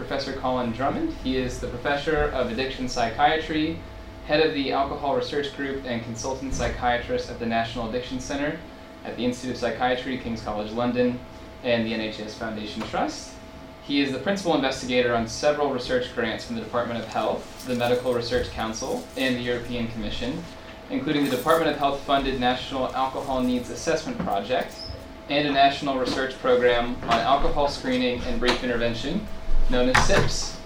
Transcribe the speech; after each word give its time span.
Professor 0.00 0.32
Colin 0.32 0.72
Drummond. 0.72 1.12
He 1.22 1.36
is 1.36 1.60
the 1.60 1.66
Professor 1.68 2.30
of 2.30 2.50
Addiction 2.50 2.88
Psychiatry, 2.88 3.78
head 4.26 4.40
of 4.40 4.54
the 4.54 4.72
Alcohol 4.72 5.14
Research 5.14 5.54
Group, 5.54 5.84
and 5.84 6.02
consultant 6.02 6.54
psychiatrist 6.54 7.28
at 7.28 7.38
the 7.38 7.44
National 7.44 7.86
Addiction 7.90 8.18
Center 8.18 8.58
at 9.04 9.14
the 9.18 9.24
Institute 9.26 9.56
of 9.56 9.60
Psychiatry, 9.60 10.16
King's 10.16 10.40
College 10.40 10.72
London, 10.72 11.20
and 11.64 11.84
the 11.84 11.92
NHS 11.92 12.30
Foundation 12.30 12.80
Trust. 12.84 13.34
He 13.82 14.00
is 14.00 14.10
the 14.10 14.18
principal 14.18 14.54
investigator 14.54 15.14
on 15.14 15.28
several 15.28 15.70
research 15.70 16.14
grants 16.14 16.46
from 16.46 16.56
the 16.56 16.62
Department 16.62 16.98
of 16.98 17.06
Health, 17.06 17.66
the 17.66 17.74
Medical 17.74 18.14
Research 18.14 18.50
Council, 18.52 19.04
and 19.18 19.36
the 19.36 19.42
European 19.42 19.88
Commission, 19.88 20.42
including 20.88 21.24
the 21.24 21.36
Department 21.36 21.70
of 21.70 21.76
Health 21.76 22.00
funded 22.04 22.40
National 22.40 22.88
Alcohol 22.94 23.42
Needs 23.42 23.68
Assessment 23.68 24.18
Project 24.20 24.74
and 25.28 25.46
a 25.46 25.52
national 25.52 25.98
research 25.98 26.36
program 26.40 26.96
on 27.04 27.20
alcohol 27.20 27.68
screening 27.68 28.20
and 28.22 28.40
brief 28.40 28.64
intervention, 28.64 29.26
known 29.70 29.88
as 29.90 30.06
SIPS. 30.06 30.56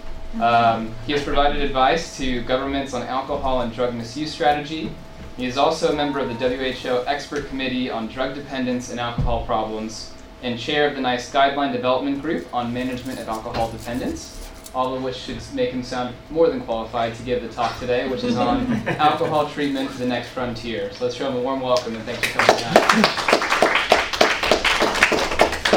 Um, 0.41 0.95
he 1.07 1.13
has 1.13 1.23
provided 1.23 1.63
advice 1.63 2.17
to 2.17 2.43
governments 2.43 2.95
on 2.95 3.03
alcohol 3.03 3.61
and 3.61 3.73
drug 3.73 3.95
misuse 3.95 4.33
strategy. 4.33 4.91
He 5.37 5.47
is 5.47 5.57
also 5.57 5.93
a 5.93 5.95
member 5.95 6.19
of 6.19 6.29
the 6.29 6.35
WHO 6.35 7.05
Expert 7.07 7.49
Committee 7.49 7.91
on 7.91 8.09
Drug 8.09 8.35
Dependence 8.35 8.91
and 8.91 8.99
Alcohol 8.99 9.45
Problems 9.47 10.13
and 10.43 10.59
chair 10.59 10.89
of 10.89 10.95
the 10.95 11.01
NICE 11.01 11.33
Guideline 11.33 11.73
Development 11.73 12.21
Group 12.21 12.53
on 12.53 12.73
Management 12.73 13.19
of 13.19 13.29
Alcohol 13.29 13.71
Dependence 13.71 14.45
all 14.75 14.95
of 14.95 15.03
which 15.03 15.17
should 15.17 15.41
make 15.55 15.71
him 15.71 15.83
sound 15.83 16.15
more 16.31 16.49
than 16.49 16.61
qualified 16.63 17.15
to 17.15 17.23
give 17.23 17.43
the 17.43 17.49
talk 17.49 17.79
today, 17.79 18.09
which 18.09 18.25
is 18.25 18.37
on 18.37 18.67
alcohol 18.89 19.49
treatment, 19.49 19.91
the 19.99 20.07
next 20.07 20.29
frontier. 20.31 20.93
So 20.93 21.05
let's 21.05 21.17
show 21.17 21.31
him 21.31 21.37
a 21.37 21.41
warm 21.41 21.61
welcome 21.61 21.95
and 21.95 22.05
thanks 22.05 22.27
for 22.27 22.39
coming 22.39 22.61
down. 22.61 23.34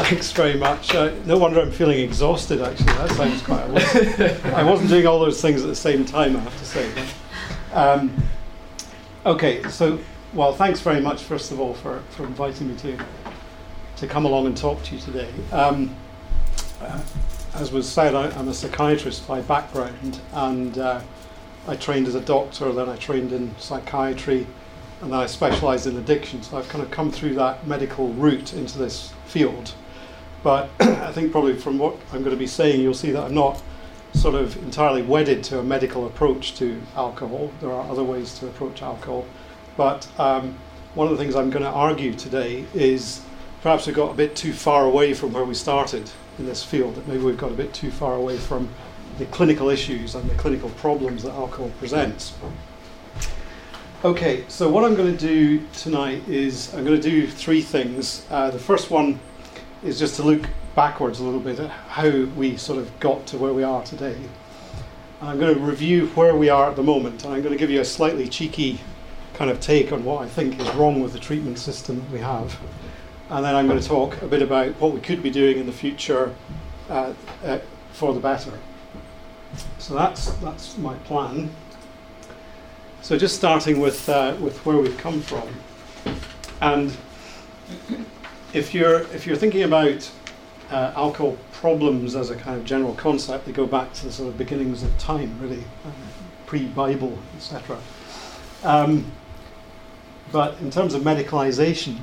Thanks 0.08 0.32
very 0.32 0.54
much. 0.54 0.94
Uh, 0.94 1.12
no 1.26 1.36
wonder 1.36 1.60
I'm 1.60 1.70
feeling 1.70 2.00
exhausted. 2.00 2.62
Actually, 2.62 2.86
that 2.86 3.10
sounds 3.10 3.42
quite. 3.42 3.60
I 3.60 3.68
wasn't, 3.68 4.44
I 4.46 4.62
wasn't 4.62 4.88
doing 4.88 5.06
all 5.06 5.18
those 5.20 5.42
things 5.42 5.60
at 5.60 5.66
the 5.66 5.76
same 5.76 6.06
time. 6.06 6.34
I 6.34 6.40
have 6.40 6.58
to 6.58 6.64
say. 6.64 6.90
Um, 7.74 8.16
okay, 9.26 9.62
so 9.68 9.98
well, 10.32 10.54
thanks 10.54 10.80
very 10.80 11.02
much 11.02 11.24
first 11.24 11.52
of 11.52 11.60
all 11.60 11.74
for, 11.74 12.00
for 12.08 12.24
inviting 12.24 12.68
me 12.68 12.76
to 12.76 12.98
to 13.96 14.06
come 14.06 14.24
along 14.24 14.46
and 14.46 14.56
talk 14.56 14.82
to 14.84 14.94
you 14.94 15.00
today. 15.02 15.28
Um, 15.52 15.94
uh, 16.80 17.02
as 17.56 17.70
was 17.70 17.86
said, 17.86 18.14
I, 18.14 18.30
am 18.38 18.48
a 18.48 18.54
psychiatrist 18.54 19.28
by 19.28 19.42
background, 19.42 20.20
and 20.32 20.78
uh, 20.78 21.02
I 21.66 21.76
trained 21.76 22.06
as 22.08 22.14
a 22.14 22.22
doctor, 22.22 22.72
then 22.72 22.88
I 22.88 22.96
trained 22.96 23.32
in 23.32 23.54
psychiatry, 23.58 24.46
and 25.02 25.12
then 25.12 25.18
I 25.18 25.26
specialised 25.26 25.86
in 25.86 25.98
addiction. 25.98 26.42
So 26.42 26.56
I've 26.56 26.68
kind 26.70 26.82
of 26.82 26.90
come 26.90 27.12
through 27.12 27.34
that 27.34 27.66
medical 27.66 28.08
route 28.14 28.54
into 28.54 28.78
this 28.78 29.12
field. 29.26 29.74
But 30.42 30.70
I 30.80 31.12
think 31.12 31.32
probably 31.32 31.56
from 31.56 31.78
what 31.78 31.96
I'm 32.12 32.20
going 32.20 32.34
to 32.34 32.36
be 32.36 32.46
saying, 32.46 32.80
you'll 32.80 32.94
see 32.94 33.10
that 33.12 33.24
I'm 33.24 33.34
not 33.34 33.62
sort 34.14 34.34
of 34.34 34.56
entirely 34.62 35.02
wedded 35.02 35.44
to 35.44 35.58
a 35.58 35.62
medical 35.62 36.06
approach 36.06 36.56
to 36.56 36.80
alcohol. 36.96 37.50
There 37.60 37.70
are 37.70 37.90
other 37.90 38.04
ways 38.04 38.38
to 38.38 38.46
approach 38.46 38.82
alcohol. 38.82 39.26
But 39.76 40.08
um, 40.18 40.58
one 40.94 41.06
of 41.08 41.16
the 41.16 41.22
things 41.22 41.36
I'm 41.36 41.50
going 41.50 41.64
to 41.64 41.70
argue 41.70 42.14
today 42.14 42.64
is 42.74 43.22
perhaps 43.62 43.86
we 43.86 43.92
got 43.92 44.10
a 44.10 44.14
bit 44.14 44.34
too 44.34 44.52
far 44.52 44.84
away 44.84 45.14
from 45.14 45.32
where 45.32 45.44
we 45.44 45.54
started 45.54 46.10
in 46.38 46.46
this 46.46 46.62
field, 46.62 46.94
that 46.94 47.06
maybe 47.08 47.22
we've 47.22 47.36
got 47.36 47.50
a 47.50 47.54
bit 47.54 47.74
too 47.74 47.90
far 47.90 48.14
away 48.14 48.38
from 48.38 48.68
the 49.18 49.26
clinical 49.26 49.68
issues 49.68 50.14
and 50.14 50.28
the 50.30 50.34
clinical 50.36 50.70
problems 50.70 51.24
that 51.24 51.32
alcohol 51.32 51.70
presents. 51.78 52.34
Okay, 54.04 54.44
so 54.46 54.68
what 54.68 54.84
I'm 54.84 54.94
going 54.94 55.16
to 55.16 55.18
do 55.18 55.66
tonight 55.72 56.26
is 56.28 56.72
I'm 56.72 56.84
going 56.84 57.00
to 57.00 57.10
do 57.10 57.26
three 57.26 57.60
things. 57.60 58.24
Uh, 58.30 58.50
the 58.50 58.58
first 58.58 58.90
one 58.90 59.18
is 59.82 59.98
just 59.98 60.16
to 60.16 60.22
look 60.22 60.48
backwards 60.74 61.20
a 61.20 61.24
little 61.24 61.40
bit 61.40 61.58
at 61.58 61.70
how 61.70 62.10
we 62.36 62.56
sort 62.56 62.78
of 62.78 63.00
got 63.00 63.26
to 63.26 63.38
where 63.38 63.52
we 63.52 63.62
are 63.62 63.82
today. 63.84 64.16
I'm 65.20 65.38
going 65.38 65.54
to 65.54 65.60
review 65.60 66.08
where 66.08 66.36
we 66.36 66.48
are 66.48 66.70
at 66.70 66.76
the 66.76 66.82
moment, 66.82 67.24
and 67.24 67.34
I'm 67.34 67.42
going 67.42 67.52
to 67.52 67.58
give 67.58 67.70
you 67.70 67.80
a 67.80 67.84
slightly 67.84 68.28
cheeky 68.28 68.80
kind 69.34 69.50
of 69.50 69.60
take 69.60 69.92
on 69.92 70.04
what 70.04 70.22
I 70.22 70.28
think 70.28 70.60
is 70.60 70.68
wrong 70.70 71.00
with 71.00 71.12
the 71.12 71.18
treatment 71.18 71.58
system 71.58 72.00
that 72.00 72.10
we 72.10 72.18
have 72.18 72.58
and 73.30 73.44
then 73.44 73.54
I'm 73.54 73.66
going 73.66 73.80
to 73.80 73.86
talk 73.86 74.20
a 74.22 74.26
bit 74.26 74.42
about 74.42 74.72
what 74.80 74.92
we 74.92 75.00
could 75.00 75.22
be 75.22 75.30
doing 75.30 75.58
in 75.58 75.66
the 75.66 75.72
future 75.72 76.34
uh, 76.88 77.12
uh, 77.44 77.58
for 77.92 78.14
the 78.14 78.20
better. 78.20 78.52
So 79.78 79.94
that's 79.94 80.30
that's 80.36 80.78
my 80.78 80.94
plan. 80.94 81.50
So 83.02 83.18
just 83.18 83.36
starting 83.36 83.80
with 83.80 84.08
uh, 84.08 84.36
with 84.40 84.64
where 84.64 84.78
we've 84.78 84.96
come 84.98 85.20
from, 85.20 85.48
and 86.60 86.96
if 88.52 88.74
you're 88.74 89.00
if 89.14 89.26
you're 89.26 89.36
thinking 89.36 89.62
about 89.62 90.10
uh, 90.70 90.92
alcohol 90.96 91.36
problems 91.52 92.14
as 92.14 92.30
a 92.30 92.36
kind 92.36 92.58
of 92.58 92.64
general 92.64 92.94
concept, 92.94 93.46
they 93.46 93.52
go 93.52 93.66
back 93.66 93.92
to 93.94 94.06
the 94.06 94.12
sort 94.12 94.28
of 94.28 94.38
beginnings 94.38 94.82
of 94.82 94.96
time, 94.98 95.38
really, 95.40 95.64
uh, 95.84 95.90
pre-Bible, 96.46 97.18
etc. 97.36 97.78
Um, 98.64 99.10
but 100.30 100.58
in 100.60 100.70
terms 100.70 100.94
of 100.94 101.02
medicalization, 101.02 101.98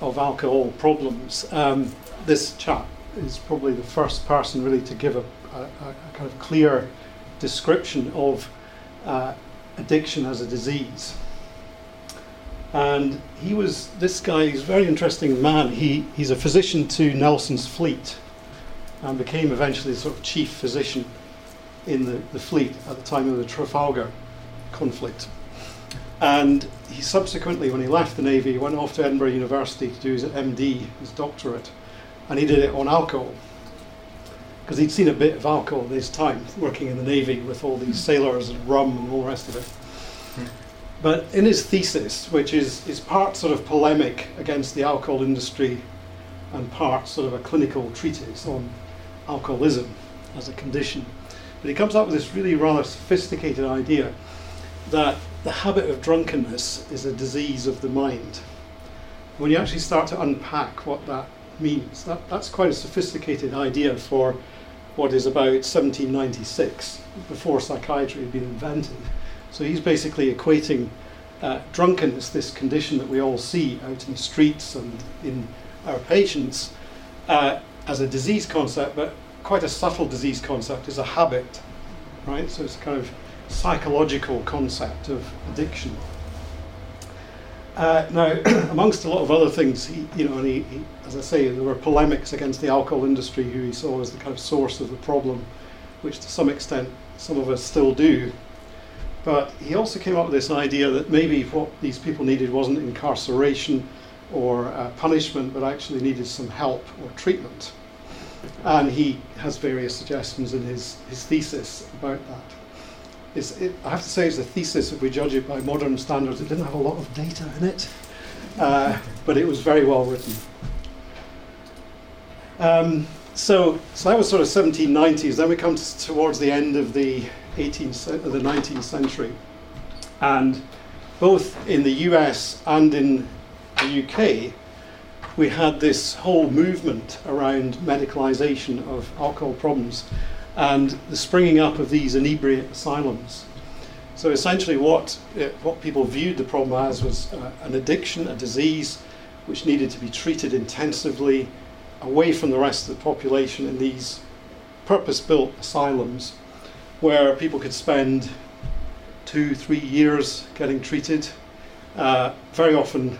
of 0.00 0.16
alcohol 0.16 0.72
problems, 0.78 1.46
um, 1.52 1.94
this 2.24 2.56
chap 2.56 2.86
is 3.18 3.38
probably 3.38 3.72
the 3.72 3.82
first 3.82 4.26
person 4.26 4.64
really 4.64 4.80
to 4.80 4.94
give 4.94 5.16
a, 5.16 5.24
a, 5.54 5.62
a 5.62 5.94
kind 6.14 6.30
of 6.30 6.38
clear 6.38 6.88
description 7.38 8.10
of 8.14 8.48
uh, 9.04 9.34
addiction 9.76 10.24
as 10.24 10.40
a 10.40 10.46
disease. 10.46 11.14
And 12.72 13.20
he 13.40 13.54
was 13.54 13.88
this 13.98 14.20
guy. 14.20 14.46
He's 14.46 14.62
a 14.62 14.64
very 14.64 14.86
interesting 14.86 15.42
man. 15.42 15.68
He 15.70 16.04
he's 16.14 16.30
a 16.30 16.36
physician 16.36 16.86
to 16.88 17.12
Nelson's 17.14 17.66
fleet, 17.66 18.16
and 19.02 19.18
became 19.18 19.50
eventually 19.52 19.94
sort 19.94 20.16
of 20.16 20.22
chief 20.22 20.50
physician 20.50 21.04
in 21.86 22.04
the, 22.04 22.20
the 22.32 22.38
fleet 22.38 22.74
at 22.88 22.96
the 22.96 23.02
time 23.02 23.28
of 23.28 23.38
the 23.38 23.44
Trafalgar 23.44 24.10
conflict. 24.72 25.28
And 26.20 26.66
he 26.90 27.00
subsequently, 27.00 27.70
when 27.70 27.80
he 27.80 27.88
left 27.88 28.16
the 28.16 28.22
Navy, 28.22 28.58
went 28.58 28.76
off 28.76 28.94
to 28.94 29.04
Edinburgh 29.04 29.30
University 29.30 29.88
to 29.88 30.00
do 30.00 30.12
his 30.12 30.24
MD, 30.24 30.86
his 31.00 31.10
doctorate, 31.12 31.70
and 32.28 32.38
he 32.38 32.46
did 32.46 32.58
it 32.58 32.74
on 32.74 32.88
alcohol. 32.88 33.32
Because 34.64 34.78
he'd 34.78 34.92
seen 34.92 35.08
a 35.08 35.14
bit 35.14 35.36
of 35.36 35.46
alcohol 35.46 35.84
in 35.86 35.90
his 35.90 36.10
time 36.10 36.44
working 36.58 36.88
in 36.88 36.96
the 36.96 37.02
Navy 37.02 37.40
with 37.40 37.64
all 37.64 37.78
these 37.78 37.98
sailors 37.98 38.50
and 38.50 38.68
rum 38.68 38.98
and 38.98 39.10
all 39.10 39.22
the 39.22 39.28
rest 39.28 39.48
of 39.48 39.56
it. 39.56 39.68
But 41.02 41.24
in 41.32 41.46
his 41.46 41.64
thesis, 41.64 42.30
which 42.30 42.52
is, 42.52 42.86
is 42.86 43.00
part 43.00 43.36
sort 43.36 43.52
of 43.52 43.64
polemic 43.64 44.28
against 44.38 44.74
the 44.74 44.82
alcohol 44.82 45.22
industry 45.22 45.80
and 46.52 46.70
part 46.72 47.08
sort 47.08 47.26
of 47.26 47.32
a 47.32 47.38
clinical 47.38 47.90
treatise 47.92 48.46
on 48.46 48.68
alcoholism 49.28 49.94
as 50.36 50.48
a 50.48 50.52
condition, 50.54 51.06
but 51.62 51.68
he 51.68 51.74
comes 51.74 51.94
up 51.94 52.06
with 52.06 52.14
this 52.14 52.34
really 52.34 52.54
rather 52.54 52.84
sophisticated 52.84 53.64
idea 53.64 54.12
that 54.90 55.16
the 55.44 55.50
habit 55.50 55.88
of 55.88 56.02
drunkenness 56.02 56.90
is 56.90 57.04
a 57.04 57.12
disease 57.12 57.66
of 57.66 57.80
the 57.80 57.88
mind. 57.88 58.40
When 59.38 59.50
you 59.50 59.56
actually 59.56 59.78
start 59.80 60.06
to 60.08 60.20
unpack 60.20 60.86
what 60.86 61.06
that 61.06 61.28
means, 61.58 62.04
that, 62.04 62.28
that's 62.28 62.48
quite 62.48 62.70
a 62.70 62.74
sophisticated 62.74 63.54
idea 63.54 63.96
for 63.96 64.36
what 64.96 65.14
is 65.14 65.26
about 65.26 65.64
1796, 65.64 67.00
before 67.28 67.60
psychiatry 67.60 68.22
had 68.22 68.32
been 68.32 68.42
invented. 68.42 68.96
So 69.50 69.64
he's 69.64 69.80
basically 69.80 70.32
equating 70.32 70.88
uh, 71.42 71.60
drunkenness, 71.72 72.28
this 72.28 72.50
condition 72.52 72.98
that 72.98 73.08
we 73.08 73.20
all 73.20 73.38
see 73.38 73.80
out 73.84 74.06
in 74.06 74.12
the 74.12 74.18
streets 74.18 74.74
and 74.74 75.02
in 75.24 75.48
our 75.86 75.98
patients, 76.00 76.72
uh, 77.28 77.60
as 77.86 78.00
a 78.00 78.06
disease 78.06 78.46
concept, 78.46 78.94
but 78.94 79.14
quite 79.42 79.62
a 79.62 79.68
subtle 79.68 80.06
disease 80.06 80.40
concept, 80.40 80.88
is 80.88 80.98
a 80.98 81.04
habit, 81.04 81.60
right? 82.26 82.50
So 82.50 82.62
it's 82.62 82.76
kind 82.76 82.98
of 82.98 83.10
psychological 83.48 84.40
concept 84.42 85.08
of 85.08 85.26
addiction. 85.50 85.96
Uh, 87.76 88.06
now, 88.10 88.32
amongst 88.70 89.04
a 89.04 89.08
lot 89.08 89.22
of 89.22 89.30
other 89.30 89.48
things, 89.48 89.86
he, 89.86 90.06
you 90.16 90.28
know, 90.28 90.38
and 90.38 90.46
he, 90.46 90.62
he, 90.64 90.84
as 91.06 91.16
I 91.16 91.20
say, 91.20 91.48
there 91.48 91.62
were 91.62 91.74
polemics 91.74 92.32
against 92.32 92.60
the 92.60 92.68
alcohol 92.68 93.04
industry, 93.04 93.44
who 93.44 93.62
he 93.62 93.72
saw 93.72 94.00
as 94.00 94.12
the 94.12 94.18
kind 94.18 94.32
of 94.32 94.38
source 94.38 94.80
of 94.80 94.90
the 94.90 94.96
problem, 94.98 95.44
which 96.02 96.20
to 96.20 96.28
some 96.28 96.48
extent 96.48 96.88
some 97.16 97.38
of 97.38 97.48
us 97.48 97.62
still 97.62 97.94
do. 97.94 98.32
But 99.24 99.50
he 99.62 99.74
also 99.74 99.98
came 99.98 100.16
up 100.16 100.26
with 100.26 100.34
this 100.34 100.50
idea 100.50 100.90
that 100.90 101.10
maybe 101.10 101.42
what 101.44 101.68
these 101.80 101.98
people 101.98 102.24
needed 102.24 102.50
wasn't 102.50 102.78
incarceration 102.78 103.86
or 104.32 104.66
uh, 104.68 104.90
punishment, 104.96 105.52
but 105.52 105.62
actually 105.62 106.00
needed 106.00 106.26
some 106.26 106.48
help 106.48 106.86
or 107.02 107.10
treatment. 107.16 107.72
And 108.64 108.90
he 108.90 109.20
has 109.36 109.58
various 109.58 109.94
suggestions 109.94 110.54
in 110.54 110.62
his, 110.62 110.96
his 111.08 111.24
thesis 111.24 111.86
about 112.00 112.26
that 112.28 112.44
it, 113.34 113.72
I 113.84 113.90
have 113.90 114.02
to 114.02 114.08
say, 114.08 114.26
it's 114.26 114.38
a 114.38 114.44
thesis 114.44 114.92
if 114.92 115.00
we 115.00 115.10
judge 115.10 115.34
it 115.34 115.46
by 115.46 115.60
modern 115.60 115.96
standards. 115.98 116.40
It 116.40 116.48
didn't 116.48 116.64
have 116.64 116.74
a 116.74 116.78
lot 116.78 116.96
of 116.96 117.12
data 117.14 117.50
in 117.58 117.64
it, 117.64 117.88
uh, 118.58 118.98
but 119.26 119.36
it 119.36 119.46
was 119.46 119.60
very 119.60 119.84
well 119.84 120.04
written. 120.04 120.34
Um, 122.58 123.06
so, 123.34 123.80
so 123.94 124.08
that 124.10 124.18
was 124.18 124.28
sort 124.28 124.42
of 124.42 124.48
1790s. 124.48 125.36
Then 125.36 125.48
we 125.48 125.56
come 125.56 125.76
to, 125.76 125.98
towards 125.98 126.38
the 126.38 126.50
end 126.50 126.76
of 126.76 126.92
the 126.92 127.24
18th, 127.68 128.22
the 128.22 128.38
19th 128.38 128.82
century, 128.82 129.32
and 130.20 130.62
both 131.18 131.68
in 131.68 131.82
the 131.82 131.92
US 132.08 132.62
and 132.66 132.94
in 132.94 133.28
the 133.76 134.04
UK, 134.04 134.52
we 135.36 135.48
had 135.48 135.80
this 135.80 136.14
whole 136.14 136.50
movement 136.50 137.18
around 137.26 137.76
medicalisation 137.76 138.86
of 138.88 139.10
alcohol 139.18 139.54
problems 139.54 140.04
and 140.56 140.90
the 141.08 141.16
springing 141.16 141.58
up 141.58 141.78
of 141.78 141.90
these 141.90 142.14
inebriate 142.14 142.70
asylums. 142.70 143.44
So 144.16 144.30
essentially, 144.30 144.76
what, 144.76 145.18
uh, 145.38 145.48
what 145.62 145.80
people 145.80 146.04
viewed 146.04 146.36
the 146.36 146.44
problem 146.44 146.86
as 146.86 147.02
was 147.02 147.32
uh, 147.32 147.52
an 147.62 147.74
addiction, 147.74 148.28
a 148.28 148.36
disease, 148.36 148.98
which 149.46 149.64
needed 149.64 149.90
to 149.90 149.98
be 149.98 150.10
treated 150.10 150.52
intensively 150.52 151.48
away 152.02 152.32
from 152.32 152.50
the 152.50 152.58
rest 152.58 152.88
of 152.88 152.96
the 152.96 153.02
population 153.02 153.66
in 153.66 153.78
these 153.78 154.20
purpose 154.84 155.20
built 155.20 155.52
asylums 155.60 156.34
where 157.00 157.34
people 157.36 157.58
could 157.58 157.72
spend 157.72 158.28
two, 159.24 159.54
three 159.54 159.78
years 159.78 160.46
getting 160.54 160.80
treated, 160.80 161.28
uh, 161.96 162.32
very 162.52 162.74
often 162.74 163.18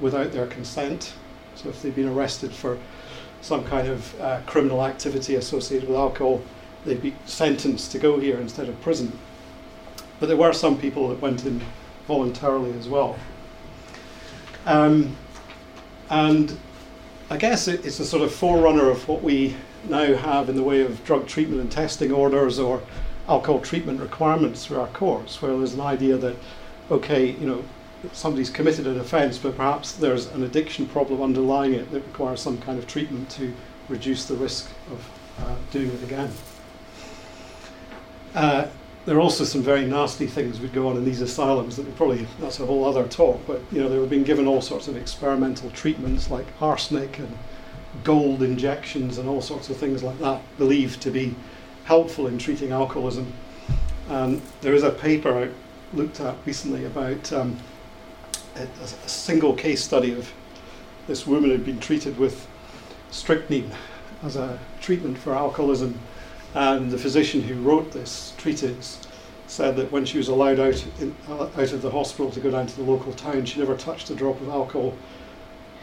without 0.00 0.32
their 0.32 0.46
consent. 0.46 1.14
So 1.54 1.68
if 1.68 1.82
they've 1.82 1.94
been 1.94 2.08
arrested 2.08 2.52
for 2.52 2.78
some 3.40 3.64
kind 3.64 3.88
of 3.88 4.20
uh, 4.20 4.40
criminal 4.46 4.84
activity 4.84 5.36
associated 5.36 5.88
with 5.88 5.98
alcohol, 5.98 6.42
they'd 6.84 7.02
be 7.02 7.14
sentenced 7.24 7.90
to 7.92 7.98
go 7.98 8.18
here 8.18 8.38
instead 8.38 8.68
of 8.68 8.80
prison. 8.80 9.18
But 10.20 10.26
there 10.26 10.36
were 10.36 10.52
some 10.52 10.78
people 10.78 11.08
that 11.08 11.20
went 11.20 11.44
in 11.44 11.60
voluntarily 12.06 12.72
as 12.78 12.88
well. 12.88 13.16
Um, 14.66 15.16
and 16.10 16.56
I 17.30 17.36
guess 17.36 17.68
it, 17.68 17.84
it's 17.84 18.00
a 18.00 18.04
sort 18.04 18.22
of 18.22 18.32
forerunner 18.32 18.90
of 18.90 19.06
what 19.08 19.22
we 19.22 19.56
now 19.88 20.14
have 20.14 20.48
in 20.48 20.56
the 20.56 20.62
way 20.62 20.82
of 20.82 21.04
drug 21.04 21.26
treatment 21.26 21.60
and 21.60 21.70
testing 21.70 22.12
orders 22.12 22.58
or 22.58 22.82
alcohol 23.28 23.60
treatment 23.60 24.00
requirements 24.00 24.66
through 24.66 24.80
our 24.80 24.88
courts, 24.88 25.40
where 25.42 25.56
there's 25.56 25.74
an 25.74 25.80
idea 25.80 26.16
that, 26.16 26.36
okay, 26.90 27.30
you 27.32 27.46
know, 27.46 27.64
somebody's 28.12 28.50
committed 28.50 28.86
an 28.86 29.00
offence, 29.00 29.38
but 29.38 29.56
perhaps 29.56 29.92
there's 29.92 30.26
an 30.26 30.42
addiction 30.44 30.86
problem 30.86 31.20
underlying 31.22 31.74
it 31.74 31.90
that 31.90 32.00
requires 32.06 32.40
some 32.40 32.58
kind 32.58 32.78
of 32.78 32.86
treatment 32.86 33.28
to 33.30 33.52
reduce 33.88 34.26
the 34.26 34.34
risk 34.34 34.70
of 34.92 35.10
uh, 35.40 35.56
doing 35.70 35.90
it 35.90 36.02
again. 36.02 36.30
Uh, 38.34 38.66
there 39.06 39.16
are 39.16 39.20
also 39.20 39.44
some 39.44 39.62
very 39.62 39.86
nasty 39.86 40.26
things 40.26 40.60
would 40.60 40.72
go 40.72 40.88
on 40.88 40.96
in 40.96 41.04
these 41.04 41.20
asylums 41.20 41.76
that 41.76 41.96
probably 41.96 42.26
that's 42.40 42.58
a 42.58 42.66
whole 42.66 42.84
other 42.84 43.06
talk. 43.06 43.40
But 43.46 43.62
you 43.70 43.80
know 43.80 43.88
they 43.88 43.98
were 43.98 44.06
being 44.06 44.24
given 44.24 44.46
all 44.46 44.60
sorts 44.60 44.88
of 44.88 44.96
experimental 44.96 45.70
treatments 45.70 46.28
like 46.28 46.46
arsenic 46.60 47.18
and 47.18 47.38
gold 48.02 48.42
injections 48.42 49.16
and 49.16 49.28
all 49.28 49.40
sorts 49.40 49.70
of 49.70 49.76
things 49.76 50.02
like 50.02 50.18
that, 50.18 50.42
believed 50.58 51.00
to 51.02 51.10
be 51.10 51.34
helpful 51.86 52.26
in 52.26 52.36
treating 52.36 52.72
alcoholism. 52.72 53.32
And 54.08 54.42
there 54.60 54.74
is 54.74 54.82
a 54.82 54.90
paper 54.90 55.32
I 55.32 55.96
looked 55.96 56.20
at 56.20 56.36
recently 56.44 56.84
about 56.84 57.32
um, 57.32 57.56
a, 58.56 58.62
a, 58.62 59.08
single 59.08 59.54
case 59.54 59.82
study 59.82 60.12
of 60.12 60.30
this 61.06 61.26
woman 61.26 61.50
who 61.50 61.56
had 61.56 61.64
been 61.64 61.80
treated 61.80 62.18
with 62.18 62.46
strychnine 63.10 63.70
as 64.22 64.36
a 64.36 64.58
treatment 64.80 65.16
for 65.16 65.34
alcoholism 65.34 65.98
and 66.56 66.90
the 66.90 66.96
physician 66.96 67.42
who 67.42 67.54
wrote 67.60 67.92
this 67.92 68.32
treatise 68.38 68.98
said 69.46 69.76
that 69.76 69.92
when 69.92 70.06
she 70.06 70.16
was 70.16 70.28
allowed 70.28 70.58
out, 70.58 70.84
in, 71.00 71.14
uh, 71.28 71.44
out 71.44 71.72
of 71.72 71.82
the 71.82 71.90
hospital 71.90 72.30
to 72.32 72.40
go 72.40 72.50
down 72.50 72.66
to 72.66 72.76
the 72.76 72.82
local 72.82 73.12
town, 73.12 73.44
she 73.44 73.60
never 73.60 73.76
touched 73.76 74.08
a 74.10 74.14
drop 74.14 74.40
of 74.40 74.48
alcohol, 74.48 74.96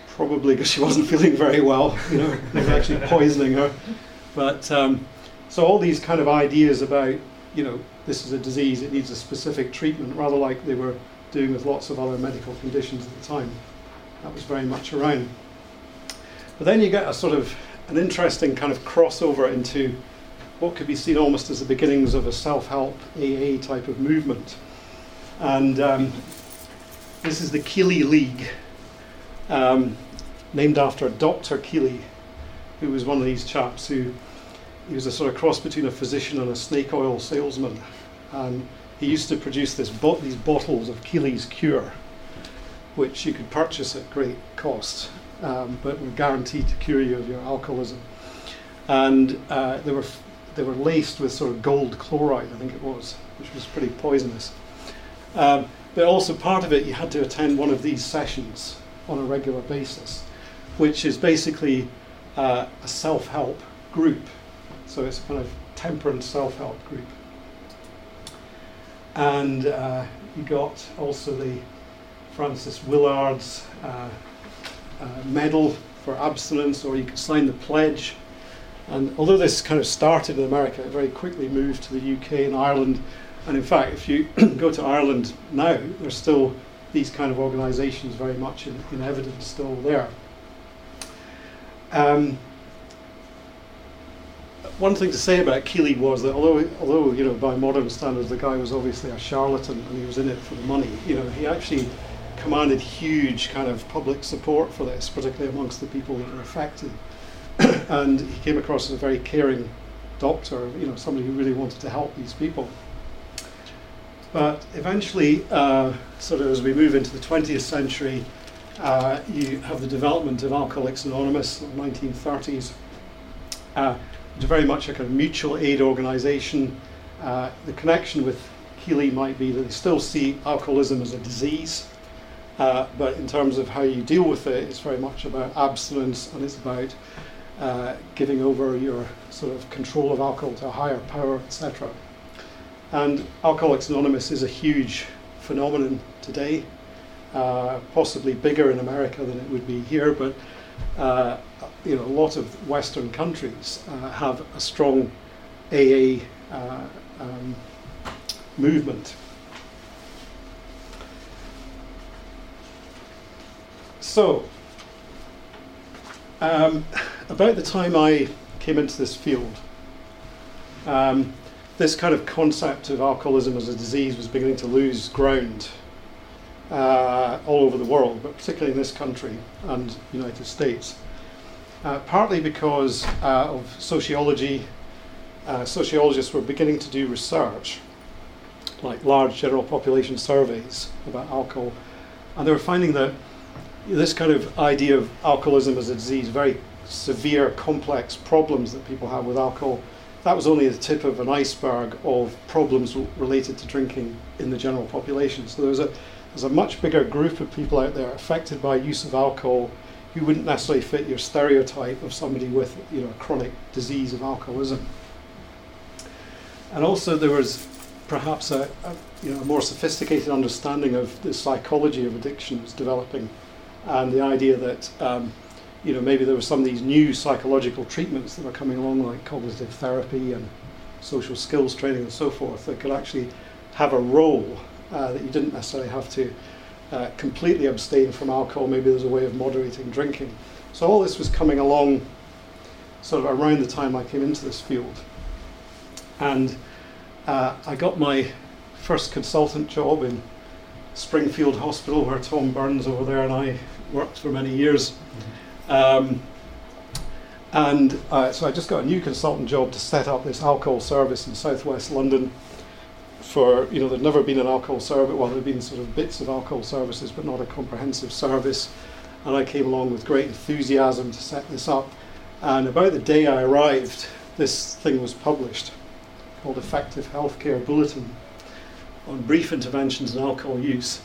probably 0.08 0.56
because 0.56 0.72
she 0.72 0.82
wasn't 0.88 1.08
feeling 1.08 1.36
very 1.36 1.62
well. 1.62 1.98
You 2.12 2.18
know, 2.18 2.36
they 2.54 2.64
were 2.64 2.72
actually 2.72 3.06
poisoning 3.08 3.54
her. 3.54 3.72
But 4.36 4.70
um, 4.72 5.06
so 5.54 5.64
all 5.64 5.78
these 5.78 6.00
kind 6.00 6.20
of 6.20 6.28
ideas 6.28 6.82
about, 6.82 7.14
you 7.54 7.64
know, 7.64 7.80
this 8.08 8.26
is 8.26 8.32
a 8.32 8.40
disease, 8.40 8.82
it 8.82 8.92
needs 8.92 9.12
a 9.12 9.16
specific 9.16 9.72
treatment, 9.72 10.16
rather 10.16 10.36
like 10.36 10.66
they 10.66 10.74
were 10.74 10.96
doing 11.30 11.54
with 11.54 11.64
lots 11.64 11.92
of 11.92 12.00
other 12.00 12.18
medical 12.18 12.56
conditions 12.56 13.06
at 13.06 13.22
the 13.22 13.24
time. 13.24 13.52
That 14.24 14.34
was 14.34 14.42
very 14.42 14.64
much 14.64 14.94
around. 14.94 15.30
But 16.58 16.66
then 16.66 16.82
you 16.82 16.90
get 16.90 17.08
a 17.08 17.14
sort 17.14 17.34
of 17.34 17.56
an 17.88 17.98
interesting 17.98 18.56
kind 18.56 18.72
of 18.72 18.80
crossover 18.80 19.54
into 19.54 19.96
what 20.60 20.76
could 20.76 20.88
be 20.88 20.96
seen 20.96 21.18
almost 21.18 21.52
as 21.52 21.60
the 21.60 21.66
beginnings 21.68 22.16
of 22.16 22.26
a 22.26 22.32
self 22.32 22.66
help 22.66 22.98
AA 23.16 23.62
type 23.62 23.88
of 23.88 24.00
movement. 24.00 24.56
And 25.40 25.80
um, 25.80 26.12
this 27.22 27.42
is 27.42 27.52
the 27.52 27.60
Keeley 27.60 28.02
League, 28.02 28.50
um, 29.50 29.98
named 30.52 30.80
after 30.80 31.10
Dr. 31.10 31.60
Keeley, 31.60 32.02
who 32.80 32.90
was 32.90 33.06
one 33.06 33.20
of 33.20 33.26
these 33.26 33.46
chaps 33.46 33.86
who 33.86 34.16
he 34.88 34.96
was 34.96 35.06
a 35.06 35.12
sort 35.12 35.34
of 35.34 35.40
cross 35.40 35.60
between 35.60 35.86
a 35.86 35.92
physician 35.92 36.40
and 36.40 36.50
a 36.50 36.56
snake 36.56 36.94
oil 36.94 37.20
salesman. 37.20 37.80
And 38.32 38.68
he 39.00 39.08
used 39.08 39.30
to 39.30 39.38
produce 39.38 39.74
this 39.76 39.90
bo- 39.90 40.18
these 40.18 40.36
bottles 40.36 40.90
of 40.90 41.04
Keeley's 41.04 41.46
Cure, 41.46 41.92
which 42.96 43.26
you 43.26 43.34
could 43.34 43.50
purchase 43.50 43.96
at 43.96 44.10
great 44.12 44.36
cost, 44.56 45.10
um, 45.42 45.78
but 45.84 46.00
were 46.00 46.08
guaranteed 46.12 46.68
to 46.68 46.76
cure 46.76 47.02
you 47.02 47.18
of 47.18 47.28
your 47.28 47.42
alcoholism. 47.42 48.00
And 48.88 49.40
uh, 49.50 49.78
they 49.78 49.92
were 49.92 50.06
they 50.56 50.64
were 50.64 50.76
laced 50.76 51.20
with 51.20 51.32
sort 51.32 51.52
of 51.52 51.62
gold 51.62 51.98
chloride, 51.98 52.52
I 52.54 52.58
think 52.58 52.74
it 52.74 52.82
was, 52.84 53.16
which 53.40 53.54
was 53.54 53.66
pretty 53.66 53.90
poisonous. 53.90 54.54
Um, 55.36 55.68
but 55.96 56.06
also 56.06 56.36
part 56.36 56.64
of 56.64 56.72
it, 56.72 56.86
you 56.86 56.94
had 56.94 57.12
to 57.12 57.22
attend 57.22 57.58
one 57.58 57.72
of 57.72 57.82
these 57.82 58.04
sessions 58.04 58.78
on 59.08 59.18
a 59.18 59.24
regular 59.24 59.62
basis, 59.62 60.24
which 60.78 61.06
is 61.06 61.18
basically 61.18 61.88
uh, 62.38 62.68
a 62.84 62.88
self-help 62.88 63.60
group. 63.92 64.22
So 64.94 65.06
it's 65.06 65.20
a 65.20 65.24
kind 65.24 65.40
of 65.40 65.50
temperance 65.76 66.26
self-help 66.26 66.84
group. 66.88 67.06
And 69.16 69.66
uh, 69.66 70.06
you 70.36 70.44
got 70.44 70.86
also 70.98 71.36
the 71.36 71.60
Frances 72.36 72.84
Willard's 72.86 73.66
uh, 73.84 74.10
uh 75.02 75.08
medal 75.26 75.76
for 76.04 76.16
abstinence, 76.18 76.84
or 76.86 76.96
you 76.96 77.06
could 77.06 77.18
sign 77.18 77.46
the 77.46 77.54
pledge 77.54 78.16
and 78.88 79.16
although 79.18 79.38
this 79.38 79.62
kind 79.62 79.80
of 79.80 79.88
started 79.88 80.38
in 80.38 80.46
America, 80.46 80.84
it 80.84 80.90
very 80.90 81.08
quickly 81.08 81.48
moved 81.48 81.84
to 81.84 81.94
the 81.94 82.16
UK 82.16 82.46
and 82.46 82.56
Ireland. 82.56 83.02
And 83.48 83.58
in 83.58 83.64
fact, 83.64 83.94
if 83.94 84.10
you 84.10 84.26
go 84.58 84.72
to 84.72 84.84
Ireland 84.84 85.34
now, 85.52 85.80
there's 86.00 86.18
still 86.18 86.54
these 86.92 87.10
kind 87.10 87.32
of 87.32 87.40
organisations 87.40 88.16
very 88.16 88.36
much 88.36 88.68
in, 88.68 88.76
in, 88.92 89.02
evidence 89.02 89.48
still 89.48 89.76
there. 89.78 90.10
Um, 91.92 92.38
one 94.80 94.96
thing 94.96 95.12
to 95.12 95.18
say 95.18 95.40
about 95.40 95.66
Keeley 95.66 95.96
was 95.96 96.24
that 96.24 96.34
although, 96.34 96.68
although 96.80 97.12
you 97.12 97.24
know 97.24 97.34
by 97.34 97.56
modern 97.56 97.90
standards 97.90 98.30
the 98.30 98.38
guy 98.38 98.58
was 98.58 98.74
obviously 98.74 99.12
a 99.12 99.20
charlatan 99.20 99.80
and 99.90 99.98
he 99.98 100.06
was 100.06 100.18
in 100.18 100.30
it 100.30 100.38
for 100.40 100.56
the 100.56 100.64
money, 100.64 100.90
you 101.06 101.16
know 101.16 101.30
he 101.32 101.46
actually 101.46 101.88
commanded 102.38 102.80
huge 102.80 103.50
kind 103.50 103.70
of 103.70 103.88
public 103.88 104.24
support 104.24 104.72
for 104.74 104.84
this, 104.84 105.10
particularly 105.10 105.50
amongst 105.50 105.80
the 105.80 105.88
people 105.88 106.18
that 106.18 106.34
were 106.34 106.42
affected. 106.42 106.92
and 107.90 108.20
he 108.20 108.40
came 108.42 108.58
across 108.58 108.88
as 108.88 108.94
a 108.94 108.98
very 108.98 109.20
caring 109.20 109.70
doctor, 110.20 110.68
you 110.78 110.86
know, 110.86 110.96
somebody 110.96 111.26
who 111.26 111.34
really 111.34 111.54
wanted 111.54 111.80
to 111.80 111.90
help 111.90 112.16
these 112.16 112.34
people. 112.34 112.68
But 114.34 114.66
eventually, 114.74 115.46
uh, 115.52 115.94
sort 116.20 116.42
of 116.42 116.48
as 116.48 116.62
we 116.62 116.74
move 116.74 116.96
into 116.96 117.12
the 117.12 117.20
20th 117.20 117.62
century, 117.62 118.26
uh, 118.80 119.22
you 119.32 119.60
have 119.60 119.80
the 119.80 119.88
development 119.88 120.44
of 120.44 120.52
Alcoholics 120.52 121.06
Anonymous 121.06 121.62
in 121.62 121.76
the 121.78 121.84
1930s, 121.84 122.74
uh, 123.76 123.96
is 124.38 124.44
very 124.46 124.66
much 124.66 124.88
like 124.88 125.00
a 125.00 125.04
mutual 125.04 125.58
aid 125.58 125.82
organization. 125.82 126.80
Uh, 127.22 127.50
the 127.66 127.74
connection 127.74 128.26
with 128.26 128.42
Keeley 128.82 129.12
might 129.12 129.38
be 129.40 129.52
that 129.52 129.62
they 129.62 129.70
still 129.70 130.00
see 130.00 130.38
alcoholism 130.46 131.02
as 131.02 131.14
a 131.14 131.18
disease, 131.20 131.88
uh, 132.60 132.88
but 132.98 133.16
in 133.18 133.28
terms 133.28 133.58
of 133.58 133.70
how 133.70 133.82
you 133.82 134.02
deal 134.02 134.24
with 134.24 134.48
it, 134.48 134.64
it's 134.64 134.80
very 134.80 134.98
much 134.98 135.26
about 135.26 135.56
abstinence 135.56 136.32
and 136.34 136.44
it's 136.44 136.58
about 136.58 136.94
uh, 137.60 137.96
giving 138.16 138.42
over 138.42 138.76
your 138.78 139.06
sort 139.30 139.54
of 139.54 139.70
control 139.70 140.12
of 140.12 140.20
alcohol 140.20 140.54
to 140.56 140.68
a 140.68 140.72
higher 140.72 141.00
power, 141.08 141.38
etc. 141.40 141.90
And 142.92 143.26
Alcoholics 143.44 143.90
Anonymous 143.90 144.32
is 144.32 144.44
a 144.44 144.48
huge 144.48 145.06
phenomenon 145.40 146.00
today, 146.22 146.64
uh, 147.34 147.80
possibly 147.94 148.34
bigger 148.34 148.70
in 148.70 148.80
America 148.80 149.24
than 149.24 149.40
it 149.40 149.50
would 149.50 149.66
be 149.66 149.82
here, 149.82 150.14
but 150.14 150.36
uh, 150.98 151.38
you 151.86 151.96
know, 151.96 152.04
a 152.04 152.06
lot 152.06 152.38
of 152.38 152.68
Western 152.68 153.12
countries 153.12 153.84
uh, 153.90 154.12
have 154.12 154.46
a 154.56 154.60
strong 154.60 155.12
AA 155.72 156.20
uh, 156.52 156.82
um, 157.20 157.56
movement. 158.58 159.16
So, 164.00 164.44
um, 166.42 166.86
about 167.30 167.56
the 167.56 167.64
time 167.64 167.96
I 167.96 168.28
came 168.60 168.78
into 168.78 168.98
this 168.98 169.16
field, 169.16 169.60
um, 170.86 171.34
this 171.78 171.96
kind 171.96 172.14
of 172.14 172.26
concept 172.26 172.90
of 172.90 173.02
alcoholism 173.02 173.58
as 173.58 173.70
a 173.70 173.74
disease 173.74 174.16
was 174.16 174.28
beginning 174.28 174.58
to 174.58 174.68
lose 174.68 175.10
ground 175.10 175.70
uh, 176.70 177.40
all 177.48 177.64
over 177.64 177.78
the 177.78 177.86
world, 177.86 178.22
but 178.22 178.38
particularly 178.38 178.72
in 178.72 178.78
this 178.78 178.92
country 178.92 179.38
and 179.68 179.90
the 179.90 180.18
United 180.18 180.46
States. 180.46 180.96
Uh, 181.84 182.00
partly 182.00 182.40
because 182.40 183.06
uh, 183.22 183.50
of 183.50 183.76
sociology, 183.78 184.66
uh, 185.46 185.66
sociologists 185.66 186.34
were 186.34 186.40
beginning 186.40 186.80
to 186.80 186.90
do 186.90 187.08
research, 187.08 187.82
like 188.82 189.04
large 189.04 189.36
general 189.36 189.64
population 189.64 190.18
surveys 190.18 190.90
about 191.08 191.30
alcohol, 191.30 191.74
and 192.38 192.48
they 192.48 192.52
were 192.52 192.58
finding 192.58 192.94
that 192.94 193.14
this 193.86 194.14
kind 194.14 194.32
of 194.32 194.58
idea 194.58 194.96
of 194.98 195.10
alcoholism 195.26 195.78
as 195.78 195.90
a 195.90 195.94
disease, 195.94 196.30
very 196.30 196.58
severe, 196.86 197.50
complex 197.52 198.16
problems 198.16 198.72
that 198.72 198.88
people 198.88 199.10
have 199.10 199.26
with 199.26 199.38
alcohol, 199.38 199.82
that 200.24 200.34
was 200.34 200.48
only 200.48 200.70
the 200.70 200.78
tip 200.78 201.04
of 201.04 201.20
an 201.20 201.28
iceberg 201.28 201.98
of 202.06 202.34
problems 202.48 202.96
related 203.18 203.58
to 203.58 203.68
drinking 203.68 204.16
in 204.40 204.50
the 204.50 204.58
general 204.58 204.86
population. 204.86 205.50
So 205.50 205.64
there's 205.64 205.80
a 205.80 205.92
there's 206.30 206.46
a 206.46 206.50
much 206.50 206.82
bigger 206.82 207.04
group 207.04 207.42
of 207.42 207.52
people 207.52 207.78
out 207.78 207.94
there 207.94 208.12
affected 208.12 208.62
by 208.62 208.78
use 208.78 209.04
of 209.04 209.14
alcohol 209.14 209.70
who 210.14 210.26
wouldn't 210.26 210.46
necessarily 210.46 210.84
fit 210.84 211.08
your 211.08 211.18
stereotype 211.18 212.02
of 212.04 212.14
somebody 212.14 212.48
with 212.48 212.76
you 212.92 213.02
know 213.02 213.10
a 213.10 213.14
chronic 213.14 213.52
disease 213.72 214.14
of 214.14 214.22
alcoholism. 214.22 214.86
And 216.72 216.84
also 216.84 217.18
there 217.18 217.32
was 217.32 217.68
perhaps 218.08 218.52
a, 218.52 218.70
a 218.84 218.96
you 219.24 219.34
know 219.34 219.42
a 219.42 219.46
more 219.46 219.62
sophisticated 219.62 220.30
understanding 220.30 220.96
of 220.96 221.22
the 221.24 221.34
psychology 221.34 222.06
of 222.06 222.16
addiction 222.16 222.62
was 222.62 222.74
developing, 222.74 223.30
and 223.86 224.12
the 224.12 224.22
idea 224.22 224.56
that 224.58 224.90
um, 225.02 225.32
you 225.84 225.94
know 225.94 226.02
maybe 226.02 226.26
there 226.26 226.36
were 226.36 226.42
some 226.42 226.60
of 226.60 226.66
these 226.66 226.82
new 226.82 227.14
psychological 227.14 227.86
treatments 227.86 228.36
that 228.36 228.46
were 228.46 228.52
coming 228.52 228.78
along, 228.78 229.04
like 229.04 229.24
cognitive 229.26 229.70
therapy 229.70 230.34
and 230.34 230.48
social 231.02 231.36
skills 231.36 231.76
training 231.76 232.04
and 232.04 232.12
so 232.12 232.30
forth, 232.30 232.66
that 232.66 232.80
could 232.80 232.92
actually 232.92 233.30
have 233.74 233.94
a 233.94 234.00
role 234.00 234.58
uh, 234.92 235.12
that 235.12 235.22
you 235.22 235.30
didn't 235.30 235.54
necessarily 235.54 235.90
have 235.90 236.10
to 236.10 236.34
uh, 236.92 237.10
completely 237.18 237.66
abstain 237.68 238.12
from 238.12 238.30
alcohol. 238.30 238.68
Maybe 238.68 238.90
there's 238.90 239.04
a 239.04 239.08
way 239.08 239.26
of 239.26 239.36
moderating 239.36 239.90
drinking. 239.90 240.36
So 240.74 240.88
all 240.88 241.02
this 241.02 241.18
was 241.18 241.30
coming 241.30 241.60
along 241.60 242.06
sort 243.02 243.26
of 243.26 243.40
around 243.40 243.60
the 243.60 243.68
time 243.68 243.96
I 243.96 244.04
came 244.04 244.24
into 244.24 244.46
this 244.46 244.62
field. 244.62 245.00
And 246.20 246.56
uh, 247.28 247.56
I 247.66 247.76
got 247.76 248.00
my 248.00 248.32
first 248.76 249.12
consultant 249.12 249.70
job 249.70 250.04
in 250.04 250.22
Springfield 250.94 251.58
Hospital, 251.58 252.06
where 252.06 252.20
Tom 252.20 252.52
Burns 252.52 252.88
over 252.88 253.04
there 253.04 253.24
and 253.24 253.34
I 253.34 253.58
worked 253.92 254.20
for 254.20 254.30
many 254.30 254.56
years. 254.56 254.94
Um, 255.70 256.22
and 257.52 258.00
uh, 258.10 258.32
so 258.32 258.48
I 258.48 258.52
just 258.52 258.68
got 258.68 258.84
a 258.84 258.86
new 258.86 259.00
consultant 259.00 259.48
job 259.48 259.72
to 259.72 259.80
set 259.80 260.08
up 260.08 260.24
this 260.24 260.42
alcohol 260.42 260.80
service 260.80 261.28
in 261.28 261.36
southwest 261.36 261.92
London 261.92 262.32
for, 263.24 263.68
you 263.72 263.80
know, 263.80 263.90
there'd 263.90 264.02
never 264.02 264.22
been 264.22 264.40
an 264.40 264.48
alcohol 264.48 264.80
service, 264.80 265.16
well, 265.16 265.30
there'd 265.30 265.46
been 265.46 265.62
sort 265.62 265.80
of 265.80 265.96
bits 265.96 266.22
of 266.22 266.30
alcohol 266.30 266.62
services, 266.62 267.12
but 267.12 267.26
not 267.26 267.42
a 267.42 267.46
comprehensive 267.46 268.12
service. 268.12 268.70
And 269.26 269.36
I 269.36 269.46
came 269.46 269.66
along 269.66 269.92
with 269.92 270.06
great 270.06 270.26
enthusiasm 270.26 271.12
to 271.12 271.24
set 271.24 271.48
this 271.50 271.68
up. 271.68 271.90
And 272.42 272.68
about 272.68 272.92
the 272.92 273.00
day 273.00 273.26
I 273.26 273.42
arrived, 273.42 274.08
this 274.38 274.76
thing 274.76 275.02
was 275.02 275.14
published 275.14 275.72
called 276.44 276.58
Effective 276.58 277.08
Healthcare 277.12 277.66
Bulletin 277.66 278.14
on 279.08 279.22
Brief 279.22 279.54
Interventions 279.54 280.16
in 280.16 280.22
Alcohol 280.22 280.60
Use. 280.60 281.02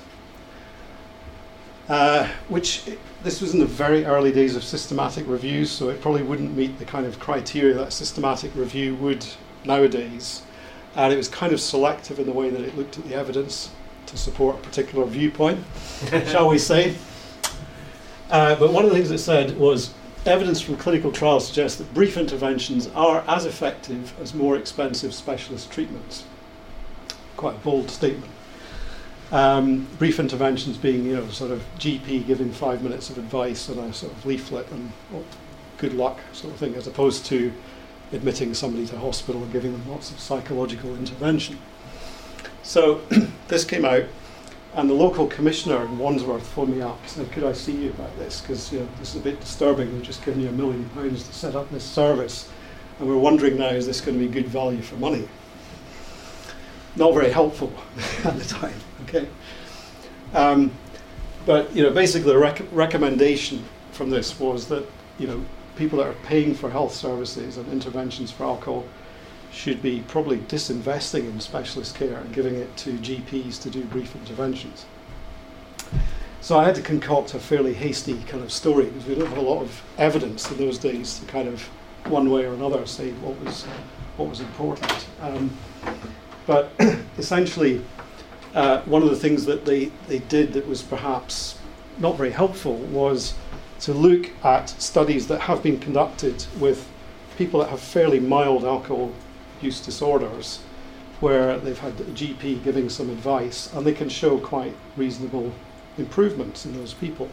Uh, 1.88 2.28
which 2.48 2.82
this 3.22 3.40
was 3.40 3.54
in 3.54 3.60
the 3.60 3.66
very 3.66 4.04
early 4.04 4.30
days 4.30 4.54
of 4.56 4.62
systematic 4.62 5.26
reviews, 5.26 5.70
so 5.70 5.88
it 5.88 6.02
probably 6.02 6.22
wouldn't 6.22 6.54
meet 6.54 6.78
the 6.78 6.84
kind 6.84 7.06
of 7.06 7.18
criteria 7.18 7.72
that 7.72 7.92
systematic 7.92 8.54
review 8.54 8.94
would 8.96 9.24
nowadays 9.64 10.42
and 10.98 11.12
it 11.12 11.16
was 11.16 11.28
kind 11.28 11.52
of 11.52 11.60
selective 11.60 12.18
in 12.18 12.26
the 12.26 12.32
way 12.32 12.50
that 12.50 12.60
it 12.60 12.76
looked 12.76 12.98
at 12.98 13.08
the 13.08 13.14
evidence 13.14 13.70
to 14.06 14.16
support 14.16 14.56
a 14.56 14.58
particular 14.58 15.06
viewpoint, 15.06 15.64
shall 16.26 16.48
we 16.48 16.58
say. 16.58 16.96
Uh, 18.30 18.56
but 18.56 18.72
one 18.72 18.84
of 18.84 18.90
the 18.90 18.96
things 18.96 19.10
it 19.12 19.18
said 19.18 19.56
was 19.56 19.94
evidence 20.26 20.60
from 20.60 20.76
clinical 20.76 21.12
trials 21.12 21.46
suggests 21.46 21.78
that 21.78 21.94
brief 21.94 22.16
interventions 22.16 22.88
are 22.96 23.22
as 23.28 23.46
effective 23.46 24.12
as 24.20 24.34
more 24.34 24.56
expensive 24.56 25.14
specialist 25.14 25.70
treatments. 25.70 26.24
Quite 27.36 27.54
a 27.54 27.58
bold 27.58 27.90
statement. 27.90 28.32
Um, 29.30 29.86
brief 29.98 30.18
interventions 30.18 30.78
being, 30.78 31.04
you 31.04 31.14
know, 31.14 31.28
sort 31.28 31.52
of 31.52 31.62
GP 31.78 32.26
giving 32.26 32.50
five 32.50 32.82
minutes 32.82 33.08
of 33.08 33.18
advice 33.18 33.68
and 33.68 33.78
a 33.78 33.92
sort 33.92 34.10
of 34.12 34.26
leaflet 34.26 34.68
and 34.72 34.90
good 35.76 35.92
luck 35.92 36.18
sort 36.32 36.52
of 36.52 36.58
thing, 36.58 36.74
as 36.74 36.88
opposed 36.88 37.24
to 37.26 37.52
admitting 38.12 38.54
somebody 38.54 38.86
to 38.86 38.98
hospital 38.98 39.42
and 39.42 39.52
giving 39.52 39.72
them 39.72 39.88
lots 39.88 40.10
of 40.10 40.18
psychological 40.18 40.94
intervention. 40.96 41.58
So 42.62 43.00
this 43.48 43.64
came 43.64 43.84
out, 43.84 44.04
and 44.74 44.88
the 44.88 44.94
local 44.94 45.26
commissioner 45.26 45.84
in 45.84 45.98
Wandsworth 45.98 46.46
phoned 46.46 46.76
me 46.76 46.82
up 46.82 47.00
and 47.00 47.10
said, 47.10 47.32
Could 47.32 47.44
I 47.44 47.52
see 47.52 47.72
you 47.72 47.90
about 47.90 48.16
this? 48.18 48.40
Because 48.40 48.72
you 48.72 48.80
know, 48.80 48.88
this 48.98 49.14
is 49.14 49.20
a 49.20 49.24
bit 49.24 49.40
disturbing. 49.40 49.92
We've 49.92 50.02
just 50.02 50.24
given 50.24 50.40
you 50.40 50.48
a 50.48 50.52
million 50.52 50.88
pounds 50.90 51.26
to 51.26 51.32
set 51.32 51.56
up 51.56 51.70
this 51.70 51.84
service, 51.84 52.48
and 52.98 53.08
we're 53.08 53.16
wondering 53.16 53.58
now 53.58 53.68
is 53.68 53.86
this 53.86 54.00
going 54.00 54.18
to 54.18 54.24
be 54.24 54.30
good 54.30 54.48
value 54.48 54.82
for 54.82 54.96
money? 54.96 55.28
Not 56.96 57.14
very 57.14 57.30
helpful 57.30 57.72
at 58.24 58.36
the 58.38 58.44
time, 58.44 58.74
okay? 59.04 59.28
Um, 60.34 60.70
but 61.46 61.74
you 61.74 61.82
know, 61.82 61.90
basically, 61.90 62.32
the 62.32 62.38
rec- 62.38 62.66
recommendation 62.72 63.64
from 63.92 64.10
this 64.10 64.38
was 64.38 64.68
that 64.68 64.86
you 65.18 65.26
know 65.26 65.44
people 65.78 65.98
that 65.98 66.08
are 66.08 66.24
paying 66.24 66.54
for 66.54 66.68
health 66.68 66.92
services 66.92 67.56
and 67.56 67.72
interventions 67.72 68.32
for 68.32 68.44
alcohol 68.44 68.84
should 69.52 69.80
be 69.80 70.02
probably 70.08 70.38
disinvesting 70.38 71.20
in 71.20 71.40
specialist 71.40 71.94
care 71.94 72.18
and 72.18 72.34
giving 72.34 72.56
it 72.56 72.76
to 72.76 72.92
GPs 72.98 73.62
to 73.62 73.70
do 73.70 73.84
brief 73.84 74.14
interventions. 74.16 74.84
So 76.40 76.58
I 76.58 76.64
had 76.64 76.74
to 76.74 76.82
concoct 76.82 77.34
a 77.34 77.38
fairly 77.38 77.74
hasty 77.74 78.22
kind 78.24 78.42
of 78.42 78.52
story 78.52 78.86
because 78.86 79.06
we 79.06 79.14
didn't 79.14 79.30
have 79.30 79.38
a 79.38 79.48
lot 79.48 79.62
of 79.62 79.82
evidence 79.96 80.50
in 80.50 80.58
those 80.58 80.78
days 80.78 81.18
to 81.20 81.26
kind 81.26 81.48
of 81.48 81.62
one 82.06 82.30
way 82.30 82.44
or 82.44 82.52
another 82.52 82.84
say 82.86 83.12
what 83.12 83.40
was 83.42 83.64
what 84.16 84.28
was 84.28 84.40
important. 84.40 85.06
Um, 85.20 85.56
but 86.46 86.72
essentially, 87.18 87.84
uh, 88.54 88.82
one 88.82 89.02
of 89.02 89.10
the 89.10 89.16
things 89.16 89.44
that 89.46 89.64
they, 89.64 89.86
they 90.08 90.18
did 90.18 90.52
that 90.54 90.66
was 90.66 90.82
perhaps 90.82 91.58
not 91.98 92.16
very 92.16 92.30
helpful 92.30 92.76
was 92.76 93.34
to 93.80 93.92
look 93.92 94.30
at 94.44 94.68
studies 94.68 95.26
that 95.28 95.40
have 95.42 95.62
been 95.62 95.78
conducted 95.78 96.44
with 96.58 96.88
people 97.36 97.60
that 97.60 97.70
have 97.70 97.80
fairly 97.80 98.18
mild 98.18 98.64
alcohol 98.64 99.12
use 99.60 99.80
disorders, 99.80 100.60
where 101.20 101.58
they've 101.58 101.78
had 101.78 101.92
a 102.00 102.04
GP 102.04 102.62
giving 102.64 102.88
some 102.88 103.10
advice, 103.10 103.72
and 103.72 103.86
they 103.86 103.92
can 103.92 104.08
show 104.08 104.38
quite 104.38 104.74
reasonable 104.96 105.52
improvements 105.96 106.64
in 106.64 106.76
those 106.76 106.94
people. 106.94 107.28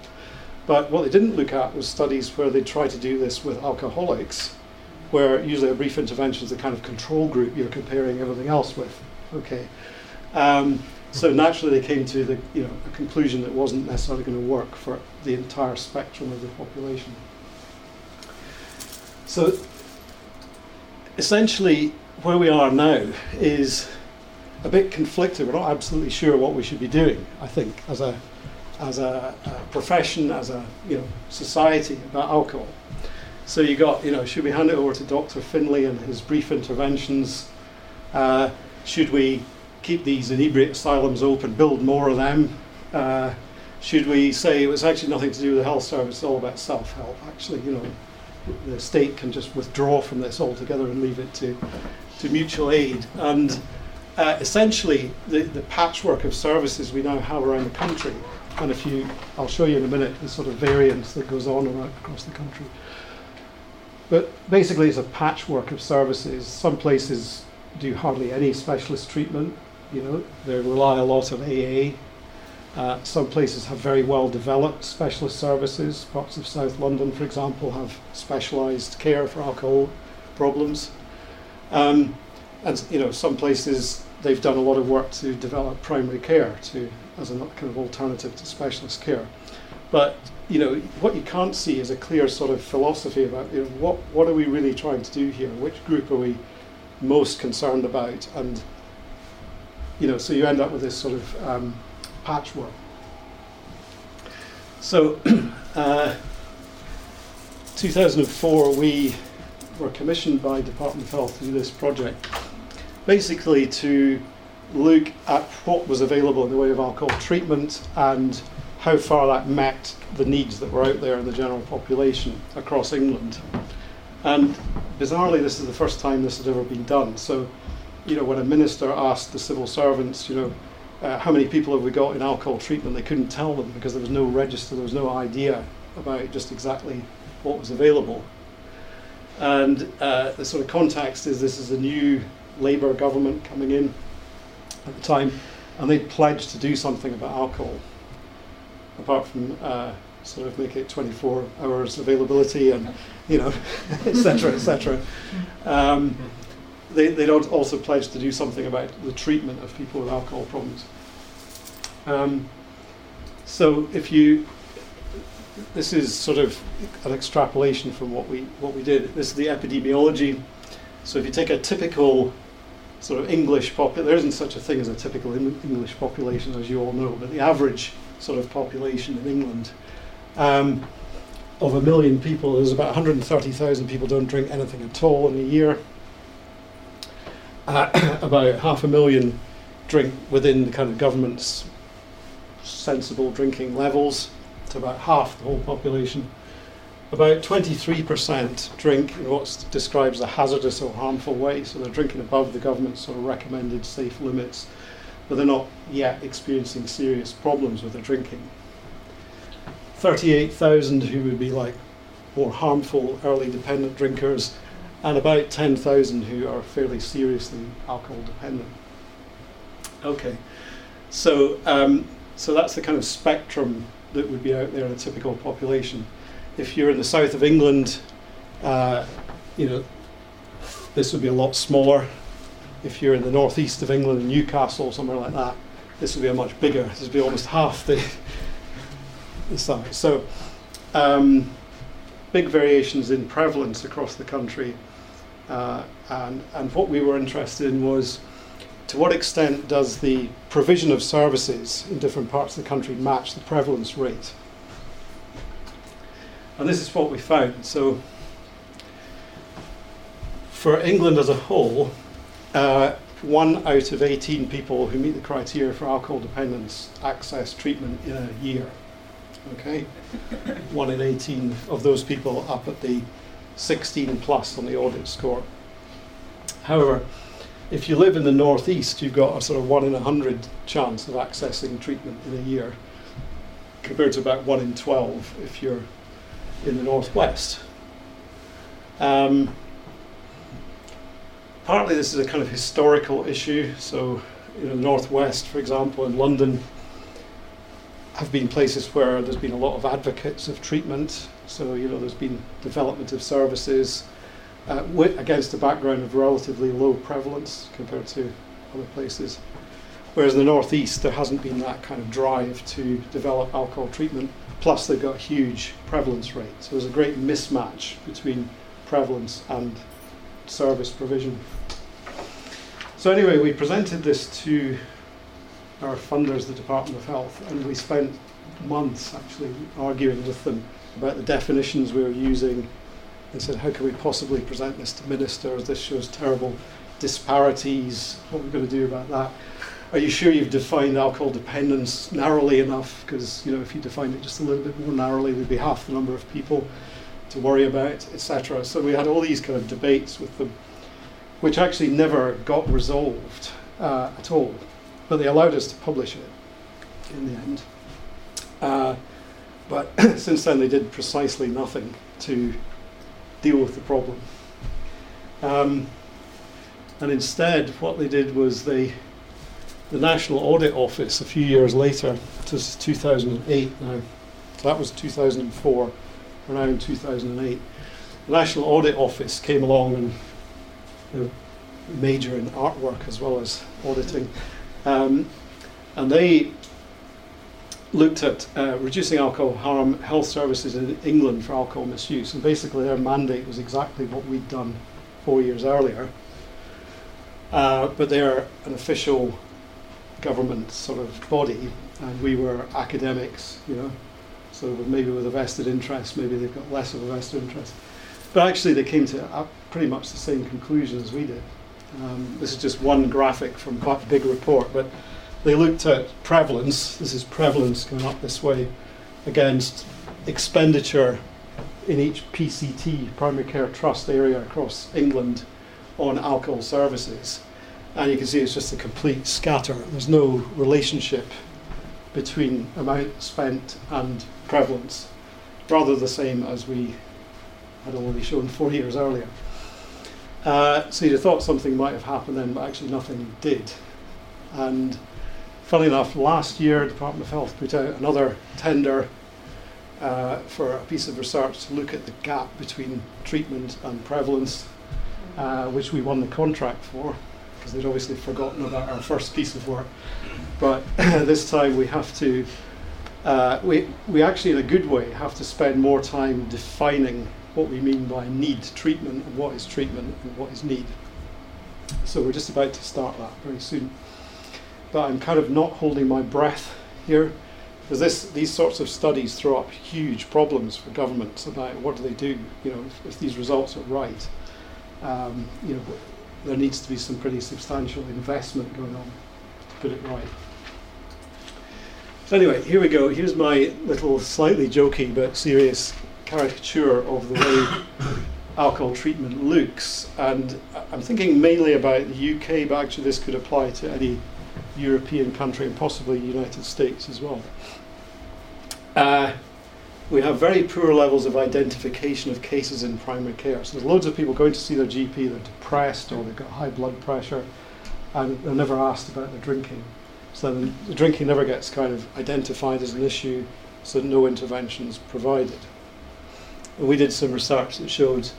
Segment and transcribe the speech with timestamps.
[0.67, 3.63] But what they didn't look at was studies where they try to do this with
[3.63, 4.55] alcoholics,
[5.11, 8.75] where usually a brief intervention is a kind of control group you're comparing everything else
[8.75, 8.99] with.
[9.33, 9.67] Okay.
[10.33, 14.39] Um, so naturally, they came to the you know a conclusion that wasn't necessarily going
[14.39, 17.13] to work for the entire spectrum of the population.
[19.25, 19.57] So
[21.17, 21.91] essentially,
[22.21, 23.89] where we are now is
[24.63, 25.47] a bit conflicted.
[25.47, 27.25] We're not absolutely sure what we should be doing.
[27.41, 28.17] I think as a
[28.79, 32.67] as a, a profession, as a you know society about alcohol.
[33.45, 35.41] So you got you know should we hand it over to Dr.
[35.41, 37.49] Finlay and his brief interventions?
[38.13, 38.49] Uh,
[38.85, 39.43] should we
[39.81, 42.53] keep these inebriate asylums open, build more of them?
[42.93, 43.33] Uh,
[43.85, 46.39] should we say it was actually nothing to do with the health service, it's all
[46.39, 47.15] about self-help?
[47.27, 47.85] Actually, you know,
[48.65, 51.55] the state can just withdraw from this altogether and leave it to,
[52.17, 53.05] to mutual aid.
[53.19, 53.59] And
[54.17, 58.15] uh, essentially, the, the patchwork of services we now have around the country,
[58.57, 61.45] and if you, I'll show you in a minute the sort of variance that goes
[61.45, 62.65] on around, across the country.
[64.09, 66.47] But basically, it's a patchwork of services.
[66.47, 67.45] Some places
[67.77, 69.55] do hardly any specialist treatment.
[69.93, 71.93] You know, they rely a lot on AA.
[72.75, 76.05] Uh, some places have very well developed specialist services.
[76.11, 79.89] Parts of South London, for example, have specialised care for alcohol
[80.35, 80.91] problems.
[81.71, 82.15] Um,
[82.65, 86.57] and you know, some places they've done a lot of work to develop primary care
[86.63, 89.25] to as a kind of alternative to specialist care.
[89.91, 90.17] But
[90.49, 93.69] you know, what you can't see is a clear sort of philosophy about you know,
[93.79, 95.49] what what are we really trying to do here?
[95.49, 96.37] Which group are we
[96.99, 98.27] most concerned about?
[98.35, 98.61] And
[99.99, 101.73] you know, so you end up with this sort of um,
[102.25, 102.71] patchwork.
[104.81, 105.19] So,
[105.75, 106.15] uh,
[107.77, 109.15] 2004, we
[109.79, 112.27] were commissioned by Department of Health to do this project,
[113.05, 114.21] basically to
[114.73, 118.41] look at what was available in the way of alcohol treatment and
[118.79, 122.93] how far that met the needs that were out there in the general population across
[122.93, 123.39] England.
[124.23, 124.55] And
[124.99, 127.17] bizarrely, this is the first time this had ever been done.
[127.17, 127.47] So,
[128.05, 130.53] you know, when a minister asked the civil servants, you know,
[131.01, 133.93] uh, how many people have we got in alcohol treatment, they couldn't tell them because
[133.93, 135.63] there was no register, there was no idea
[135.97, 137.01] about just exactly
[137.43, 138.23] what was available.
[139.39, 142.21] And uh, the sort of context is this is a new
[142.59, 143.93] Labour government coming in
[144.87, 145.31] at the time,
[145.79, 147.77] and they pledged to do something about alcohol,
[148.99, 149.91] apart from uh,
[150.23, 152.93] sort of make it 24 hours availability and,
[153.27, 153.53] you know,
[154.05, 155.01] etc., etc.
[155.65, 156.15] Um,
[156.95, 160.85] they, they'd also pledge to do something about the treatment of people with alcohol problems.
[162.05, 162.49] Um,
[163.45, 164.47] so if you,
[165.73, 166.59] this is sort of
[167.05, 169.13] an extrapolation from what we what we did.
[169.15, 170.41] This is the epidemiology.
[171.03, 172.33] So if you take a typical
[172.99, 176.69] sort of English population, there isn't such a thing as a typical English population, as
[176.69, 179.69] you all know, but the average sort of population in England
[180.37, 180.87] um,
[181.61, 185.43] of a million people, there's about 130,000 people don't drink anything at all in a
[185.43, 185.77] year.
[187.67, 189.39] Uh, about half a million
[189.87, 191.65] drink within the kind of government's
[192.63, 194.29] sensible drinking levels
[194.69, 196.27] to about half the whole population.
[197.11, 202.21] About 23% drink in what's described as a hazardous or harmful way, so they're drinking
[202.21, 204.67] above the government's sort of recommended safe limits,
[205.29, 208.41] but they're not yet experiencing serious problems with their drinking.
[209.97, 211.75] 38,000 who would be like
[212.35, 214.55] more harmful early dependent drinkers,
[215.05, 218.67] and about 10,000 who are fairly seriously alcohol dependent.
[220.03, 220.35] Okay,
[221.11, 224.95] so um, so that's the kind of spectrum that would be out there in a
[224.95, 226.05] typical population.
[226.57, 227.99] If you're in the south of England,
[228.63, 229.05] uh,
[229.57, 229.83] you know,
[230.95, 232.07] this would be a lot smaller.
[232.83, 235.55] If you're in the northeast of England, Newcastle, somewhere like that,
[235.99, 236.83] this would be a much bigger.
[236.83, 238.03] This would be almost half the,
[239.51, 239.95] the size.
[239.95, 240.25] So,
[240.95, 241.51] um,
[242.31, 244.75] big variations in prevalence across the country.
[245.49, 248.19] Uh, and, and what we were interested in was
[248.87, 253.33] to what extent does the provision of services in different parts of the country match
[253.33, 254.33] the prevalence rate?
[256.57, 257.65] And this is what we found.
[257.65, 257.99] So,
[260.51, 261.91] for England as a whole,
[262.53, 267.99] uh, one out of 18 people who meet the criteria for alcohol dependence access treatment
[268.05, 268.69] in a year.
[269.53, 269.85] Okay?
[270.71, 273.01] one in 18 of those people up at the
[273.55, 275.43] 16 plus on the audit score.
[276.63, 277.05] However,
[277.71, 280.47] if you live in the northeast, you've got a sort of one in a hundred
[280.65, 282.73] chance of accessing treatment in a year,
[283.81, 285.81] compared to about one in 12 if you're
[286.65, 287.59] in the northwest.
[288.99, 289.53] Um,
[291.65, 293.73] partly this is a kind of historical issue.
[293.77, 294.21] So,
[294.61, 296.63] in the northwest, for example, in London,
[298.13, 301.27] have been places where there's been a lot of advocates of treatment.
[301.47, 304.03] So, you know, there's been development of services
[304.67, 304.83] uh,
[305.17, 308.31] against a background of relatively low prevalence compared to
[308.73, 309.39] other places.
[310.15, 314.31] Whereas in the northeast, there hasn't been that kind of drive to develop alcohol treatment.
[314.61, 316.47] Plus, they've got huge prevalence rate.
[316.61, 318.49] So there's a great mismatch between
[318.85, 319.75] prevalence and
[320.47, 321.37] service provision.
[322.97, 324.77] So anyway, we presented this to
[325.81, 328.17] our funders, the Department of Health, and we spent
[328.65, 330.63] months actually arguing with them
[330.97, 332.67] about the definitions we were using
[333.33, 335.65] and said, how can we possibly present this to ministers?
[335.65, 336.53] This shows terrible
[336.99, 338.17] disparities.
[338.29, 339.31] What are we going to do about that?
[339.91, 343.03] Are you sure you've defined alcohol dependence narrowly enough?
[343.05, 345.57] Because you know, if you defined it just a little bit more narrowly, there'd be
[345.57, 346.67] half the number of people
[347.29, 348.63] to worry about, etc.
[348.65, 350.51] So we had all these kind of debates with them,
[351.41, 354.55] which actually never got resolved uh, at all.
[355.07, 357.61] But they allowed us to publish it in the end.
[358.61, 358.95] Uh,
[359.69, 362.53] but since then, they did precisely nothing to
[363.41, 364.19] deal with the problem.
[365.41, 365.87] Um,
[367.01, 368.93] and instead, what they did was they,
[369.91, 374.01] the National Audit Office, a few years later, this is 2008 now,
[374.63, 375.91] that was 2004,
[376.47, 377.59] we're now in 2008.
[378.27, 380.13] The National Audit Office came along and
[381.13, 381.31] you
[381.99, 384.27] major in artwork as well as auditing.
[384.85, 385.29] Um,
[385.95, 386.51] and they
[387.95, 392.33] looked at uh, reducing alcohol harm health services in England for alcohol misuse.
[392.33, 394.75] And basically, their mandate was exactly what we'd done
[395.23, 396.09] four years earlier.
[397.51, 399.37] Uh, but they're an official
[400.21, 403.91] government sort of body, and we were academics, you know,
[404.51, 407.73] so maybe with a vested interest, maybe they've got less of a vested interest.
[408.33, 411.41] But actually, they came to pretty much the same conclusion as we did.
[412.01, 414.85] Um, this is just one graphic from quite a big report, but
[415.45, 416.97] they looked at prevalence.
[416.97, 418.67] This is prevalence going up this way
[419.27, 419.85] against
[420.25, 421.19] expenditure
[421.87, 425.43] in each PCT, primary care trust area across England,
[425.99, 427.41] on alcohol services.
[427.95, 429.73] And you can see it's just a complete scatter.
[429.73, 431.27] There's no relationship
[432.13, 435.09] between amount spent and prevalence,
[435.69, 436.95] rather the same as we
[437.85, 439.27] had already shown four years earlier.
[440.43, 443.71] Uh, so you'd have thought something might have happened then, but actually nothing did.
[444.53, 444.97] And
[445.65, 449.09] funnily enough, last year, the Department of Health put out another tender
[449.99, 454.67] uh, for a piece of research to look at the gap between treatment and prevalence,
[455.37, 457.15] uh, which we won the contract for,
[457.57, 459.87] because they'd obviously forgotten about our first piece of work.
[460.59, 462.45] But this time we have to,
[463.23, 467.69] uh, we, we actually, in a good way, have to spend more time defining what
[467.69, 470.85] we mean by need treatment and what is treatment and what is need.
[472.03, 473.89] So we're just about to start that very soon.
[474.91, 476.73] But I'm kind of not holding my breath
[477.05, 477.31] here
[477.81, 482.01] because this, these sorts of studies throw up huge problems for governments about what do
[482.01, 484.27] they do, you know, if, if these results are right.
[485.03, 485.81] Um, you know,
[486.45, 490.27] there needs to be some pretty substantial investment going on to put it right.
[492.25, 493.09] So anyway, here we go.
[493.09, 495.93] Here's my little slightly jokey but serious
[496.25, 498.15] caricature of the way
[498.57, 500.09] alcohol treatment looks.
[500.17, 500.59] And
[500.91, 504.19] I'm thinking mainly about the UK, but actually this could apply to any
[504.77, 507.41] European country and possibly United States as well.
[508.95, 509.33] Uh,
[510.09, 513.63] we have very poor levels of identification of cases in primary care.
[513.63, 516.49] So there's loads of people going to see their GP, they're depressed or they've got
[516.49, 517.43] high blood pressure,
[518.13, 519.83] and they're never asked about their drinking.
[520.33, 523.45] So the, the drinking never gets kind of identified as an issue,
[523.83, 525.59] so no interventions provided.
[526.77, 528.29] And we did some research that showed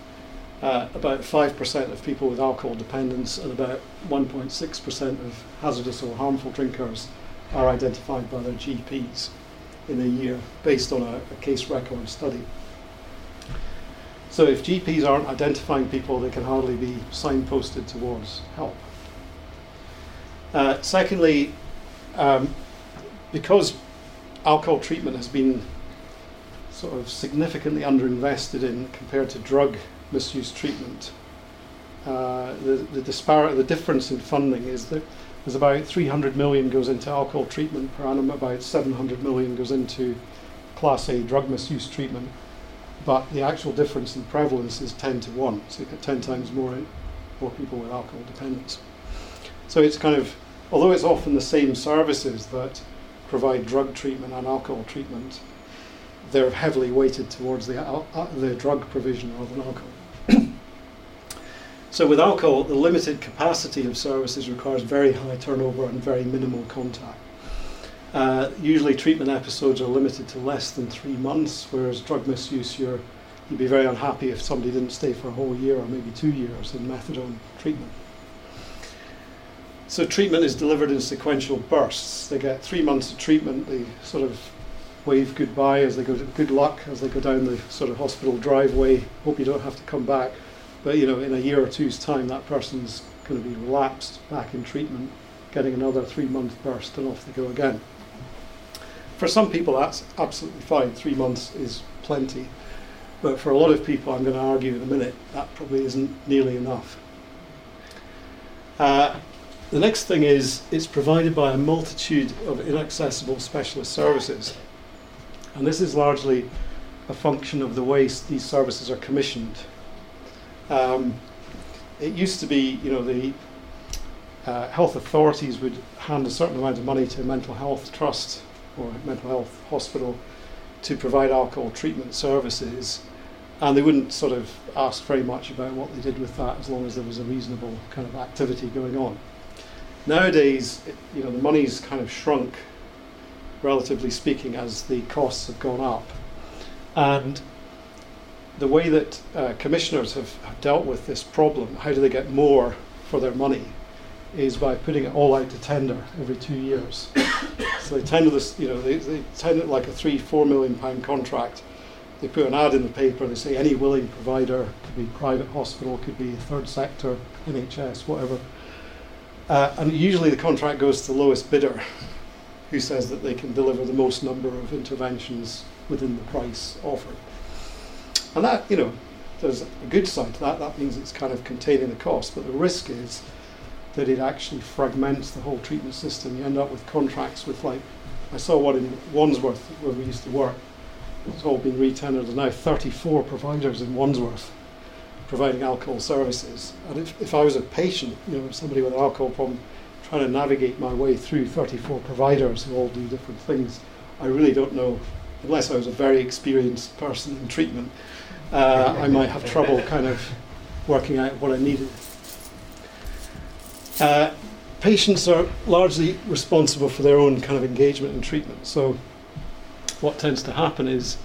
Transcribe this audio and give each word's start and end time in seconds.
uh, 0.63 0.89
about 0.95 1.21
5% 1.21 1.93
of 1.93 2.03
people 2.03 2.29
with 2.29 2.41
alcohol 2.41 2.75
dependence 2.75 3.39
and 3.39 3.53
about 3.53 3.81
1.6% 4.09 5.09
of 5.09 5.45
hazardous 5.61 6.03
or 6.03 6.17
harmful 6.17 6.51
drinkers 6.51 7.09
are 7.53 7.69
identified 7.69 8.31
by 8.31 8.41
their 8.41 8.55
GPs 8.55 9.31
in 9.89 10.01
a 10.01 10.05
year 10.05 10.41
based 10.63 10.93
on 10.93 11.03
a, 11.03 11.17
a 11.17 11.35
case 11.41 11.69
record 11.69 12.09
study. 12.09 12.41
So 14.31 14.45
if 14.45 14.65
GPs 14.65 15.09
aren't 15.09 15.29
identifying 15.29 15.89
people, 15.89 16.21
they 16.21 16.31
can 16.31 16.45
hardly 16.45 16.77
be 16.77 16.99
signposted 17.11 17.87
towards 17.87 18.41
help. 18.57 18.75
Uh, 20.53 20.81
secondly, 20.83 21.53
um, 22.17 22.55
because 23.33 23.75
alcohol 24.45 24.81
treatment 24.81 25.17
has 25.17 25.29
been 25.29 25.63
sort 26.71 26.95
of 26.95 27.09
significantly 27.09 27.83
underinvested 27.83 28.63
in 28.63 28.89
compared 28.89 29.31
to 29.31 29.39
drug 29.39 29.77
misuse 30.13 30.53
treatment, 30.53 31.13
uh, 32.07 32.55
the, 32.65 32.87
the 32.93 33.03
disparity, 33.03 33.57
the 33.57 33.65
difference 33.65 34.11
in 34.11 34.19
funding 34.19 34.65
is 34.65 34.87
that 34.87 35.03
there's 35.45 35.57
about 35.57 35.85
300 35.85 36.37
million 36.37 36.71
goes 36.71 36.89
into 36.89 37.11
alcohol 37.11 37.47
treatment 37.47 37.95
per 37.97 38.05
annum, 38.05 38.31
about 38.31 38.63
700 38.63 39.23
million 39.23 39.57
goes 39.57 39.71
into 39.71 40.17
class 40.77 41.09
A 41.09 41.23
drug 41.23 41.49
misuse 41.49 41.89
treatment, 41.89 42.29
but 43.05 43.33
the 43.33 43.43
actual 43.43 43.73
difference 43.73 44.17
in 44.17 44.25
prevalence 44.25 44.81
is 44.81 44.93
10 44.95 45.21
to 45.21 45.31
1, 45.33 45.63
so 45.69 45.81
you 45.81 45.87
get 45.87 46.03
10 46.03 46.21
times 46.21 46.53
more, 46.53 46.77
more 47.41 47.51
people 47.53 47.79
with 47.79 47.91
alcohol 47.91 48.21
dependence. 48.27 48.79
So 49.69 49.81
it's 49.81 49.99
kind 49.99 50.17
of, 50.17 50.35
although 50.71 50.93
it's 50.93 51.05
often 51.05 51.35
the 51.35 51.41
same 51.41 51.75
services 51.75 52.47
that 52.47 52.81
provide 53.29 53.67
drug 53.67 53.95
treatment 53.95 54.33
and 54.33 54.47
alcohol 54.47 54.85
treatment, 54.85 55.41
they're 56.31 56.51
heavily 56.51 56.91
weighted 56.91 57.31
towards 57.31 57.67
the, 57.67 57.81
uh, 57.81 58.27
the 58.37 58.55
drug 58.55 58.89
provision 58.91 59.37
rather 59.39 59.55
than 59.55 59.63
alcohol. 59.63 59.89
So 61.97 62.07
with 62.07 62.21
alcohol, 62.21 62.65
the 62.65 62.75
limited 62.75 63.23
capacity 63.23 63.87
of 63.87 63.97
services 63.97 64.51
requires 64.51 64.83
very 64.83 65.13
high 65.13 65.37
turnover 65.37 65.87
and 65.87 65.99
very 65.99 66.25
minimal 66.25 66.63
contact. 66.69 67.19
Uh, 68.13 68.51
usually 68.61 68.95
treatment 68.95 69.31
episodes 69.31 69.81
are 69.81 69.87
limited 69.87 70.29
to 70.29 70.39
less 70.39 70.73
than 70.73 70.89
three 70.89 71.17
months, 71.17 71.67
whereas 71.71 72.03
drug 72.03 72.27
misuse, 72.27 72.79
you're, 72.79 73.01
you'd 73.49 73.59
be 73.59 73.67
very 73.67 73.87
unhappy 73.87 74.29
if 74.29 74.43
somebody 74.43 74.71
didn't 74.71 74.91
stay 74.91 75.15
for 75.15 75.29
a 75.29 75.31
whole 75.31 75.57
year 75.57 75.79
or 75.79 75.87
maybe 75.87 76.11
two 76.11 76.31
years 76.31 76.75
in 76.75 76.87
methadone 76.87 77.37
treatment. 77.59 77.91
So 79.89 80.05
treatment 80.05 80.45
is 80.45 80.55
delivered 80.55 80.91
in 80.91 81.01
sequential 81.01 81.57
bursts. 81.57 82.29
They 82.29 82.39
get 82.39 82.61
three 82.61 82.83
months 82.83 83.11
of 83.11 83.17
treatment, 83.17 83.69
they 83.69 83.87
sort 84.03 84.23
of 84.23 84.39
wave 85.07 85.35
goodbye 85.35 85.81
as 85.81 85.97
they 85.97 86.05
go 86.05 86.15
to 86.15 86.25
good 86.25 86.51
luck 86.51 86.79
as 86.89 87.01
they 87.01 87.09
go 87.09 87.21
down 87.21 87.47
the 87.47 87.57
sort 87.71 87.89
of 87.89 87.97
hospital 87.97 88.37
driveway, 88.37 89.03
hope 89.25 89.39
you 89.39 89.47
don't 89.47 89.63
have 89.63 89.77
to 89.77 89.83
come 89.85 90.05
back. 90.05 90.33
But 90.87 90.99
you 90.99 91.07
know, 91.09 91.19
in 91.19 91.35
a 91.35 91.39
year 91.39 91.61
or 91.61 91.69
two's 91.69 91.99
time, 91.99 92.29
that 92.29 92.47
person's 92.47 93.03
going 93.25 93.43
to 93.43 93.49
be 93.49 93.57
relapsed 93.57 94.21
back 94.31 94.55
in 94.55 94.63
treatment, 94.63 95.11
getting 95.51 95.75
another 95.75 96.05
three-month 96.05 96.63
burst, 96.63 96.97
and 96.97 97.09
off 97.09 97.27
they 97.27 97.33
go 97.33 97.49
again. 97.49 97.81
For 99.19 99.27
some 99.27 99.51
people, 99.51 99.75
that's 99.75 100.05
absolutely 100.17 100.61
fine. 100.61 100.93
Three 100.93 101.17
months 101.17 101.53
is 101.57 101.83
plenty. 102.05 102.47
But 103.21 103.41
for 103.41 103.51
a 103.51 103.59
lot 103.59 103.73
of 103.73 103.85
people, 103.85 104.15
I'm 104.15 104.23
going 104.23 104.37
to 104.37 104.41
argue 104.41 104.77
in 104.77 104.83
a 104.83 104.87
minute, 104.87 105.17
that 105.33 105.53
probably 105.57 105.85
isn't 105.85 106.29
nearly 106.29 106.57
enough. 106.57 106.97
Uh, 108.79 109.19
the 109.73 109.81
next 109.81 110.05
thing 110.05 110.23
is 110.23 110.63
it's 110.71 110.87
provided 110.87 111.35
by 111.35 111.51
a 111.51 111.59
multitude 111.59 112.31
of 112.47 112.61
inaccessible 112.61 113.41
specialist 113.41 113.93
services. 113.93 114.57
And 115.57 115.67
this 115.67 115.81
is 115.81 115.97
largely 115.97 116.49
a 117.09 117.13
function 117.13 117.61
of 117.61 117.75
the 117.75 117.83
way 117.83 118.03
these 118.03 118.45
services 118.45 118.89
are 118.89 118.99
commissioned. 118.99 119.57
Um, 120.69 121.15
it 122.01 122.13
used 122.13 122.41
to 122.41 122.47
be, 122.47 122.81
you 122.83 122.91
know, 122.91 123.03
the 123.03 123.33
uh, 124.47 124.69
health 124.69 124.97
authorities 124.97 125.59
would 125.61 125.77
hand 125.99 126.27
a 126.27 126.31
certain 126.31 126.57
amount 126.57 126.79
of 126.79 126.85
money 126.85 127.07
to 127.07 127.21
a 127.21 127.25
mental 127.25 127.55
health 127.55 127.93
trust 127.93 128.43
or 128.77 128.89
a 128.89 129.07
mental 129.07 129.29
health 129.29 129.61
hospital 129.71 130.17
to 130.83 130.97
provide 130.97 131.31
alcohol 131.31 131.71
treatment 131.71 132.15
services, 132.15 133.03
and 133.61 133.77
they 133.77 133.83
wouldn't 133.83 134.13
sort 134.13 134.33
of 134.33 134.53
ask 134.77 135.03
very 135.05 135.23
much 135.23 135.51
about 135.51 135.73
what 135.73 135.93
they 135.95 136.03
did 136.03 136.19
with 136.19 136.37
that 136.37 136.59
as 136.61 136.69
long 136.69 136.85
as 136.87 136.95
there 136.95 137.05
was 137.05 137.19
a 137.19 137.25
reasonable 137.25 137.77
kind 137.91 138.07
of 138.07 138.15
activity 138.15 138.69
going 138.69 138.97
on. 138.97 139.19
Nowadays, 140.07 140.81
it, 140.87 140.95
you 141.15 141.25
know, 141.25 141.31
the 141.31 141.43
money's 141.43 141.81
kind 141.81 142.01
of 142.01 142.11
shrunk, 142.11 142.55
relatively 143.63 144.11
speaking, 144.11 144.55
as 144.55 144.83
the 144.83 145.01
costs 145.03 145.47
have 145.47 145.59
gone 145.59 145.81
up, 145.81 146.07
and 146.95 147.41
the 148.59 148.67
way 148.67 148.89
that 148.89 149.21
uh, 149.35 149.55
commissioners 149.59 150.15
have, 150.15 150.35
have, 150.45 150.61
dealt 150.61 150.87
with 150.87 151.07
this 151.07 151.23
problem, 151.23 151.77
how 151.77 151.93
do 151.93 152.01
they 152.01 152.09
get 152.09 152.31
more 152.31 152.75
for 153.09 153.21
their 153.21 153.35
money, 153.35 153.63
is 154.37 154.57
by 154.57 154.75
putting 154.75 155.05
it 155.05 155.15
all 155.15 155.35
out 155.35 155.51
to 155.51 155.61
tender 155.61 156.03
every 156.21 156.37
two 156.37 156.55
years. 156.55 157.11
so 157.81 157.99
they 157.99 158.05
tender 158.05 158.31
this, 158.31 158.59
you 158.59 158.69
know, 158.69 158.81
they, 158.81 158.97
they 158.97 159.23
tender 159.37 159.63
it 159.63 159.69
like 159.69 159.87
a 159.87 159.93
three, 159.93 160.19
four 160.19 160.47
million 160.47 160.75
pound 160.75 161.05
contract. 161.05 161.63
They 162.21 162.29
put 162.29 162.47
an 162.47 162.55
ad 162.55 162.73
in 162.73 162.83
the 162.83 162.89
paper, 162.89 163.27
they 163.27 163.35
say 163.35 163.57
any 163.57 163.75
willing 163.75 164.09
provider, 164.09 164.67
could 164.85 164.97
be 164.97 165.05
private 165.19 165.49
hospital, 165.49 165.99
could 165.99 166.17
be 166.17 166.33
third 166.33 166.67
sector, 166.67 167.19
NHS, 167.47 168.09
whatever. 168.09 168.39
Uh, 169.51 169.75
and 169.79 169.93
usually 169.93 170.31
the 170.31 170.37
contract 170.37 170.79
goes 170.79 171.03
to 171.03 171.13
the 171.13 171.19
lowest 171.19 171.51
bidder, 171.51 171.81
who 172.71 172.81
says 172.81 173.11
that 173.11 173.23
they 173.23 173.35
can 173.35 173.53
deliver 173.53 173.85
the 173.85 173.93
most 173.93 174.25
number 174.25 174.49
of 174.49 174.73
interventions 174.73 175.65
within 175.89 176.17
the 176.17 176.23
price 176.25 176.79
offered. 176.83 177.17
And 178.37 178.45
that, 178.45 178.71
you 178.71 178.77
know, 178.77 178.93
there's 179.41 179.63
a 179.63 179.67
good 179.89 180.07
side 180.07 180.35
to 180.35 180.41
that. 180.41 180.59
That 180.59 180.79
means 180.79 180.99
it's 180.99 181.11
kind 181.11 181.33
of 181.33 181.43
containing 181.43 181.89
the 181.89 181.97
cost, 181.97 182.35
but 182.35 182.45
the 182.45 182.53
risk 182.53 182.91
is 182.91 183.23
that 183.95 184.11
it 184.11 184.19
actually 184.19 184.61
fragments 184.61 185.31
the 185.31 185.41
whole 185.41 185.59
treatment 185.61 185.95
system. 185.95 186.37
You 186.37 186.45
end 186.45 186.59
up 186.59 186.71
with 186.71 186.87
contracts 186.87 187.47
with 187.47 187.65
like, 187.65 187.81
I 188.35 188.37
saw 188.37 188.59
one 188.59 188.77
in 188.77 188.99
Wandsworth 189.11 189.65
where 189.81 189.93
we 189.93 190.05
used 190.05 190.23
to 190.25 190.31
work. 190.31 190.55
It's 191.27 191.45
all 191.45 191.57
been 191.57 191.79
retendered. 191.79 192.25
There's 192.25 192.35
now 192.35 192.51
34 192.51 193.23
providers 193.23 193.81
in 193.81 193.95
Wandsworth 193.95 194.53
providing 195.29 195.63
alcohol 195.63 195.99
services. 195.99 196.75
And 196.91 196.99
if, 196.99 197.19
if 197.23 197.33
I 197.33 197.43
was 197.43 197.57
a 197.57 197.63
patient, 197.63 198.19
you 198.29 198.39
know, 198.39 198.51
somebody 198.51 198.83
with 198.83 198.93
an 198.93 199.01
alcohol 199.01 199.31
problem, 199.31 199.59
trying 200.05 200.27
to 200.27 200.29
navigate 200.29 200.79
my 200.79 200.93
way 200.93 201.17
through 201.17 201.47
34 201.47 202.01
providers 202.01 202.65
who 202.65 202.77
all 202.77 202.89
do 202.89 203.09
different 203.09 203.41
things, 203.41 203.81
I 204.21 204.27
really 204.27 204.53
don't 204.53 204.75
know, 204.75 205.01
unless 205.43 205.71
I 205.71 205.77
was 205.77 205.87
a 205.87 205.91
very 205.93 206.21
experienced 206.21 206.97
person 206.99 207.39
in 207.39 207.49
treatment, 207.49 207.91
uh, 208.53 208.97
I 208.99 209.09
might 209.09 209.29
have 209.29 209.45
trouble 209.45 209.81
kind 209.83 210.07
of 210.07 210.21
working 210.87 211.19
out 211.19 211.33
what 211.41 211.53
I 211.53 211.57
needed. 211.57 211.89
Uh, 214.01 214.33
patients 214.81 215.27
are 215.27 215.47
largely 215.67 216.19
responsible 216.27 216.89
for 216.89 217.03
their 217.03 217.19
own 217.19 217.41
kind 217.41 217.57
of 217.57 217.65
engagement 217.65 218.15
in 218.15 218.21
treatment. 218.21 218.67
So, 218.67 218.97
what 220.01 220.19
tends 220.19 220.43
to 220.45 220.53
happen 220.53 220.87
is, 220.87 221.17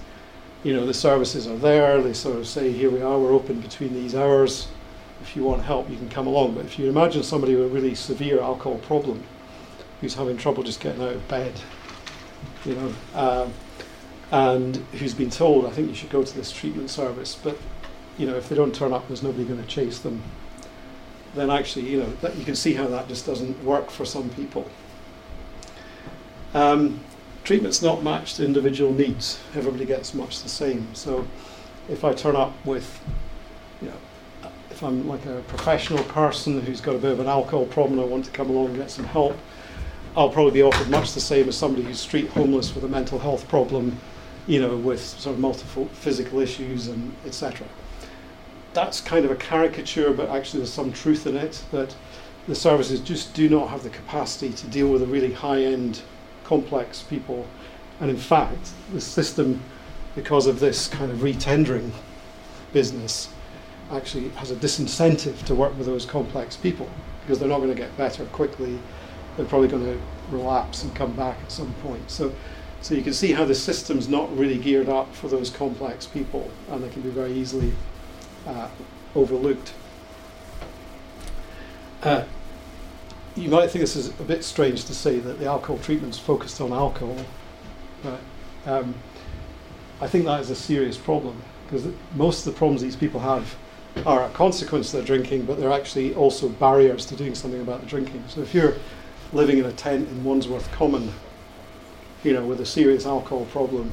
you 0.64 0.74
know, 0.74 0.86
the 0.86 0.94
services 0.94 1.48
are 1.48 1.58
there. 1.58 2.02
They 2.02 2.14
sort 2.14 2.38
of 2.38 2.48
say, 2.48 2.72
"Here 2.72 2.90
we 2.90 3.02
are. 3.02 3.20
We're 3.20 3.34
open 3.34 3.60
between 3.60 3.94
these 3.94 4.16
hours. 4.16 4.68
If 5.22 5.36
you 5.36 5.44
want 5.44 5.64
help, 5.64 5.90
you 5.90 5.98
can 5.98 6.10
come 6.10 6.28
along." 6.28 6.56
But 6.56 6.66
if 6.66 6.80
you 6.80 6.90
imagine 6.90 7.24
somebody 7.24 7.56
with 7.56 7.66
a 7.66 7.70
really 7.70 7.94
severe 7.94 8.42
alcohol 8.42 8.78
problem, 8.80 9.24
who's 10.00 10.16
having 10.16 10.38
trouble 10.38 10.64
just 10.64 10.80
getting 10.80 11.02
out 11.02 11.14
of 11.14 11.28
bed, 11.28 11.54
you 12.66 12.76
know, 12.76 12.94
um, 13.14 13.54
and 14.32 14.78
who's 14.94 15.14
been 15.14 15.30
told, 15.30 15.66
"I 15.66 15.70
think 15.70 15.90
you 15.90 15.96
should 15.96 16.10
go 16.10 16.24
to 16.24 16.36
this 16.36 16.52
treatment 16.52 16.90
service," 16.90 17.38
but 17.42 17.58
you 18.18 18.26
know, 18.26 18.36
if 18.36 18.50
they 18.50 18.56
don't 18.56 18.74
turn 18.74 18.94
up, 18.94 19.08
there's 19.08 19.24
nobody 19.24 19.46
going 19.46 19.62
to 19.62 19.68
chase 19.68 20.00
them 20.00 20.22
then 21.34 21.50
actually, 21.50 21.90
you 21.90 22.00
know, 22.00 22.12
that 22.22 22.36
you 22.36 22.44
can 22.44 22.56
see 22.56 22.74
how 22.74 22.88
that 22.88 23.08
just 23.08 23.26
doesn't 23.26 23.64
work 23.64 23.90
for 23.90 24.06
some 24.06 24.30
people. 24.32 24.70
Um, 26.54 27.00
treatment's 27.44 27.82
not 27.82 28.04
matched 28.04 28.38
to 28.38 28.46
individual 28.46 28.94
needs. 28.94 29.40
Everybody 29.56 29.86
gets 29.86 30.14
much 30.14 30.44
the 30.44 30.50
same. 30.50 30.94
So 30.94 31.26
if 31.90 32.04
I 32.04 32.14
turn 32.14 32.36
up 32.36 32.54
with, 32.66 33.00
you 33.82 33.88
know, 33.88 34.50
if 34.70 34.84
I'm 34.84 35.08
like 35.08 35.26
a 35.26 35.42
professional 35.48 36.04
person 36.06 36.62
who's 36.62 36.82
got 36.82 36.96
a 36.96 37.00
bit 37.00 37.12
of 37.12 37.20
an 37.20 37.28
alcohol 37.28 37.66
problem, 37.66 38.00
and 38.00 38.08
I 38.08 38.12
want 38.12 38.26
to 38.26 38.32
come 38.32 38.50
along 38.50 38.68
and 38.68 38.78
get 38.78 38.92
some 38.92 39.06
help, 39.06 39.38
I'll 40.18 40.30
probably 40.30 40.52
be 40.52 40.64
offered 40.64 40.90
much 40.90 41.14
the 41.14 41.22
same 41.22 41.48
as 41.48 41.56
somebody 41.56 41.84
who's 41.84 42.00
street 42.00 42.30
homeless 42.32 42.76
with 42.76 42.84
a 42.84 42.90
mental 42.90 43.20
health 43.20 43.48
problem, 43.48 43.98
you 44.48 44.60
know, 44.60 44.76
with 44.76 45.02
sort 45.02 45.36
of 45.36 45.40
multiple 45.40 45.86
physical 45.94 46.40
issues 46.40 46.88
and 46.88 47.14
etc 47.26 47.68
that's 48.74 49.02
kind 49.02 49.26
of 49.26 49.32
a 49.32 49.36
caricature, 49.36 50.14
but 50.14 50.30
actually 50.30 50.60
there's 50.60 50.74
some 50.74 50.92
truth 50.92 51.28
in 51.28 51.36
it 51.36 51.64
that 51.72 51.96
the 52.48 52.56
services 52.56 53.00
just 53.00 53.34
do 53.34 53.50
not 53.50 53.70
have 53.70 53.84
the 53.84 53.90
capacity 53.90 54.52
to 54.54 54.68
deal 54.68 54.88
with 54.88 55.02
a 55.02 55.06
really 55.06 55.34
high 55.34 55.64
end, 55.64 56.02
complex 56.44 57.02
people. 57.04 57.46
And 58.00 58.10
in 58.10 58.18
fact, 58.18 58.72
the 58.94 59.02
system, 59.02 59.62
because 60.16 60.48
of 60.48 60.60
this 60.60 60.88
kind 60.88 61.12
of 61.12 61.20
retendering 61.20 61.92
business, 62.74 63.30
actually 63.92 64.30
has 64.30 64.52
a 64.52 64.56
disincentive 64.56 65.44
to 65.46 65.54
work 65.54 65.78
with 65.78 65.86
those 65.86 66.06
complex 66.06 66.56
people 66.56 66.90
because 67.22 67.40
they're 67.40 67.50
not 67.50 67.58
going 67.58 67.70
to 67.70 67.76
get 67.76 67.96
better 67.98 68.26
quickly. 68.28 68.80
They're 69.36 69.46
probably 69.46 69.68
going 69.68 69.86
to 69.86 70.02
relapse 70.36 70.84
and 70.84 70.96
come 70.96 71.14
back 71.14 71.38
at 71.44 71.52
some 71.52 71.74
point. 71.76 72.10
So, 72.10 72.34
so 72.82 72.96
you 72.96 73.02
can 73.02 73.14
see 73.14 73.32
how 73.32 73.46
the 73.46 73.56
system's 73.56 74.08
not 74.08 74.36
really 74.36 74.58
geared 74.58 74.90
up 74.90 75.14
for 75.14 75.28
those 75.28 75.50
complex 75.50 76.08
people, 76.08 76.50
and 76.70 76.84
they 76.84 76.90
can 76.90 77.02
be 77.02 77.10
very 77.10 77.32
easily 77.32 77.72
uh, 78.48 78.68
overlooked. 79.16 79.74
Uh, 82.04 82.24
you 83.36 83.50
might 83.50 83.70
think 83.70 83.82
this 83.82 83.96
is 83.96 84.08
a 84.20 84.24
bit 84.24 84.44
strange 84.44 84.86
to 84.86 84.94
say 84.94 85.20
that 85.20 85.40
the 85.40 85.46
alcohol 85.46 85.78
treatment's 85.78 86.18
focused 86.18 86.60
on 86.60 86.74
alcohol, 86.74 87.18
but 88.04 88.20
um, 88.66 88.96
I 90.02 90.08
think 90.08 90.26
that 90.26 90.42
is 90.42 90.50
a 90.50 90.56
serious 90.56 90.98
problem 90.98 91.42
because 91.66 91.88
most 92.16 92.46
of 92.46 92.54
the 92.54 92.58
problems 92.58 92.82
these 92.82 92.96
people 92.96 93.20
have 93.20 93.56
are 94.06 94.24
a 94.24 94.30
consequence 94.30 94.88
of 94.88 94.94
their 94.94 95.06
drinking, 95.06 95.46
but 95.46 95.60
they're 95.60 95.72
actually 95.72 96.16
also 96.16 96.50
barriers 96.50 97.06
to 97.06 97.16
doing 97.16 97.36
something 97.36 97.62
about 97.62 97.82
the 97.82 97.88
drinking. 97.88 98.24
So 98.28 98.42
if 98.42 98.54
you're 98.54 98.76
living 99.32 99.58
in 99.58 99.66
a 99.66 99.72
tent 99.72 100.10
in 100.10 100.24
Wandsworth 100.24 100.70
Common, 100.72 101.14
you 102.24 102.34
know, 102.34 102.46
with 102.46 102.62
a 102.62 102.66
serious 102.66 103.06
alcohol 103.06 103.46
problem, 103.46 103.92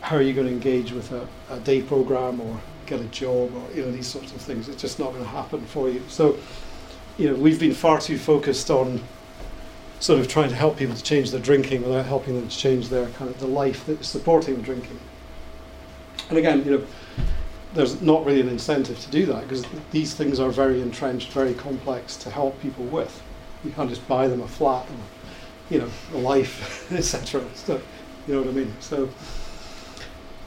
how 0.00 0.16
are 0.16 0.22
you 0.22 0.32
going 0.32 0.46
to 0.46 0.52
engage 0.52 0.92
with 0.92 1.10
a, 1.12 1.26
a 1.50 1.58
day 1.60 1.82
program 1.82 2.40
or 2.40 2.60
get 2.88 3.00
a 3.00 3.04
job 3.04 3.54
or 3.54 3.70
you 3.74 3.82
know 3.82 3.92
these 3.92 4.06
sorts 4.06 4.32
of 4.32 4.40
things. 4.40 4.68
It's 4.68 4.80
just 4.80 4.98
not 4.98 5.12
going 5.12 5.22
to 5.22 5.30
happen 5.30 5.64
for 5.66 5.88
you. 5.88 6.02
So, 6.08 6.38
you 7.18 7.28
know, 7.28 7.34
we've 7.34 7.60
been 7.60 7.74
far 7.74 8.00
too 8.00 8.18
focused 8.18 8.70
on 8.70 9.00
sort 10.00 10.20
of 10.20 10.28
trying 10.28 10.48
to 10.48 10.54
help 10.54 10.78
people 10.78 10.94
to 10.94 11.02
change 11.02 11.30
their 11.30 11.40
drinking 11.40 11.82
without 11.82 12.06
helping 12.06 12.34
them 12.34 12.48
to 12.48 12.56
change 12.56 12.88
their 12.88 13.08
kind 13.10 13.30
of 13.30 13.38
the 13.40 13.46
life 13.46 13.84
that's 13.86 14.08
supporting 14.08 14.56
the 14.56 14.62
drinking. 14.62 14.98
And 16.28 16.38
again, 16.38 16.64
you 16.64 16.70
know, 16.72 16.86
there's 17.74 18.00
not 18.00 18.24
really 18.24 18.40
an 18.40 18.48
incentive 18.48 18.98
to 19.00 19.10
do 19.10 19.26
that 19.26 19.42
because 19.42 19.62
th- 19.62 19.82
these 19.90 20.14
things 20.14 20.40
are 20.40 20.50
very 20.50 20.80
entrenched, 20.80 21.32
very 21.32 21.54
complex 21.54 22.16
to 22.18 22.30
help 22.30 22.60
people 22.60 22.84
with. 22.84 23.22
You 23.64 23.72
can't 23.72 23.90
just 23.90 24.06
buy 24.06 24.28
them 24.28 24.40
a 24.40 24.48
flat 24.48 24.88
and 24.88 24.98
you 25.70 25.78
know 25.78 25.90
life, 26.12 26.90
etc. 26.92 27.44
So, 27.54 27.80
you 28.26 28.34
know 28.34 28.42
what 28.42 28.50
I 28.50 28.52
mean? 28.52 28.74
So. 28.80 29.08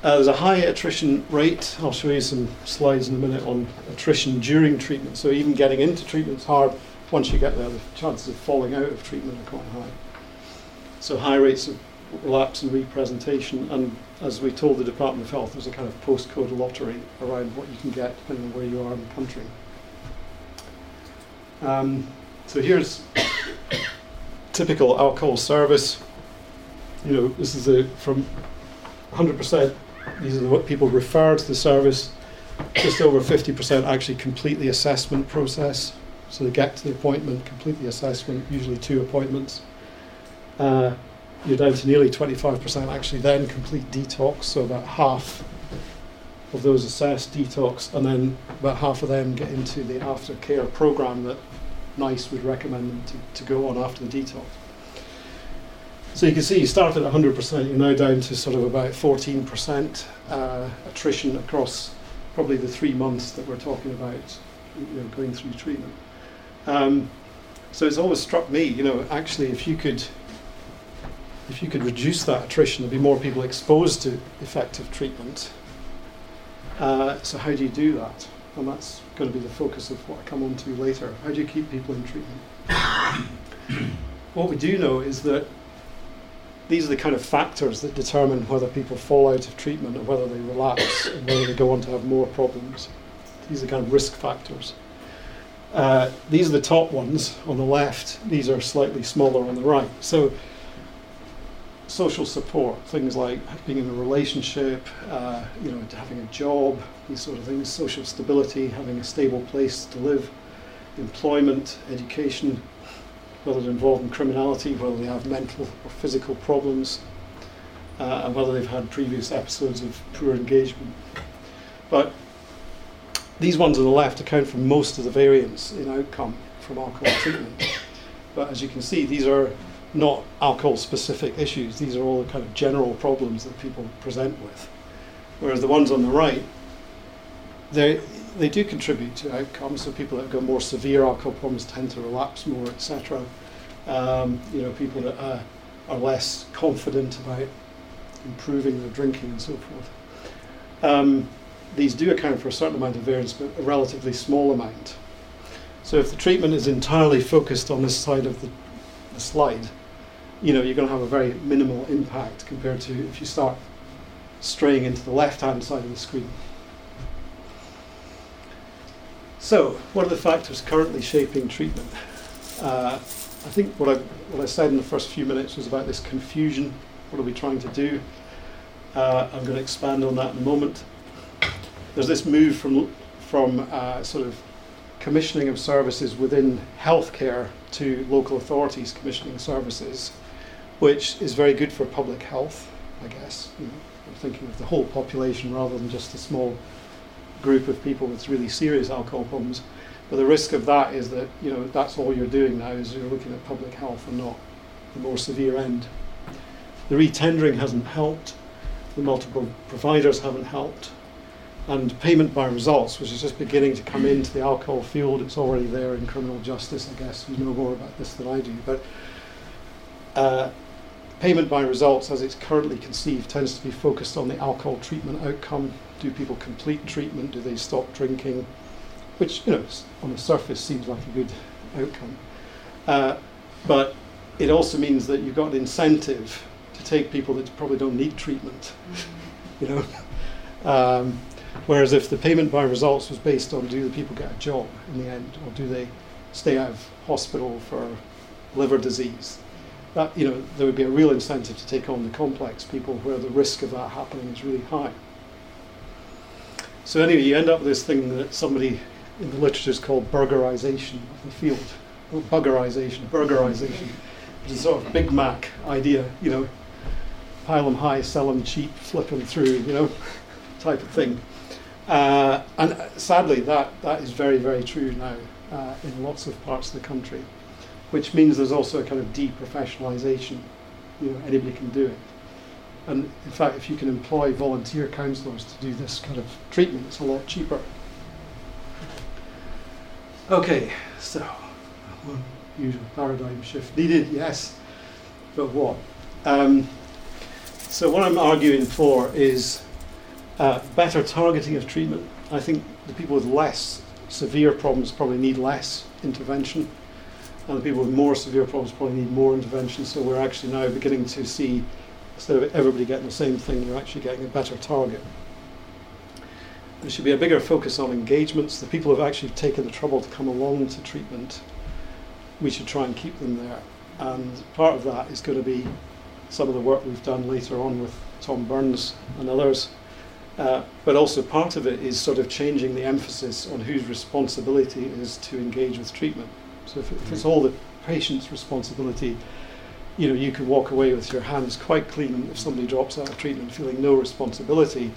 Uh, 0.03 0.15
there's 0.15 0.25
a 0.27 0.33
high 0.33 0.55
attrition 0.55 1.23
rate. 1.29 1.77
I'll 1.79 1.91
show 1.91 2.09
you 2.09 2.21
some 2.21 2.47
slides 2.65 3.07
in 3.07 3.13
a 3.13 3.17
minute 3.19 3.45
on 3.45 3.67
attrition 3.91 4.39
during 4.39 4.79
treatment. 4.79 5.15
So 5.15 5.29
even 5.29 5.53
getting 5.53 5.79
into 5.79 6.03
treatment 6.03 6.39
is 6.39 6.45
hard. 6.45 6.71
Once 7.11 7.31
you 7.31 7.37
get 7.37 7.55
there, 7.55 7.69
the 7.69 7.79
chances 7.93 8.29
of 8.29 8.35
falling 8.35 8.73
out 8.73 8.85
of 8.85 9.03
treatment 9.03 9.37
are 9.37 9.49
quite 9.51 9.65
high. 9.73 9.91
So 11.01 11.17
high 11.17 11.35
rates 11.35 11.67
of 11.67 11.77
relapse 12.23 12.63
and 12.63 12.73
representation. 12.73 13.69
And 13.71 13.95
as 14.21 14.41
we 14.41 14.51
told 14.51 14.77
the 14.77 14.83
Department 14.83 15.25
of 15.27 15.31
Health, 15.31 15.53
there's 15.53 15.67
a 15.67 15.71
kind 15.71 15.87
of 15.87 16.05
postcode 16.05 16.57
lottery 16.57 16.99
around 17.21 17.55
what 17.55 17.67
you 17.69 17.77
can 17.77 17.91
get 17.91 18.15
depending 18.17 18.45
on 18.45 18.53
where 18.53 18.65
you 18.65 18.81
are 18.81 18.93
in 18.93 19.07
the 19.07 19.13
country. 19.13 19.43
Um, 21.61 22.07
so 22.47 22.61
here's 22.61 23.03
typical 24.53 24.99
alcohol 24.99 25.37
service. 25.37 26.01
You 27.05 27.13
know, 27.13 27.27
this 27.29 27.55
is 27.55 27.67
a, 27.67 27.85
from 27.97 28.25
100% 29.11 29.75
these 30.21 30.41
are 30.41 30.47
what 30.47 30.65
people 30.65 30.87
refer 30.87 31.35
to 31.35 31.47
the 31.47 31.55
service. 31.55 32.11
Just 32.75 33.01
over 33.01 33.19
50% 33.19 33.85
actually 33.85 34.15
complete 34.15 34.59
the 34.59 34.67
assessment 34.69 35.27
process. 35.27 35.93
So 36.29 36.43
they 36.43 36.51
get 36.51 36.75
to 36.77 36.83
the 36.85 36.91
appointment, 36.91 37.45
complete 37.45 37.79
the 37.81 37.87
assessment, 37.87 38.45
usually 38.49 38.77
two 38.77 39.01
appointments. 39.01 39.61
Uh, 40.59 40.95
you're 41.45 41.57
down 41.57 41.73
to 41.73 41.87
nearly 41.87 42.09
25% 42.09 42.87
actually 42.87 43.19
then 43.19 43.47
complete 43.47 43.89
detox, 43.89 44.43
so 44.43 44.61
about 44.61 44.85
half 44.85 45.43
of 46.53 46.61
those 46.61 46.85
assessed 46.85 47.33
detox, 47.33 47.93
and 47.93 48.05
then 48.05 48.37
about 48.59 48.77
half 48.77 49.01
of 49.01 49.09
them 49.09 49.33
get 49.33 49.49
into 49.49 49.83
the 49.83 49.95
aftercare 49.99 50.71
program 50.71 51.23
that 51.23 51.37
NICE 52.01 52.31
would 52.31 52.43
recommend 52.43 52.91
them 52.91 53.03
to, 53.05 53.43
to 53.43 53.43
go 53.47 53.69
on 53.69 53.77
after 53.77 54.03
the 54.05 54.21
detox. 54.21 54.43
So 56.13 56.25
you 56.25 56.33
can 56.33 56.41
see 56.41 56.59
you 56.59 56.67
started 56.67 57.03
at 57.03 57.13
100%, 57.13 57.67
you're 57.67 57.77
now 57.77 57.93
down 57.93 58.19
to 58.19 58.35
sort 58.35 58.55
of 58.55 58.63
about 58.63 58.91
14% 58.91 60.05
uh, 60.29 60.69
attrition 60.89 61.37
across 61.37 61.95
probably 62.33 62.57
the 62.57 62.67
three 62.67 62.93
months 62.93 63.31
that 63.31 63.47
we're 63.47 63.57
talking 63.57 63.91
about 63.91 64.39
you 64.77 64.85
know, 65.01 65.07
going 65.15 65.33
through 65.33 65.51
treatment. 65.51 65.93
Um, 66.67 67.09
so 67.71 67.87
it's 67.87 67.97
always 67.97 68.19
struck 68.19 68.49
me, 68.49 68.63
you 68.63 68.83
know, 68.83 69.05
actually 69.09 69.47
if 69.51 69.67
you 69.67 69.77
could 69.77 70.03
if 71.49 71.61
you 71.61 71.69
could 71.69 71.83
reduce 71.83 72.23
that 72.25 72.45
attrition, 72.45 72.83
there'd 72.83 72.91
be 72.91 72.97
more 72.97 73.19
people 73.19 73.43
exposed 73.43 74.01
to 74.03 74.17
effective 74.39 74.89
treatment. 74.91 75.51
Uh, 76.79 77.21
so 77.23 77.37
how 77.37 77.53
do 77.53 77.63
you 77.63 77.69
do 77.69 77.93
that? 77.93 78.27
And 78.55 78.67
that's 78.67 79.01
going 79.21 79.31
to 79.31 79.39
be 79.39 79.45
the 79.47 79.53
focus 79.53 79.91
of 79.91 80.09
what 80.09 80.17
I 80.17 80.23
come 80.23 80.41
on 80.41 80.55
to 80.55 80.71
later. 80.71 81.13
How 81.23 81.29
do 81.29 81.35
you 81.35 81.45
keep 81.45 81.69
people 81.69 81.93
in 81.93 82.03
treatment? 82.05 82.39
what 84.33 84.49
we 84.49 84.55
do 84.55 84.79
know 84.79 84.99
is 84.99 85.21
that 85.21 85.45
these 86.69 86.85
are 86.85 86.87
the 86.87 86.97
kind 86.97 87.13
of 87.13 87.23
factors 87.23 87.81
that 87.81 87.93
determine 87.93 88.47
whether 88.47 88.65
people 88.65 88.97
fall 88.97 89.31
out 89.31 89.47
of 89.47 89.55
treatment 89.57 89.95
or 89.95 90.01
whether 90.01 90.25
they 90.25 90.39
relapse 90.39 91.05
and 91.05 91.27
whether 91.27 91.45
they 91.45 91.53
go 91.53 91.69
on 91.69 91.81
to 91.81 91.91
have 91.91 92.03
more 92.03 92.25
problems. 92.27 92.89
These 93.47 93.63
are 93.63 93.67
kind 93.67 93.85
of 93.85 93.93
risk 93.93 94.13
factors. 94.13 94.73
Uh, 95.71 96.09
these 96.31 96.49
are 96.49 96.53
the 96.53 96.61
top 96.61 96.91
ones 96.91 97.37
on 97.45 97.57
the 97.57 97.63
left. 97.63 98.27
These 98.27 98.49
are 98.49 98.59
slightly 98.59 99.03
smaller 99.03 99.47
on 99.47 99.53
the 99.53 99.61
right. 99.61 99.89
So, 99.99 100.33
social 101.91 102.25
support, 102.25 102.79
things 102.85 103.17
like 103.17 103.39
being 103.65 103.79
in 103.79 103.89
a 103.89 103.93
relationship, 103.93 104.87
uh, 105.09 105.43
you 105.61 105.71
know, 105.71 105.81
having 105.95 106.19
a 106.19 106.25
job, 106.25 106.81
these 107.09 107.21
sort 107.21 107.37
of 107.37 107.43
things, 107.43 107.67
social 107.67 108.05
stability, 108.05 108.69
having 108.69 108.97
a 108.97 109.03
stable 109.03 109.41
place 109.41 109.85
to 109.85 109.99
live, 109.99 110.29
employment, 110.97 111.77
education, 111.91 112.61
whether 113.43 113.59
they're 113.59 113.71
involved 113.71 114.03
in 114.03 114.09
criminality, 114.09 114.73
whether 114.75 114.95
they 114.95 115.05
have 115.05 115.25
mental 115.25 115.67
or 115.83 115.89
physical 115.89 116.35
problems, 116.35 117.01
uh, 117.99 118.23
and 118.25 118.33
whether 118.35 118.53
they've 118.53 118.67
had 118.67 118.89
previous 118.89 119.31
episodes 119.31 119.81
of 119.81 119.99
poor 120.13 120.33
engagement. 120.33 120.93
But 121.89 122.13
these 123.41 123.57
ones 123.57 123.77
on 123.77 123.83
the 123.83 123.89
left 123.89 124.21
account 124.21 124.47
for 124.47 124.57
most 124.57 124.97
of 124.97 125.03
the 125.03 125.11
variance 125.11 125.73
in 125.73 125.89
outcome 125.89 126.35
from 126.61 126.77
alcohol 126.77 127.13
treatment. 127.19 127.79
But 128.33 128.49
as 128.49 128.61
you 128.61 128.69
can 128.69 128.81
see, 128.81 129.05
these 129.05 129.27
are 129.27 129.51
not 129.93 130.23
alcohol 130.41 130.77
specific 130.77 131.37
issues. 131.37 131.79
These 131.79 131.95
are 131.95 132.01
all 132.01 132.23
the 132.23 132.31
kind 132.31 132.43
of 132.43 132.53
general 132.53 132.93
problems 132.95 133.43
that 133.43 133.57
people 133.59 133.85
present 133.99 134.39
with. 134.41 134.69
Whereas 135.39 135.61
the 135.61 135.67
ones 135.67 135.91
on 135.91 136.03
the 136.03 136.09
right, 136.09 136.43
they 137.71 137.99
they 138.37 138.47
do 138.47 138.63
contribute 138.63 139.15
to 139.17 139.35
outcomes. 139.35 139.81
So 139.81 139.91
people 139.91 140.17
that 140.17 140.23
have 140.23 140.31
got 140.31 140.43
more 140.43 140.61
severe 140.61 141.03
alcohol 141.03 141.33
problems 141.33 141.65
tend 141.65 141.91
to 141.91 142.01
relapse 142.01 142.45
more, 142.45 142.67
etc. 142.67 143.23
Um, 143.87 144.39
you 144.53 144.61
know, 144.61 144.71
people 144.73 145.01
that 145.01 145.19
uh, 145.19 145.39
are 145.89 145.97
less 145.97 146.45
confident 146.53 147.19
about 147.19 147.47
improving 148.25 148.79
their 148.79 148.89
drinking 148.91 149.31
and 149.31 149.41
so 149.41 149.53
forth. 149.57 149.89
Um, 150.83 151.27
these 151.75 151.93
do 151.93 152.11
account 152.11 152.39
for 152.39 152.49
a 152.49 152.51
certain 152.51 152.75
amount 152.75 152.95
of 152.95 153.01
variance, 153.01 153.33
but 153.33 153.49
a 153.57 153.61
relatively 153.61 154.13
small 154.13 154.51
amount. 154.51 154.95
So 155.83 155.97
if 155.97 156.11
the 156.11 156.17
treatment 156.17 156.53
is 156.53 156.67
entirely 156.67 157.21
focused 157.21 157.71
on 157.71 157.81
this 157.81 157.97
side 157.97 158.25
of 158.25 158.39
the, 158.41 158.49
the 159.13 159.19
slide, 159.19 159.67
you 160.41 160.53
know, 160.53 160.61
you're 160.61 160.75
going 160.75 160.87
to 160.87 160.93
have 160.93 161.01
a 161.01 161.07
very 161.07 161.33
minimal 161.45 161.85
impact 161.85 162.45
compared 162.47 162.81
to 162.81 163.07
if 163.07 163.19
you 163.19 163.25
start 163.25 163.57
straying 164.39 164.85
into 164.85 165.01
the 165.03 165.11
left-hand 165.11 165.63
side 165.63 165.83
of 165.83 165.89
the 165.89 165.97
screen. 165.97 166.27
So, 169.39 169.71
what 169.93 170.05
are 170.05 170.09
the 170.09 170.17
factors 170.17 170.61
currently 170.61 171.01
shaping 171.01 171.47
treatment? 171.47 171.89
Uh, 172.59 172.95
I 172.95 173.49
think 173.49 173.73
what 173.79 173.89
I, 173.89 173.99
what 174.31 174.41
I 174.41 174.45
said 174.45 174.69
in 174.69 174.77
the 174.77 174.83
first 174.83 175.09
few 175.09 175.25
minutes 175.25 175.57
was 175.57 175.67
about 175.67 175.87
this 175.87 175.99
confusion. 175.99 176.73
What 177.09 177.19
are 177.19 177.23
we 177.23 177.33
trying 177.33 177.59
to 177.59 177.67
do? 177.69 177.99
Uh, 178.93 179.27
I'm 179.33 179.43
going 179.43 179.55
to 179.55 179.61
expand 179.61 180.03
on 180.03 180.15
that 180.15 180.35
in 180.35 180.39
a 180.39 180.45
moment. 180.45 180.83
There's 181.95 182.07
this 182.07 182.25
move 182.25 182.55
from, 182.55 182.93
from 183.19 183.67
uh, 183.71 184.03
sort 184.03 184.27
of 184.27 184.39
commissioning 184.99 185.49
of 185.49 185.59
services 185.59 186.15
within 186.15 186.61
healthcare 186.79 187.49
to 187.71 188.05
local 188.09 188.37
authorities 188.37 188.93
commissioning 188.93 189.39
services, 189.39 190.11
which 190.81 191.21
is 191.21 191.35
very 191.35 191.53
good 191.53 191.71
for 191.71 191.85
public 191.85 192.23
health, 192.23 192.67
I 193.03 193.07
guess. 193.07 193.51
You 193.59 193.67
know, 193.67 193.73
I'm 194.07 194.15
thinking 194.15 194.47
of 194.47 194.57
the 194.57 194.65
whole 194.65 194.85
population 194.85 195.53
rather 195.53 195.77
than 195.77 195.87
just 195.91 196.15
a 196.15 196.17
small 196.17 196.57
group 197.43 197.67
of 197.67 197.81
people 197.83 198.07
with 198.07 198.27
really 198.27 198.49
serious 198.49 198.89
alcohol 198.89 199.25
problems. 199.25 199.61
But 200.09 200.15
the 200.15 200.25
risk 200.25 200.53
of 200.53 200.65
that 200.65 200.95
is 200.95 201.11
that 201.11 201.27
you 201.43 201.53
know 201.53 201.67
that's 201.67 201.99
all 201.99 202.11
you're 202.17 202.25
doing 202.25 202.57
now 202.57 202.71
is 202.71 202.95
you're 202.95 203.05
looking 203.05 203.31
at 203.31 203.45
public 203.45 203.75
health 203.75 204.07
and 204.07 204.17
not 204.17 204.35
the 204.95 205.01
more 205.01 205.19
severe 205.19 205.55
end. 205.55 205.85
The 206.89 206.95
retendering 206.95 207.59
hasn't 207.59 207.85
helped. 207.85 208.33
The 208.95 209.03
multiple 209.03 209.47
providers 209.69 210.19
haven't 210.19 210.45
helped. 210.45 210.89
And 211.67 211.97
payment 211.99 212.33
by 212.33 212.47
results, 212.47 212.99
which 212.99 213.11
is 213.11 213.21
just 213.21 213.37
beginning 213.37 213.75
to 213.75 213.83
come 213.83 214.07
into 214.07 214.33
the 214.33 214.41
alcohol 214.41 214.81
field, 214.81 215.21
it's 215.21 215.37
already 215.37 215.67
there 215.67 215.93
in 215.93 216.07
criminal 216.07 216.39
justice, 216.39 216.89
I 216.89 216.99
guess. 216.99 217.29
You 217.29 217.37
know 217.37 217.53
more 217.53 217.73
about 217.73 217.95
this 217.99 218.15
than 218.15 218.27
I 218.27 218.39
do. 218.39 218.53
But 218.65 218.83
uh, 220.15 220.49
payment 221.21 221.47
by 221.47 221.61
results, 221.61 222.09
as 222.09 222.23
it's 222.23 222.33
currently 222.33 222.77
conceived, 222.79 223.29
tends 223.29 223.55
to 223.55 223.63
be 223.63 223.69
focused 223.69 224.17
on 224.17 224.27
the 224.27 224.35
alcohol 224.39 224.79
treatment 224.79 225.23
outcome. 225.23 225.71
Do 225.99 226.09
people 226.09 226.35
complete 226.37 226.83
treatment? 226.87 227.31
Do 227.31 227.39
they 227.41 227.55
stop 227.55 227.93
drinking? 227.93 228.43
Which, 229.19 229.45
you 229.45 229.53
know, 229.53 229.63
on 230.01 230.11
the 230.11 230.17
surface 230.17 230.59
seems 230.59 230.87
like 230.87 230.99
a 231.05 231.11
good 231.11 231.31
outcome. 231.77 232.17
Uh, 232.87 233.17
but 233.67 233.95
it 234.39 234.49
also 234.49 234.79
means 234.79 235.05
that 235.05 235.19
you've 235.19 235.35
got 235.35 235.51
an 235.51 235.57
incentive 235.57 236.43
to 236.73 236.83
take 236.83 237.11
people 237.11 237.35
that 237.35 237.55
probably 237.55 237.77
don't 237.77 237.95
need 237.95 238.17
treatment. 238.17 238.73
you 239.61 239.67
know, 239.67 239.85
um, 240.65 241.19
whereas 241.67 241.93
if 241.93 242.09
the 242.09 242.17
payment 242.17 242.51
by 242.51 242.63
results 242.63 243.11
was 243.11 243.19
based 243.19 243.53
on 243.53 243.67
do 243.67 243.87
the 243.87 243.93
people 243.95 244.15
get 244.15 244.31
a 244.31 244.39
job 244.39 244.67
in 244.91 245.03
the 245.03 245.07
end, 245.07 245.37
or 245.45 245.51
do 245.51 245.67
they 245.67 245.87
stay 246.31 246.57
out 246.57 246.71
of 246.71 246.89
hospital 247.05 247.59
for 247.59 247.95
liver 248.55 248.79
disease, 248.79 249.37
that 249.93 250.17
you 250.17 250.27
know 250.27 250.41
there 250.57 250.65
would 250.65 250.75
be 250.75 250.83
a 250.83 250.89
real 250.89 251.11
incentive 251.11 251.57
to 251.57 251.67
take 251.67 251.89
on 251.89 252.03
the 252.03 252.09
complex 252.17 252.63
people 252.63 252.95
where 252.99 253.17
the 253.17 253.29
risk 253.29 253.61
of 253.61 253.71
that 253.71 253.89
happening 253.89 254.27
is 254.29 254.43
really 254.43 254.61
high. 254.61 254.91
So 256.85 257.01
anyway, 257.01 257.21
you 257.21 257.37
end 257.37 257.49
up 257.49 257.59
with 257.59 257.67
this 257.67 257.83
thing 257.83 258.15
that 258.17 258.33
somebody 258.33 258.79
in 259.19 259.29
the 259.31 259.37
literature 259.37 259.71
is 259.71 259.79
called 259.79 260.11
burgerization 260.11 260.95
of 260.95 261.23
the 261.25 261.31
field. 261.31 261.73
Oh, 262.13 262.21
buggerization, 262.21 263.05
burgerization. 263.07 263.87
It's 264.43 264.53
a 264.53 264.57
sort 264.57 264.85
of 264.85 264.91
Big 264.91 265.11
Mac 265.11 265.49
idea, 265.67 266.09
you 266.21 266.31
know, 266.31 266.49
pile 267.45 267.65
them 267.65 267.75
high, 267.75 268.01
sell 268.01 268.27
them 268.27 268.43
cheap, 268.43 268.73
flip 268.73 269.07
them 269.07 269.21
through, 269.21 269.45
you 269.45 269.73
know, 269.73 269.91
type 270.59 270.81
of 270.81 270.89
thing. 270.89 271.21
Uh, 271.87 272.43
and 272.57 272.75
sadly, 272.97 273.41
that, 273.41 273.69
that 273.81 274.01
is 274.01 274.11
very, 274.11 274.37
very 274.37 274.63
true 274.63 274.91
now 274.93 275.15
uh, 275.51 275.75
in 275.83 276.03
lots 276.03 276.27
of 276.27 276.43
parts 276.43 276.73
of 276.73 276.81
the 276.81 276.87
country 276.87 277.23
which 277.91 278.13
means 278.13 278.37
there's 278.37 278.51
also 278.51 278.79
a 278.79 278.83
kind 278.83 278.99
of 278.99 279.07
deprofessionalisation. 279.13 280.39
You 281.01 281.11
know, 281.11 281.21
anybody 281.27 281.53
can 281.53 281.69
do 281.69 281.87
it. 281.87 281.97
And 282.87 283.03
in 283.25 283.31
fact, 283.31 283.55
if 283.57 283.69
you 283.69 283.75
can 283.75 283.89
employ 283.89 284.33
volunteer 284.33 284.87
counsellors 284.87 285.43
to 285.45 285.61
do 285.61 285.73
this 285.73 285.99
kind 285.99 286.17
of 286.17 286.25
treatment, 286.49 286.87
it's 286.87 286.99
a 286.99 287.03
lot 287.03 287.25
cheaper. 287.27 287.59
Okay, 290.29 290.71
so 290.99 291.19
one 291.19 292.23
usual 292.57 292.83
paradigm 292.95 293.41
shift 293.41 293.77
needed, 293.77 294.07
yes, 294.09 294.57
but 295.35 295.49
what? 295.49 295.75
Um, 296.25 296.67
so 297.69 297.89
what 297.89 298.03
I'm 298.03 298.17
arguing 298.17 298.65
for 298.65 299.09
is 299.13 299.63
uh, 300.39 300.61
better 300.75 301.03
targeting 301.03 301.55
of 301.55 301.67
treatment. 301.67 302.07
I 302.31 302.39
think 302.39 302.63
the 302.87 302.93
people 302.93 303.15
with 303.15 303.25
less 303.25 303.81
severe 304.09 304.51
problems 304.51 304.91
probably 304.91 305.17
need 305.17 305.37
less 305.37 305.85
intervention 306.03 306.69
and 307.47 307.57
the 307.57 307.61
people 307.61 307.83
with 307.83 307.93
more 307.93 308.15
severe 308.15 308.45
problems 308.45 308.71
probably 308.71 308.97
need 308.97 309.11
more 309.11 309.33
intervention. 309.33 309.85
So 309.85 310.01
we're 310.01 310.21
actually 310.21 310.53
now 310.53 310.67
beginning 310.69 311.05
to 311.05 311.25
see, 311.25 311.63
instead 312.15 312.41
of 312.41 312.55
everybody 312.55 312.85
getting 312.85 313.05
the 313.05 313.11
same 313.11 313.37
thing, 313.37 313.63
you're 313.63 313.77
actually 313.77 314.01
getting 314.01 314.25
a 314.25 314.29
better 314.29 314.55
target. 314.57 315.01
There 316.81 316.89
should 316.89 317.05
be 317.05 317.11
a 317.11 317.17
bigger 317.17 317.39
focus 317.39 317.77
on 317.79 317.91
engagements. 317.91 318.59
The 318.59 318.67
people 318.67 318.93
who 318.93 318.99
have 318.99 319.07
actually 319.07 319.29
taken 319.29 319.65
the 319.65 319.71
trouble 319.71 320.01
to 320.01 320.09
come 320.09 320.27
along 320.27 320.67
to 320.67 320.83
treatment, 320.83 321.41
we 322.39 322.49
should 322.49 322.67
try 322.67 322.85
and 322.85 322.95
keep 322.95 323.17
them 323.19 323.37
there. 323.37 323.59
And 323.99 324.41
part 324.53 324.75
of 324.75 324.83
that 324.85 325.11
is 325.11 325.21
going 325.21 325.37
to 325.37 325.43
be 325.43 325.67
some 326.29 326.47
of 326.47 326.55
the 326.55 326.61
work 326.61 326.83
we've 326.85 327.03
done 327.03 327.27
later 327.27 327.59
on 327.59 327.81
with 327.81 327.93
Tom 328.21 328.45
Burns 328.45 328.95
and 329.19 329.29
others. 329.29 329.69
Uh, 330.37 330.63
but 330.85 330.95
also 330.95 331.21
part 331.21 331.55
of 331.55 331.67
it 331.67 331.81
is 331.81 331.99
sort 331.99 332.17
of 332.17 332.29
changing 332.29 332.73
the 332.73 332.83
emphasis 332.83 333.51
on 333.51 333.59
whose 333.59 333.85
responsibility 333.85 334.85
it 334.85 334.97
is 334.97 335.17
to 335.17 335.37
engage 335.37 335.77
with 335.77 335.93
treatment. 335.93 336.29
So 336.73 336.79
if, 336.79 336.91
if 336.91 337.11
it's 337.11 337.25
all 337.25 337.41
the 337.41 337.51
patient's 337.85 338.31
responsibility, 338.31 339.17
you 339.97 340.07
know, 340.07 340.13
you 340.13 340.31
could 340.31 340.47
walk 340.47 340.71
away 340.71 340.93
with 340.93 341.11
your 341.11 341.21
hands 341.21 341.57
quite 341.57 341.89
clean 341.89 342.29
if 342.31 342.39
somebody 342.39 342.65
drops 342.65 342.97
out 342.97 343.09
of 343.09 343.17
treatment 343.17 343.51
feeling 343.51 343.81
no 343.81 343.93
responsibility. 343.95 344.91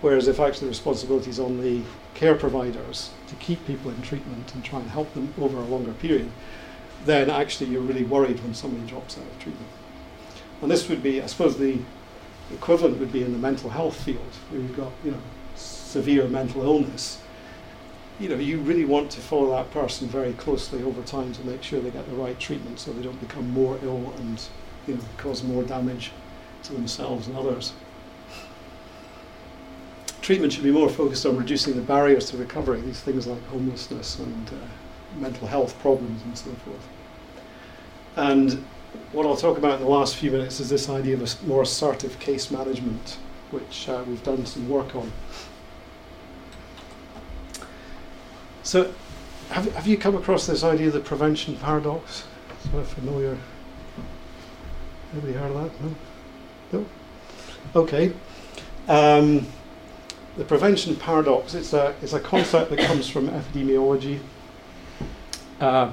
Whereas 0.00 0.26
if 0.26 0.40
actually 0.40 0.66
the 0.66 0.70
responsibility 0.70 1.28
is 1.28 1.38
on 1.38 1.60
the 1.60 1.82
care 2.14 2.34
providers 2.34 3.10
to 3.26 3.34
keep 3.36 3.66
people 3.66 3.90
in 3.90 4.00
treatment 4.00 4.54
and 4.54 4.64
try 4.64 4.80
and 4.80 4.88
help 4.88 5.12
them 5.12 5.34
over 5.38 5.58
a 5.58 5.64
longer 5.64 5.92
period, 5.92 6.30
then 7.04 7.28
actually 7.28 7.70
you're 7.70 7.82
really 7.82 8.04
worried 8.04 8.42
when 8.42 8.54
somebody 8.54 8.86
drops 8.86 9.18
out 9.18 9.24
of 9.24 9.38
treatment. 9.38 9.70
And 10.62 10.70
this 10.70 10.88
would 10.88 11.02
be, 11.02 11.20
I 11.20 11.26
suppose, 11.26 11.58
the 11.58 11.78
equivalent 12.54 12.98
would 13.00 13.12
be 13.12 13.22
in 13.22 13.32
the 13.32 13.38
mental 13.38 13.68
health 13.68 14.00
field, 14.02 14.34
where 14.50 14.60
you've 14.60 14.76
got, 14.76 14.92
you 15.04 15.10
know, 15.10 15.20
severe 15.56 16.26
mental 16.26 16.62
illness 16.62 17.20
you 18.18 18.28
know, 18.28 18.36
you 18.36 18.58
really 18.58 18.84
want 18.84 19.10
to 19.12 19.20
follow 19.20 19.50
that 19.50 19.70
person 19.70 20.08
very 20.08 20.32
closely 20.32 20.82
over 20.82 21.02
time 21.02 21.32
to 21.32 21.44
make 21.46 21.62
sure 21.62 21.80
they 21.80 21.90
get 21.90 22.08
the 22.08 22.16
right 22.16 22.38
treatment 22.38 22.80
so 22.80 22.92
they 22.92 23.02
don't 23.02 23.20
become 23.20 23.48
more 23.50 23.78
ill 23.82 24.12
and 24.18 24.48
you 24.86 24.94
know, 24.94 25.04
cause 25.16 25.42
more 25.44 25.62
damage 25.62 26.10
to 26.64 26.72
themselves 26.72 27.28
and 27.28 27.36
others. 27.36 27.72
Treatment 30.20 30.52
should 30.52 30.64
be 30.64 30.72
more 30.72 30.88
focused 30.88 31.24
on 31.26 31.36
reducing 31.36 31.74
the 31.74 31.80
barriers 31.80 32.30
to 32.30 32.36
recovery, 32.36 32.80
these 32.80 33.00
things 33.00 33.26
like 33.26 33.42
homelessness 33.46 34.18
and 34.18 34.48
uh, 34.48 35.18
mental 35.18 35.46
health 35.46 35.78
problems 35.78 36.22
and 36.22 36.36
so 36.36 36.50
forth. 36.50 36.88
And 38.16 38.64
what 39.12 39.26
I'll 39.26 39.36
talk 39.36 39.58
about 39.58 39.78
in 39.78 39.84
the 39.84 39.90
last 39.90 40.16
few 40.16 40.30
minutes 40.30 40.58
is 40.58 40.68
this 40.68 40.88
idea 40.88 41.14
of 41.14 41.22
a 41.22 41.46
more 41.46 41.62
assertive 41.62 42.18
case 42.18 42.50
management, 42.50 43.18
which 43.52 43.88
uh, 43.88 44.02
we've 44.06 44.22
done 44.24 44.44
some 44.44 44.68
work 44.68 44.96
on. 44.96 45.12
So, 48.68 48.92
have, 49.48 49.72
have 49.76 49.86
you 49.86 49.96
come 49.96 50.14
across 50.14 50.46
this 50.46 50.62
idea 50.62 50.88
of 50.88 50.92
the 50.92 51.00
prevention 51.00 51.56
paradox? 51.56 52.26
Sort 52.64 52.82
of 52.82 52.88
familiar. 52.88 53.38
Anybody 55.10 55.32
heard 55.32 55.52
of 55.52 55.72
that? 55.72 55.82
No? 55.82 55.94
No? 56.72 56.86
Okay. 57.74 58.12
Um, 58.86 59.46
the 60.36 60.44
prevention 60.44 60.96
paradox, 60.96 61.54
it's 61.54 61.72
a, 61.72 61.94
it's 62.02 62.12
a 62.12 62.20
concept 62.20 62.68
that 62.68 62.80
comes 62.80 63.08
from 63.08 63.30
epidemiology, 63.30 64.20
uh, 65.62 65.90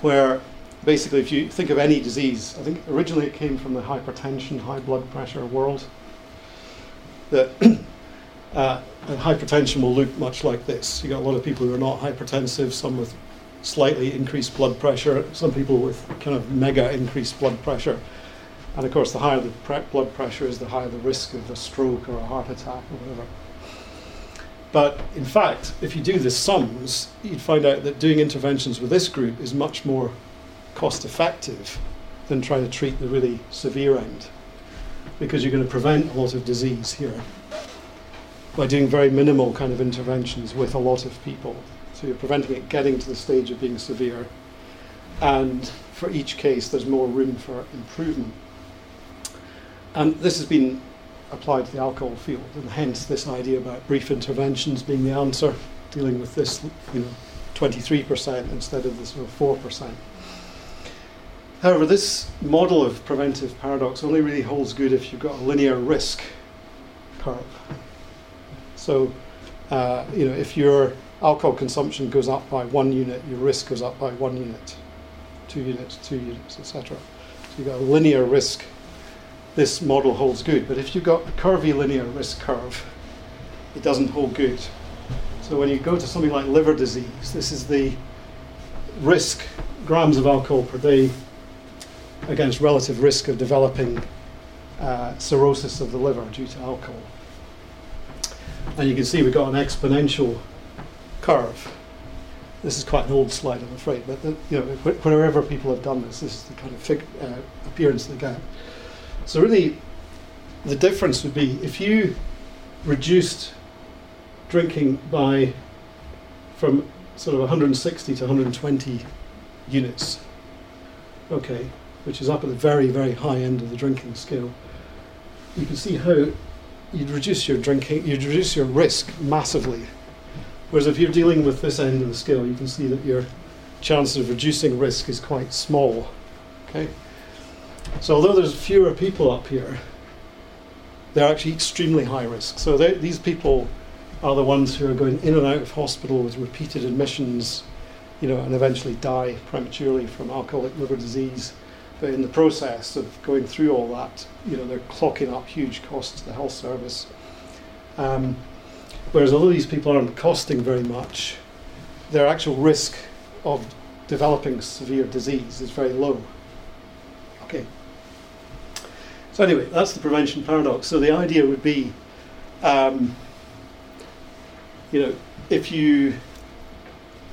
where 0.00 0.40
basically 0.86 1.20
if 1.20 1.30
you 1.30 1.50
think 1.50 1.68
of 1.68 1.76
any 1.76 2.00
disease, 2.00 2.56
I 2.58 2.62
think 2.62 2.80
originally 2.88 3.26
it 3.26 3.34
came 3.34 3.58
from 3.58 3.74
the 3.74 3.82
hypertension, 3.82 4.60
high 4.60 4.80
blood 4.80 5.10
pressure 5.10 5.44
world, 5.44 5.84
that 7.28 7.50
Uh, 8.54 8.82
and 9.08 9.18
hypertension 9.18 9.80
will 9.80 9.94
look 9.94 10.16
much 10.18 10.44
like 10.44 10.66
this. 10.66 11.02
You've 11.02 11.10
got 11.10 11.20
a 11.20 11.26
lot 11.26 11.34
of 11.34 11.42
people 11.42 11.66
who 11.66 11.74
are 11.74 11.78
not 11.78 12.00
hypertensive, 12.00 12.72
some 12.72 12.98
with 12.98 13.14
slightly 13.62 14.12
increased 14.12 14.56
blood 14.56 14.78
pressure, 14.78 15.24
some 15.32 15.52
people 15.52 15.78
with 15.78 16.06
kind 16.20 16.36
of 16.36 16.50
mega 16.52 16.92
increased 16.92 17.38
blood 17.40 17.60
pressure. 17.62 17.98
And 18.76 18.84
of 18.84 18.92
course, 18.92 19.12
the 19.12 19.18
higher 19.18 19.40
the 19.40 19.50
pre- 19.64 19.80
blood 19.90 20.12
pressure 20.14 20.46
is, 20.46 20.58
the 20.58 20.68
higher 20.68 20.88
the 20.88 20.98
risk 20.98 21.34
of 21.34 21.50
a 21.50 21.56
stroke 21.56 22.08
or 22.08 22.16
a 22.18 22.24
heart 22.24 22.48
attack 22.50 22.82
or 22.90 22.96
whatever. 22.98 23.26
But 24.70 25.00
in 25.16 25.24
fact, 25.24 25.74
if 25.82 25.94
you 25.94 26.02
do 26.02 26.18
the 26.18 26.30
sums, 26.30 27.08
you'd 27.22 27.40
find 27.40 27.66
out 27.66 27.84
that 27.84 27.98
doing 27.98 28.18
interventions 28.18 28.80
with 28.80 28.90
this 28.90 29.08
group 29.08 29.38
is 29.40 29.52
much 29.52 29.84
more 29.84 30.10
cost 30.74 31.04
effective 31.04 31.78
than 32.28 32.40
trying 32.40 32.64
to 32.64 32.70
treat 32.70 32.98
the 32.98 33.06
really 33.06 33.38
severe 33.50 33.98
end 33.98 34.28
because 35.18 35.44
you're 35.44 35.52
going 35.52 35.64
to 35.64 35.70
prevent 35.70 36.10
a 36.10 36.14
lot 36.14 36.32
of 36.32 36.44
disease 36.44 36.94
here 36.94 37.20
by 38.56 38.66
doing 38.66 38.86
very 38.86 39.10
minimal 39.10 39.52
kind 39.52 39.72
of 39.72 39.80
interventions 39.80 40.54
with 40.54 40.74
a 40.74 40.78
lot 40.78 41.04
of 41.06 41.24
people. 41.24 41.56
So 41.94 42.06
you're 42.06 42.16
preventing 42.16 42.56
it 42.56 42.68
getting 42.68 42.98
to 42.98 43.08
the 43.08 43.14
stage 43.14 43.50
of 43.50 43.60
being 43.60 43.78
severe. 43.78 44.26
And 45.20 45.66
for 45.92 46.10
each 46.10 46.36
case, 46.36 46.68
there's 46.68 46.86
more 46.86 47.06
room 47.06 47.36
for 47.36 47.64
improvement. 47.72 48.34
And 49.94 50.14
this 50.16 50.38
has 50.38 50.46
been 50.46 50.80
applied 51.30 51.66
to 51.66 51.72
the 51.72 51.78
alcohol 51.78 52.14
field, 52.16 52.44
and 52.54 52.68
hence 52.68 53.06
this 53.06 53.26
idea 53.26 53.58
about 53.58 53.86
brief 53.86 54.10
interventions 54.10 54.82
being 54.82 55.04
the 55.04 55.12
answer, 55.12 55.54
dealing 55.90 56.20
with 56.20 56.34
this, 56.34 56.62
you 56.92 57.00
know, 57.00 57.08
23% 57.54 58.50
instead 58.50 58.84
of 58.84 58.98
the 58.98 59.06
sort 59.06 59.24
of 59.26 59.38
4%. 59.38 59.92
However, 61.62 61.86
this 61.86 62.30
model 62.40 62.84
of 62.84 63.04
preventive 63.04 63.58
paradox 63.60 64.02
only 64.02 64.20
really 64.20 64.42
holds 64.42 64.72
good 64.72 64.92
if 64.92 65.12
you've 65.12 65.22
got 65.22 65.38
a 65.38 65.42
linear 65.42 65.76
risk 65.76 66.20
curve. 67.20 67.44
So, 68.82 69.12
uh, 69.70 70.04
you 70.12 70.26
know, 70.26 70.34
if 70.34 70.56
your 70.56 70.92
alcohol 71.22 71.52
consumption 71.52 72.10
goes 72.10 72.28
up 72.28 72.50
by 72.50 72.64
one 72.64 72.92
unit, 72.92 73.22
your 73.28 73.38
risk 73.38 73.68
goes 73.68 73.80
up 73.80 73.96
by 74.00 74.10
one 74.14 74.36
unit, 74.36 74.76
two 75.46 75.62
units, 75.62 75.98
two 76.02 76.16
units, 76.16 76.58
etc. 76.58 76.96
So 76.96 77.58
you've 77.58 77.68
got 77.68 77.76
a 77.76 77.84
linear 77.84 78.24
risk. 78.24 78.64
This 79.54 79.82
model 79.82 80.14
holds 80.14 80.42
good. 80.42 80.66
But 80.66 80.78
if 80.78 80.96
you've 80.96 81.04
got 81.04 81.28
a 81.28 81.30
curvilinear 81.32 82.02
risk 82.06 82.40
curve, 82.40 82.84
it 83.76 83.84
doesn't 83.84 84.08
hold 84.08 84.34
good. 84.34 84.58
So 85.42 85.60
when 85.60 85.68
you 85.68 85.78
go 85.78 85.94
to 85.94 86.06
something 86.06 86.32
like 86.32 86.46
liver 86.46 86.74
disease, 86.74 87.32
this 87.32 87.52
is 87.52 87.68
the 87.68 87.92
risk 89.00 89.42
grams 89.86 90.16
of 90.16 90.26
alcohol 90.26 90.64
per 90.64 90.78
day 90.78 91.08
against 92.26 92.60
relative 92.60 93.00
risk 93.00 93.28
of 93.28 93.38
developing 93.38 94.02
uh, 94.80 95.16
cirrhosis 95.18 95.80
of 95.80 95.92
the 95.92 95.98
liver 95.98 96.24
due 96.32 96.48
to 96.48 96.58
alcohol. 96.62 97.00
And 98.78 98.88
you 98.88 98.94
can 98.94 99.04
see 99.04 99.22
we've 99.22 99.34
got 99.34 99.48
an 99.48 99.54
exponential 99.54 100.38
curve. 101.20 101.70
This 102.62 102.78
is 102.78 102.84
quite 102.84 103.06
an 103.06 103.12
old 103.12 103.30
slide, 103.30 103.60
I'm 103.60 103.72
afraid, 103.74 104.04
but 104.06 104.22
the, 104.22 104.36
you 104.50 104.60
know, 104.60 104.62
wherever 104.62 105.42
people 105.42 105.74
have 105.74 105.82
done 105.82 106.02
this, 106.02 106.20
this 106.20 106.34
is 106.34 106.42
the 106.44 106.54
kind 106.54 106.72
of 106.72 106.80
fig, 106.80 107.02
uh, 107.20 107.34
appearance 107.66 108.06
they 108.06 108.16
get. 108.16 108.38
So 109.26 109.40
really, 109.40 109.76
the 110.64 110.76
difference 110.76 111.24
would 111.24 111.34
be 111.34 111.58
if 111.62 111.80
you 111.80 112.14
reduced 112.84 113.52
drinking 114.48 114.98
by 115.10 115.52
from 116.56 116.88
sort 117.16 117.34
of 117.34 117.40
160 117.40 118.14
to 118.14 118.24
120 118.24 119.00
units, 119.68 120.20
okay, 121.30 121.66
which 122.04 122.20
is 122.20 122.28
up 122.28 122.44
at 122.44 122.50
the 122.50 122.56
very, 122.56 122.86
very 122.86 123.12
high 123.12 123.38
end 123.38 123.60
of 123.60 123.70
the 123.70 123.76
drinking 123.76 124.14
scale, 124.14 124.52
you 125.56 125.66
can 125.66 125.76
see 125.76 125.96
how 125.96 126.26
you'd 126.92 127.10
reduce 127.10 127.48
your 127.48 127.58
drinking, 127.58 128.06
you'd 128.06 128.24
reduce 128.24 128.56
your 128.56 128.66
risk 128.66 129.18
massively. 129.20 129.86
Whereas 130.70 130.86
if 130.86 130.98
you're 130.98 131.12
dealing 131.12 131.44
with 131.44 131.60
this 131.60 131.78
end 131.78 132.02
of 132.02 132.08
the 132.08 132.14
scale, 132.14 132.46
you 132.46 132.54
can 132.54 132.68
see 132.68 132.86
that 132.86 133.04
your 133.04 133.26
chance 133.80 134.16
of 134.16 134.28
reducing 134.28 134.78
risk 134.78 135.08
is 135.08 135.20
quite 135.20 135.52
small. 135.52 136.08
Okay, 136.68 136.88
so 138.00 138.14
although 138.14 138.34
there's 138.34 138.54
fewer 138.54 138.94
people 138.94 139.30
up 139.30 139.46
here, 139.48 139.78
they're 141.14 141.30
actually 141.30 141.52
extremely 141.52 142.04
high 142.04 142.24
risk. 142.24 142.58
So 142.58 142.78
these 142.78 143.18
people 143.18 143.68
are 144.22 144.34
the 144.34 144.44
ones 144.44 144.76
who 144.76 144.90
are 144.90 144.94
going 144.94 145.20
in 145.22 145.34
and 145.36 145.46
out 145.46 145.56
of 145.56 145.72
hospital 145.72 146.22
with 146.22 146.38
repeated 146.38 146.84
admissions, 146.84 147.64
you 148.20 148.28
know, 148.28 148.40
and 148.40 148.54
eventually 148.54 148.94
die 148.94 149.36
prematurely 149.46 150.06
from 150.06 150.30
alcoholic 150.30 150.76
liver 150.78 150.96
disease 150.96 151.52
but 152.02 152.12
in 152.12 152.20
the 152.20 152.28
process 152.28 152.96
of 152.96 153.06
going 153.22 153.46
through 153.46 153.70
all 153.70 153.86
that, 153.94 154.26
you 154.44 154.56
know, 154.56 154.66
they're 154.66 154.80
clocking 154.80 155.32
up 155.32 155.46
huge 155.46 155.84
costs 155.84 156.20
to 156.20 156.26
the 156.26 156.32
health 156.32 156.50
service. 156.50 157.06
Um, 157.96 158.36
whereas 159.12 159.32
although 159.32 159.50
these 159.50 159.66
people 159.66 159.92
aren't 159.92 160.16
costing 160.16 160.60
very 160.60 160.82
much, 160.82 161.36
their 162.10 162.26
actual 162.26 162.56
risk 162.56 162.96
of 163.44 163.72
developing 164.08 164.60
severe 164.60 165.04
disease 165.04 165.60
is 165.60 165.70
very 165.70 165.92
low. 165.92 166.20
Okay. 167.44 167.64
So 169.32 169.44
anyway, 169.44 169.66
that's 169.66 169.92
the 169.92 170.00
prevention 170.00 170.42
paradox. 170.42 170.88
So 170.88 170.98
the 170.98 171.12
idea 171.12 171.46
would 171.46 171.62
be, 171.62 171.92
um, 172.64 173.14
you 174.90 175.02
know, 175.02 175.14
if 175.50 175.70
you 175.70 176.14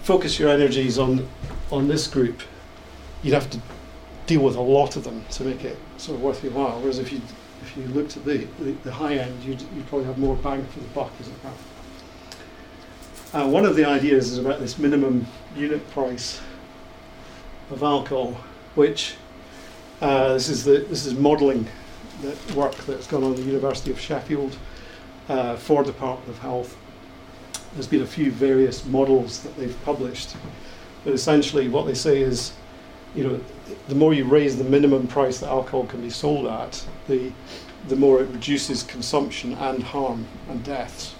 focus 0.03 0.37
your 0.37 0.49
energies 0.49 0.99
on 0.99 1.27
on 1.71 1.87
this 1.87 2.05
group, 2.05 2.41
you'd 3.23 3.33
have 3.33 3.49
to 3.49 3.59
deal 4.29 4.41
with 4.43 4.55
a 4.55 4.61
lot 4.61 4.95
of 4.95 5.03
them 5.03 5.25
to 5.31 5.43
make 5.43 5.65
it 5.65 5.75
sort 5.97 6.15
of 6.15 6.21
worth 6.21 6.43
your 6.43 6.53
while. 6.53 6.79
Whereas 6.79 6.99
if 6.99 7.11
you 7.11 7.19
if 7.63 7.75
you 7.75 7.83
looked 7.87 8.15
at 8.15 8.23
the, 8.23 8.47
the, 8.59 8.71
the 8.83 8.91
high 8.91 9.15
end, 9.15 9.43
you'd, 9.43 9.61
you'd 9.75 9.87
probably 9.87 10.05
have 10.05 10.17
more 10.17 10.35
bang 10.37 10.65
for 10.67 10.79
the 10.79 10.87
buck, 10.87 11.11
as 11.19 11.27
it 11.27 11.33
were. 11.43 11.51
Uh, 13.41 13.47
one 13.47 13.65
of 13.65 13.75
the 13.75 13.83
ideas 13.83 14.31
is 14.31 14.37
about 14.37 14.59
this 14.59 14.77
minimum 14.77 15.25
unit 15.55 15.87
price 15.91 16.41
of 17.69 17.83
alcohol, 17.83 18.37
which 18.75 19.15
uh, 20.01 20.33
this 20.33 20.47
is 20.47 20.63
the 20.63 20.79
this 20.89 21.05
is 21.05 21.15
modelling 21.15 21.67
that 22.21 22.55
work 22.55 22.75
that's 22.85 23.07
gone 23.07 23.23
on 23.23 23.31
at 23.31 23.37
the 23.37 23.43
University 23.43 23.91
of 23.91 23.99
Sheffield 23.99 24.55
uh, 25.27 25.55
for 25.55 25.83
Department 25.83 26.29
of 26.29 26.39
Health. 26.39 26.77
There's 27.73 27.87
been 27.87 28.03
a 28.03 28.07
few 28.07 28.31
various 28.31 28.85
models 28.85 29.43
that 29.43 29.55
they've 29.57 29.83
published, 29.83 30.35
but 31.03 31.13
essentially 31.13 31.67
what 31.67 31.85
they 31.85 31.93
say 31.93 32.21
is, 32.21 32.53
you 33.15 33.23
know, 33.23 33.39
the 33.87 33.95
more 33.95 34.13
you 34.13 34.25
raise 34.25 34.57
the 34.57 34.63
minimum 34.63 35.07
price 35.07 35.39
that 35.39 35.47
alcohol 35.47 35.85
can 35.85 36.01
be 36.01 36.09
sold 36.09 36.47
at, 36.47 36.85
the 37.07 37.31
the 37.87 37.95
more 37.95 38.21
it 38.21 38.29
reduces 38.29 38.83
consumption 38.83 39.53
and 39.53 39.83
harm 39.83 40.25
and 40.49 40.63
deaths. 40.63 41.15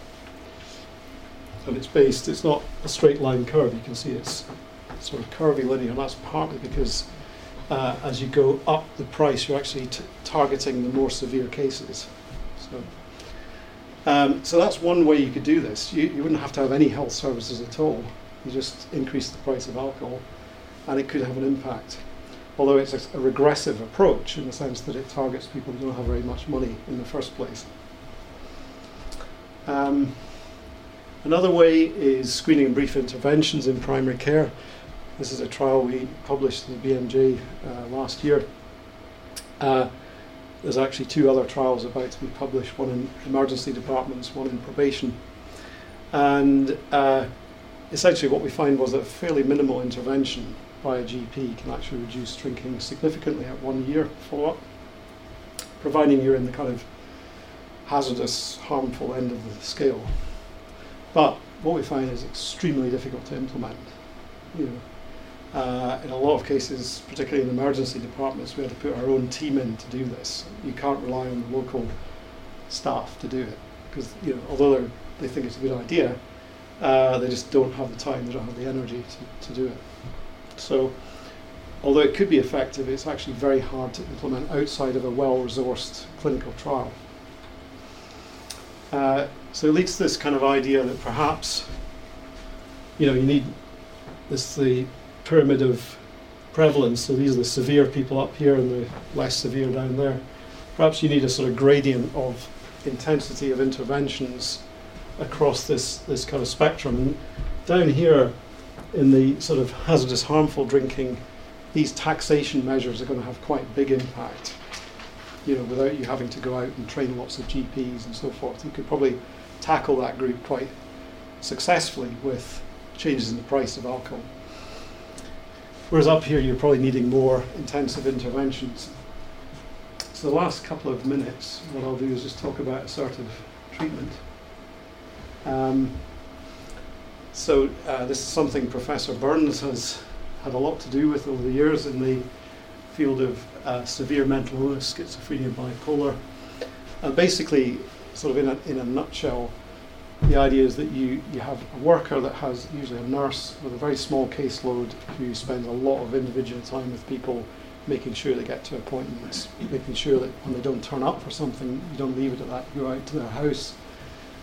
And 1.66 1.78
it's 1.78 1.88
based, 1.88 2.28
it's 2.28 2.44
not 2.44 2.64
a 2.84 2.90
straight 2.90 3.22
line 3.22 3.46
curve, 3.46 3.74
you 3.74 3.82
can 3.82 3.96
see 3.96 4.12
it's 4.12 4.46
sort 5.00 5.22
of 5.22 5.32
curvilinear, 5.32 5.90
and 5.90 5.98
that's 5.98 6.16
partly 6.16 6.58
because 6.58 7.06
uh, 7.70 7.96
as 8.04 8.22
you 8.22 8.28
go 8.28 8.60
up 8.68 8.86
the 8.98 9.04
price, 9.06 9.48
you're 9.48 9.58
actually 9.58 9.88
t- 9.88 10.04
targeting 10.24 10.84
the 10.84 10.90
more 10.90 11.10
severe 11.10 11.48
cases. 11.48 12.08
So, 12.58 12.84
um, 14.06 14.44
so 14.44 14.58
that's 14.58 14.82
one 14.82 15.06
way 15.06 15.18
you 15.18 15.32
could 15.32 15.44
do 15.44 15.62
this. 15.62 15.94
You, 15.94 16.08
you 16.08 16.24
wouldn't 16.24 16.42
have 16.42 16.52
to 16.54 16.62
have 16.62 16.72
any 16.72 16.88
health 16.88 17.12
services 17.12 17.62
at 17.62 17.80
all. 17.80 18.04
You 18.46 18.52
just 18.52 18.92
increase 18.94 19.30
the 19.30 19.38
price 19.40 19.68
of 19.68 19.78
alcohol, 19.78 20.20
and 20.88 21.00
it 21.00 21.08
could 21.08 21.22
have 21.22 21.38
an 21.38 21.44
impact 21.44 22.00
although 22.60 22.78
it's 22.78 22.94
a, 22.94 23.18
a, 23.18 23.20
regressive 23.22 23.80
approach 23.80 24.38
in 24.38 24.46
the 24.46 24.52
sense 24.52 24.82
that 24.82 24.96
it 24.96 25.08
targets 25.08 25.48
people 25.48 25.72
who 25.72 25.80
don't 25.80 25.96
have 25.96 26.06
very 26.06 26.22
much 26.22 26.48
money 26.50 26.76
in 26.88 26.98
the 26.98 27.06
first 27.06 27.34
place. 27.36 27.66
Um, 29.66 30.14
another 31.24 31.50
way 31.50 31.84
is 31.84 32.34
screening 32.34 32.66
and 32.66 32.76
brief 32.76 32.98
interventions 32.98 33.68
in 33.68 33.80
primary 33.80 34.18
care. 34.18 34.52
This 35.18 35.32
is 35.32 35.40
a 35.40 35.48
trial 35.48 35.84
we 35.84 36.08
published 36.26 36.68
in 36.68 36.82
the 36.82 36.90
BMJ 36.90 37.40
uh, 37.66 37.88
last 37.88 38.24
year. 38.26 38.44
Uh, 39.62 39.90
there's 40.62 40.78
actually 40.78 41.06
two 41.06 41.30
other 41.30 41.46
trials 41.46 41.86
about 41.86 42.12
to 42.12 42.20
be 42.20 42.28
published, 42.28 42.78
one 42.78 42.90
in 42.90 43.10
emergency 43.26 43.72
departments, 43.72 44.36
one 44.36 44.48
in 44.48 44.58
probation. 44.60 45.14
And 46.12 46.78
uh, 46.92 47.28
essentially 47.94 48.30
what 48.30 48.42
we 48.42 48.50
find 48.50 48.78
was 48.78 48.92
that 48.92 49.06
fairly 49.06 49.44
minimal 49.44 49.82
intervention 49.82 50.56
by 50.84 50.98
a 50.98 51.04
GP 51.04 51.58
can 51.58 51.72
actually 51.72 52.00
reduce 52.00 52.36
drinking 52.36 52.80
significantly 52.80 53.46
at 53.46 53.62
one 53.62 53.86
year 53.86 54.06
follow 54.30 54.52
up, 54.52 54.58
providing 55.82 56.22
you're 56.22 56.36
in 56.36 56.46
the 56.46 56.52
kind 56.52 56.70
of 56.70 56.84
hazardous, 57.88 58.58
harmful 58.58 59.14
end 59.14 59.32
of 59.32 59.44
the 59.44 59.66
scale. 59.66 60.02
But 61.14 61.36
what 61.64 61.76
we 61.76 61.82
find 61.82 62.10
is 62.10 62.24
extremely 62.24 62.90
difficult 62.90 63.26
to 63.26 63.36
implement. 63.36 63.78
You 64.58 64.66
know, 64.66 65.60
uh, 65.60 66.00
in 66.04 66.12
a 66.12 66.18
lot 66.18 66.40
of 66.40 66.46
cases, 66.46 67.02
particularly 67.08 67.50
in 67.50 67.58
emergency 67.58 68.00
departments, 68.00 68.56
we 68.56 68.64
had 68.64 68.72
to 68.72 68.78
put 68.78 68.96
our 68.96 69.06
own 69.06 69.28
team 69.30 69.58
in 69.58 69.76
to 69.78 69.88
do 69.90 70.06
this. 70.06 70.46
You 70.64 70.74
can't 70.74 71.00
rely 71.04 71.28
on 71.28 71.42
the 71.42 71.58
local 71.58 71.88
staff 72.70 73.20
to 73.20 73.28
do 73.28 73.42
it 73.42 73.58
because 73.90 74.14
you 74.24 74.36
know, 74.36 74.42
although 74.50 74.90
they 75.20 75.28
think 75.28 75.46
it's 75.46 75.58
a 75.58 75.62
good 75.62 75.78
idea, 75.78 76.16
uh, 76.82 77.18
they 77.18 77.28
just 77.28 77.52
don't 77.52 77.74
have 77.74 77.90
the 77.92 77.98
time, 77.98 78.26
they 78.28 78.34
don't 78.34 78.46
have 78.46 78.56
the 78.56 78.66
energy 78.66 79.04
to, 79.10 79.48
to 79.48 79.54
do 79.54 79.68
it. 79.68 79.78
So, 80.60 80.92
although 81.84 82.02
it 82.02 82.14
could 82.16 82.30
be 82.30 82.38
effective, 82.38 82.90
it's 82.90 83.08
actually 83.08 83.34
very 83.34 83.60
hard 83.60 83.94
to 83.94 84.02
implement 84.04 84.52
outside 84.52 84.96
of 84.96 85.06
a 85.06 85.10
well 85.10 85.38
resourced 85.38 86.06
clinical 86.20 86.54
trial. 86.54 86.92
Uh, 88.92 89.28
So 89.52 89.68
it 89.68 89.74
leads 89.74 89.98
to 89.98 90.04
this 90.04 90.16
kind 90.16 90.36
of 90.36 90.44
idea 90.44 90.84
that 90.84 91.02
perhaps, 91.02 91.66
you 93.00 93.08
know, 93.08 93.14
you 93.14 93.24
need 93.24 93.46
this 94.30 94.56
the 94.56 94.86
pyramid 95.24 95.62
of 95.62 95.98
prevalence. 96.54 97.02
So 97.02 97.14
these 97.16 97.34
are 97.34 97.40
the 97.40 97.46
severe 97.46 97.86
people 97.86 98.20
up 98.20 98.36
here 98.36 98.56
and 98.56 98.70
the 98.70 98.90
less 99.16 99.36
severe 99.36 99.72
down 99.72 99.98
there. 99.98 100.20
Perhaps 100.76 101.02
you 101.02 101.10
need 101.10 101.24
a 101.24 101.30
sort 101.30 101.50
of 101.50 101.56
gradient 101.56 102.14
of 102.16 102.48
intensity 102.86 103.52
of 103.52 103.60
interventions 103.60 104.62
across 105.20 105.68
this, 105.68 105.98
this 105.98 106.26
kind 106.26 106.42
of 106.42 106.48
spectrum. 106.48 106.96
And 106.96 107.18
down 107.66 107.90
here 107.90 108.32
in 108.94 109.12
the 109.12 109.40
sort 109.40 109.60
of 109.60 109.72
hazardous 109.72 110.24
harmful 110.24 110.66
drinking, 110.66 111.18
these 111.74 111.92
taxation 111.92 112.66
measures 112.66 113.02
are 113.02 113.06
going 113.06 113.20
to 113.20 113.26
have 113.26 113.40
quite 113.42 113.76
big 113.76 113.92
impact. 113.92 114.56
You 115.46 115.56
know, 115.56 115.64
without 115.64 115.98
you 115.98 116.06
having 116.06 116.30
to 116.30 116.40
go 116.40 116.58
out 116.58 116.70
and 116.78 116.90
train 116.90 117.18
lots 117.18 117.40
of 117.40 117.48
GPs 117.48 118.06
and 118.06 118.16
so 118.16 118.30
forth, 118.30 118.66
you 118.66 118.72
could 118.72 118.88
probably 118.88 119.20
tackle 119.62 119.98
that 119.98 120.18
group 120.18 120.44
quite 120.44 120.68
successfully 121.42 122.10
with 122.24 122.62
changes 122.98 123.32
in 123.32 123.38
the 123.38 123.44
price 123.44 123.78
of 123.78 123.86
alcohol. 123.86 124.22
Whereas 125.90 126.08
up 126.08 126.24
here, 126.24 126.40
you're 126.40 126.56
probably 126.56 126.80
needing 126.80 127.10
more 127.10 127.44
intensive 127.56 128.06
interventions. 128.06 128.90
So 130.14 130.30
the 130.30 130.36
last 130.36 130.64
couple 130.64 130.92
of 130.92 131.06
minutes, 131.06 131.62
what 131.72 131.84
I'll 131.84 131.96
do 131.96 132.12
is 132.12 132.24
just 132.24 132.40
talk 132.40 132.60
about 132.60 132.84
assertive 132.86 133.30
treatment. 133.72 134.12
Um, 135.46 135.92
so 137.34 137.70
uh, 137.88 138.06
this 138.06 138.20
is 138.20 138.26
something 138.26 138.68
Professor 138.68 139.14
Burns 139.14 139.62
has 139.62 140.02
had 140.44 140.54
a 140.54 140.58
lot 140.58 140.80
to 140.82 140.90
do 140.90 141.10
with 141.10 141.28
over 141.28 141.42
the 141.44 141.52
years 141.52 141.86
in 141.86 142.02
the 142.02 142.22
field 142.94 143.22
of 143.22 143.44
uh, 143.66 143.86
severe 143.86 144.26
mental 144.26 144.62
illness, 144.62 144.94
schizophrenia, 144.94 145.46
and 145.46 145.56
bipolar. 145.56 146.16
And 147.02 147.16
basically, 147.16 147.78
sort 148.14 148.32
of 148.32 148.44
in 148.44 148.50
a, 148.50 148.58
in 148.70 148.80
a 148.80 148.84
nutshell, 148.84 149.52
the 150.24 150.36
idea 150.36 150.66
is 150.66 150.76
that 150.76 150.92
you, 150.92 151.22
you 151.32 151.40
have 151.40 151.62
a 151.76 151.78
worker 151.78 152.20
that 152.20 152.34
has 152.36 152.68
usually 152.74 153.00
a 153.00 153.08
nurse 153.08 153.56
with 153.64 153.74
a 153.74 153.78
very 153.78 153.96
small 153.96 154.28
caseload 154.28 154.92
who 155.18 155.34
spends 155.34 155.66
a 155.66 155.72
lot 155.72 156.02
of 156.02 156.14
individual 156.14 156.62
time 156.62 156.92
with 156.92 157.08
people, 157.08 157.46
making 157.88 158.14
sure 158.14 158.36
they 158.36 158.44
get 158.44 158.64
to 158.66 158.76
appointments, 158.76 159.48
making 159.72 159.94
sure 159.94 160.20
that 160.20 160.30
when 160.44 160.54
they 160.54 160.62
don't 160.62 160.84
turn 160.84 161.04
up 161.04 161.22
for 161.22 161.32
something, 161.32 161.82
you 161.92 161.98
don't 161.98 162.18
leave 162.18 162.34
it 162.34 162.42
at 162.42 162.50
that, 162.50 162.66
you 162.76 162.82
go 162.82 162.92
out 162.92 163.06
to 163.06 163.20
their 163.20 163.30
house, 163.30 163.74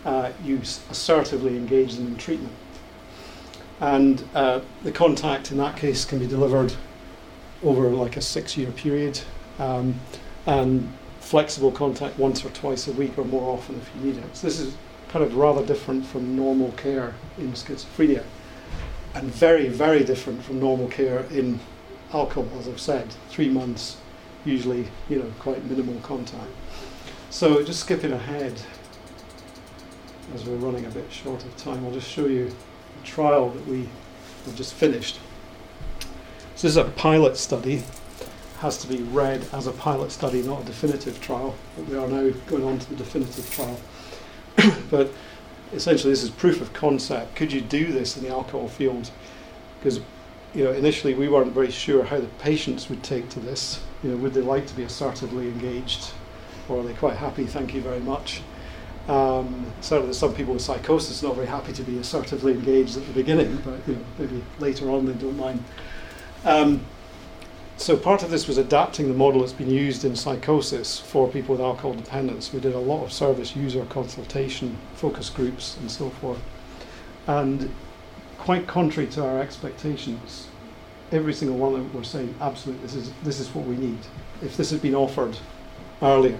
uh, 0.06 0.32
you 0.42 0.58
assertively 0.90 1.56
engage 1.56 1.96
them 1.96 2.06
in 2.06 2.16
treatment. 2.16 2.54
And 3.80 4.26
uh, 4.34 4.60
the 4.82 4.92
contact 4.92 5.50
in 5.52 5.58
that 5.58 5.76
case 5.76 6.04
can 6.04 6.18
be 6.18 6.26
delivered 6.26 6.72
over 7.62 7.88
like 7.90 8.16
a 8.16 8.22
six 8.22 8.56
year 8.56 8.70
period. 8.72 9.20
Um, 9.58 10.00
and 10.46 10.92
flexible 11.20 11.72
contact 11.72 12.16
once 12.18 12.44
or 12.44 12.50
twice 12.50 12.86
a 12.86 12.92
week 12.92 13.18
or 13.18 13.24
more 13.24 13.52
often 13.52 13.74
if 13.76 13.90
you 13.96 14.12
need 14.12 14.18
it. 14.18 14.36
So 14.36 14.46
this 14.46 14.60
is 14.60 14.76
kind 15.08 15.24
of 15.24 15.36
rather 15.36 15.64
different 15.66 16.06
from 16.06 16.36
normal 16.36 16.70
care 16.72 17.14
in 17.36 17.52
schizophrenia 17.52 18.22
and 19.14 19.24
very, 19.34 19.68
very 19.68 20.04
different 20.04 20.42
from 20.44 20.60
normal 20.60 20.88
care 20.88 21.24
in 21.30 21.58
alcohol, 22.12 22.48
as 22.60 22.68
I've 22.68 22.80
said, 22.80 23.08
three 23.28 23.48
months, 23.48 23.96
usually, 24.44 24.86
you 25.08 25.18
know, 25.18 25.32
quite 25.38 25.64
minimal 25.64 25.98
contact. 26.00 26.50
So 27.30 27.64
just 27.64 27.80
skipping 27.80 28.12
ahead, 28.12 28.60
as 30.34 30.44
we're 30.44 30.56
running 30.56 30.84
a 30.84 30.90
bit 30.90 31.10
short 31.10 31.44
of 31.44 31.56
time, 31.56 31.84
I'll 31.84 31.92
just 31.92 32.10
show 32.10 32.26
you 32.26 32.54
trial 33.06 33.50
that 33.50 33.66
we 33.66 33.88
have 34.44 34.54
just 34.54 34.74
finished. 34.74 35.18
So 36.56 36.68
this 36.68 36.72
is 36.72 36.76
a 36.76 36.84
pilot 36.84 37.36
study 37.36 37.82
has 38.58 38.78
to 38.78 38.86
be 38.86 39.02
read 39.02 39.46
as 39.52 39.66
a 39.66 39.72
pilot 39.72 40.10
study, 40.10 40.42
not 40.42 40.62
a 40.62 40.64
definitive 40.64 41.20
trial. 41.20 41.54
But 41.76 41.86
we 41.86 41.96
are 41.96 42.08
now 42.08 42.30
going 42.46 42.64
on 42.64 42.78
to 42.78 42.90
the 42.90 42.96
definitive 42.96 43.50
trial. 43.50 43.78
but 44.90 45.10
essentially, 45.72 46.12
this 46.12 46.22
is 46.22 46.30
proof 46.30 46.60
of 46.60 46.72
concept. 46.72 47.36
Could 47.36 47.52
you 47.52 47.60
do 47.60 47.92
this 47.92 48.16
in 48.16 48.22
the 48.22 48.30
alcohol 48.30 48.68
field? 48.68 49.10
Because 49.78 50.00
you 50.54 50.64
know, 50.64 50.72
initially 50.72 51.14
we 51.14 51.28
weren't 51.28 51.52
very 51.52 51.70
sure 51.70 52.04
how 52.04 52.18
the 52.18 52.28
patients 52.38 52.88
would 52.88 53.02
take 53.02 53.28
to 53.30 53.40
this. 53.40 53.82
You 54.02 54.10
know, 54.10 54.16
would 54.18 54.32
they 54.32 54.40
like 54.40 54.66
to 54.68 54.74
be 54.74 54.84
assertively 54.84 55.48
engaged, 55.48 56.12
or 56.68 56.80
are 56.80 56.82
they 56.82 56.94
quite 56.94 57.16
happy? 57.16 57.44
Thank 57.44 57.74
you 57.74 57.82
very 57.82 58.00
much. 58.00 58.40
Um, 59.08 59.66
certainly, 59.80 60.12
some 60.14 60.34
people 60.34 60.54
with 60.54 60.62
psychosis 60.62 61.22
are 61.22 61.28
not 61.28 61.36
very 61.36 61.46
happy 61.46 61.72
to 61.72 61.82
be 61.82 61.98
assertively 61.98 62.52
engaged 62.52 62.96
at 62.96 63.06
the 63.06 63.12
beginning, 63.12 63.56
but 63.64 63.78
you 63.86 63.94
know, 63.94 64.04
maybe 64.18 64.42
later 64.58 64.90
on 64.90 65.06
they 65.06 65.12
don't 65.12 65.36
mind. 65.36 65.62
Um, 66.44 66.84
so 67.78 67.96
part 67.96 68.22
of 68.22 68.30
this 68.30 68.48
was 68.48 68.56
adapting 68.56 69.08
the 69.08 69.14
model 69.14 69.40
that's 69.40 69.52
been 69.52 69.70
used 69.70 70.04
in 70.04 70.16
psychosis 70.16 70.98
for 70.98 71.28
people 71.28 71.54
with 71.54 71.60
alcohol 71.60 71.92
dependence. 71.92 72.52
We 72.52 72.58
did 72.58 72.74
a 72.74 72.78
lot 72.78 73.04
of 73.04 73.12
service 73.12 73.54
user 73.54 73.84
consultation, 73.84 74.78
focus 74.94 75.28
groups, 75.28 75.76
and 75.76 75.90
so 75.90 76.08
forth. 76.08 76.40
And 77.26 77.70
quite 78.38 78.66
contrary 78.66 79.08
to 79.10 79.24
our 79.24 79.40
expectations, 79.40 80.48
every 81.12 81.34
single 81.34 81.58
one 81.58 81.74
of 81.74 81.80
them 81.80 81.92
were 81.92 82.02
saying, 82.02 82.34
absolutely, 82.40 82.82
this 82.86 82.94
is, 82.94 83.12
this 83.22 83.40
is 83.40 83.54
what 83.54 83.66
we 83.66 83.76
need. 83.76 83.98
If 84.42 84.56
this 84.56 84.70
had 84.70 84.80
been 84.80 84.94
offered 84.94 85.36
earlier, 86.00 86.38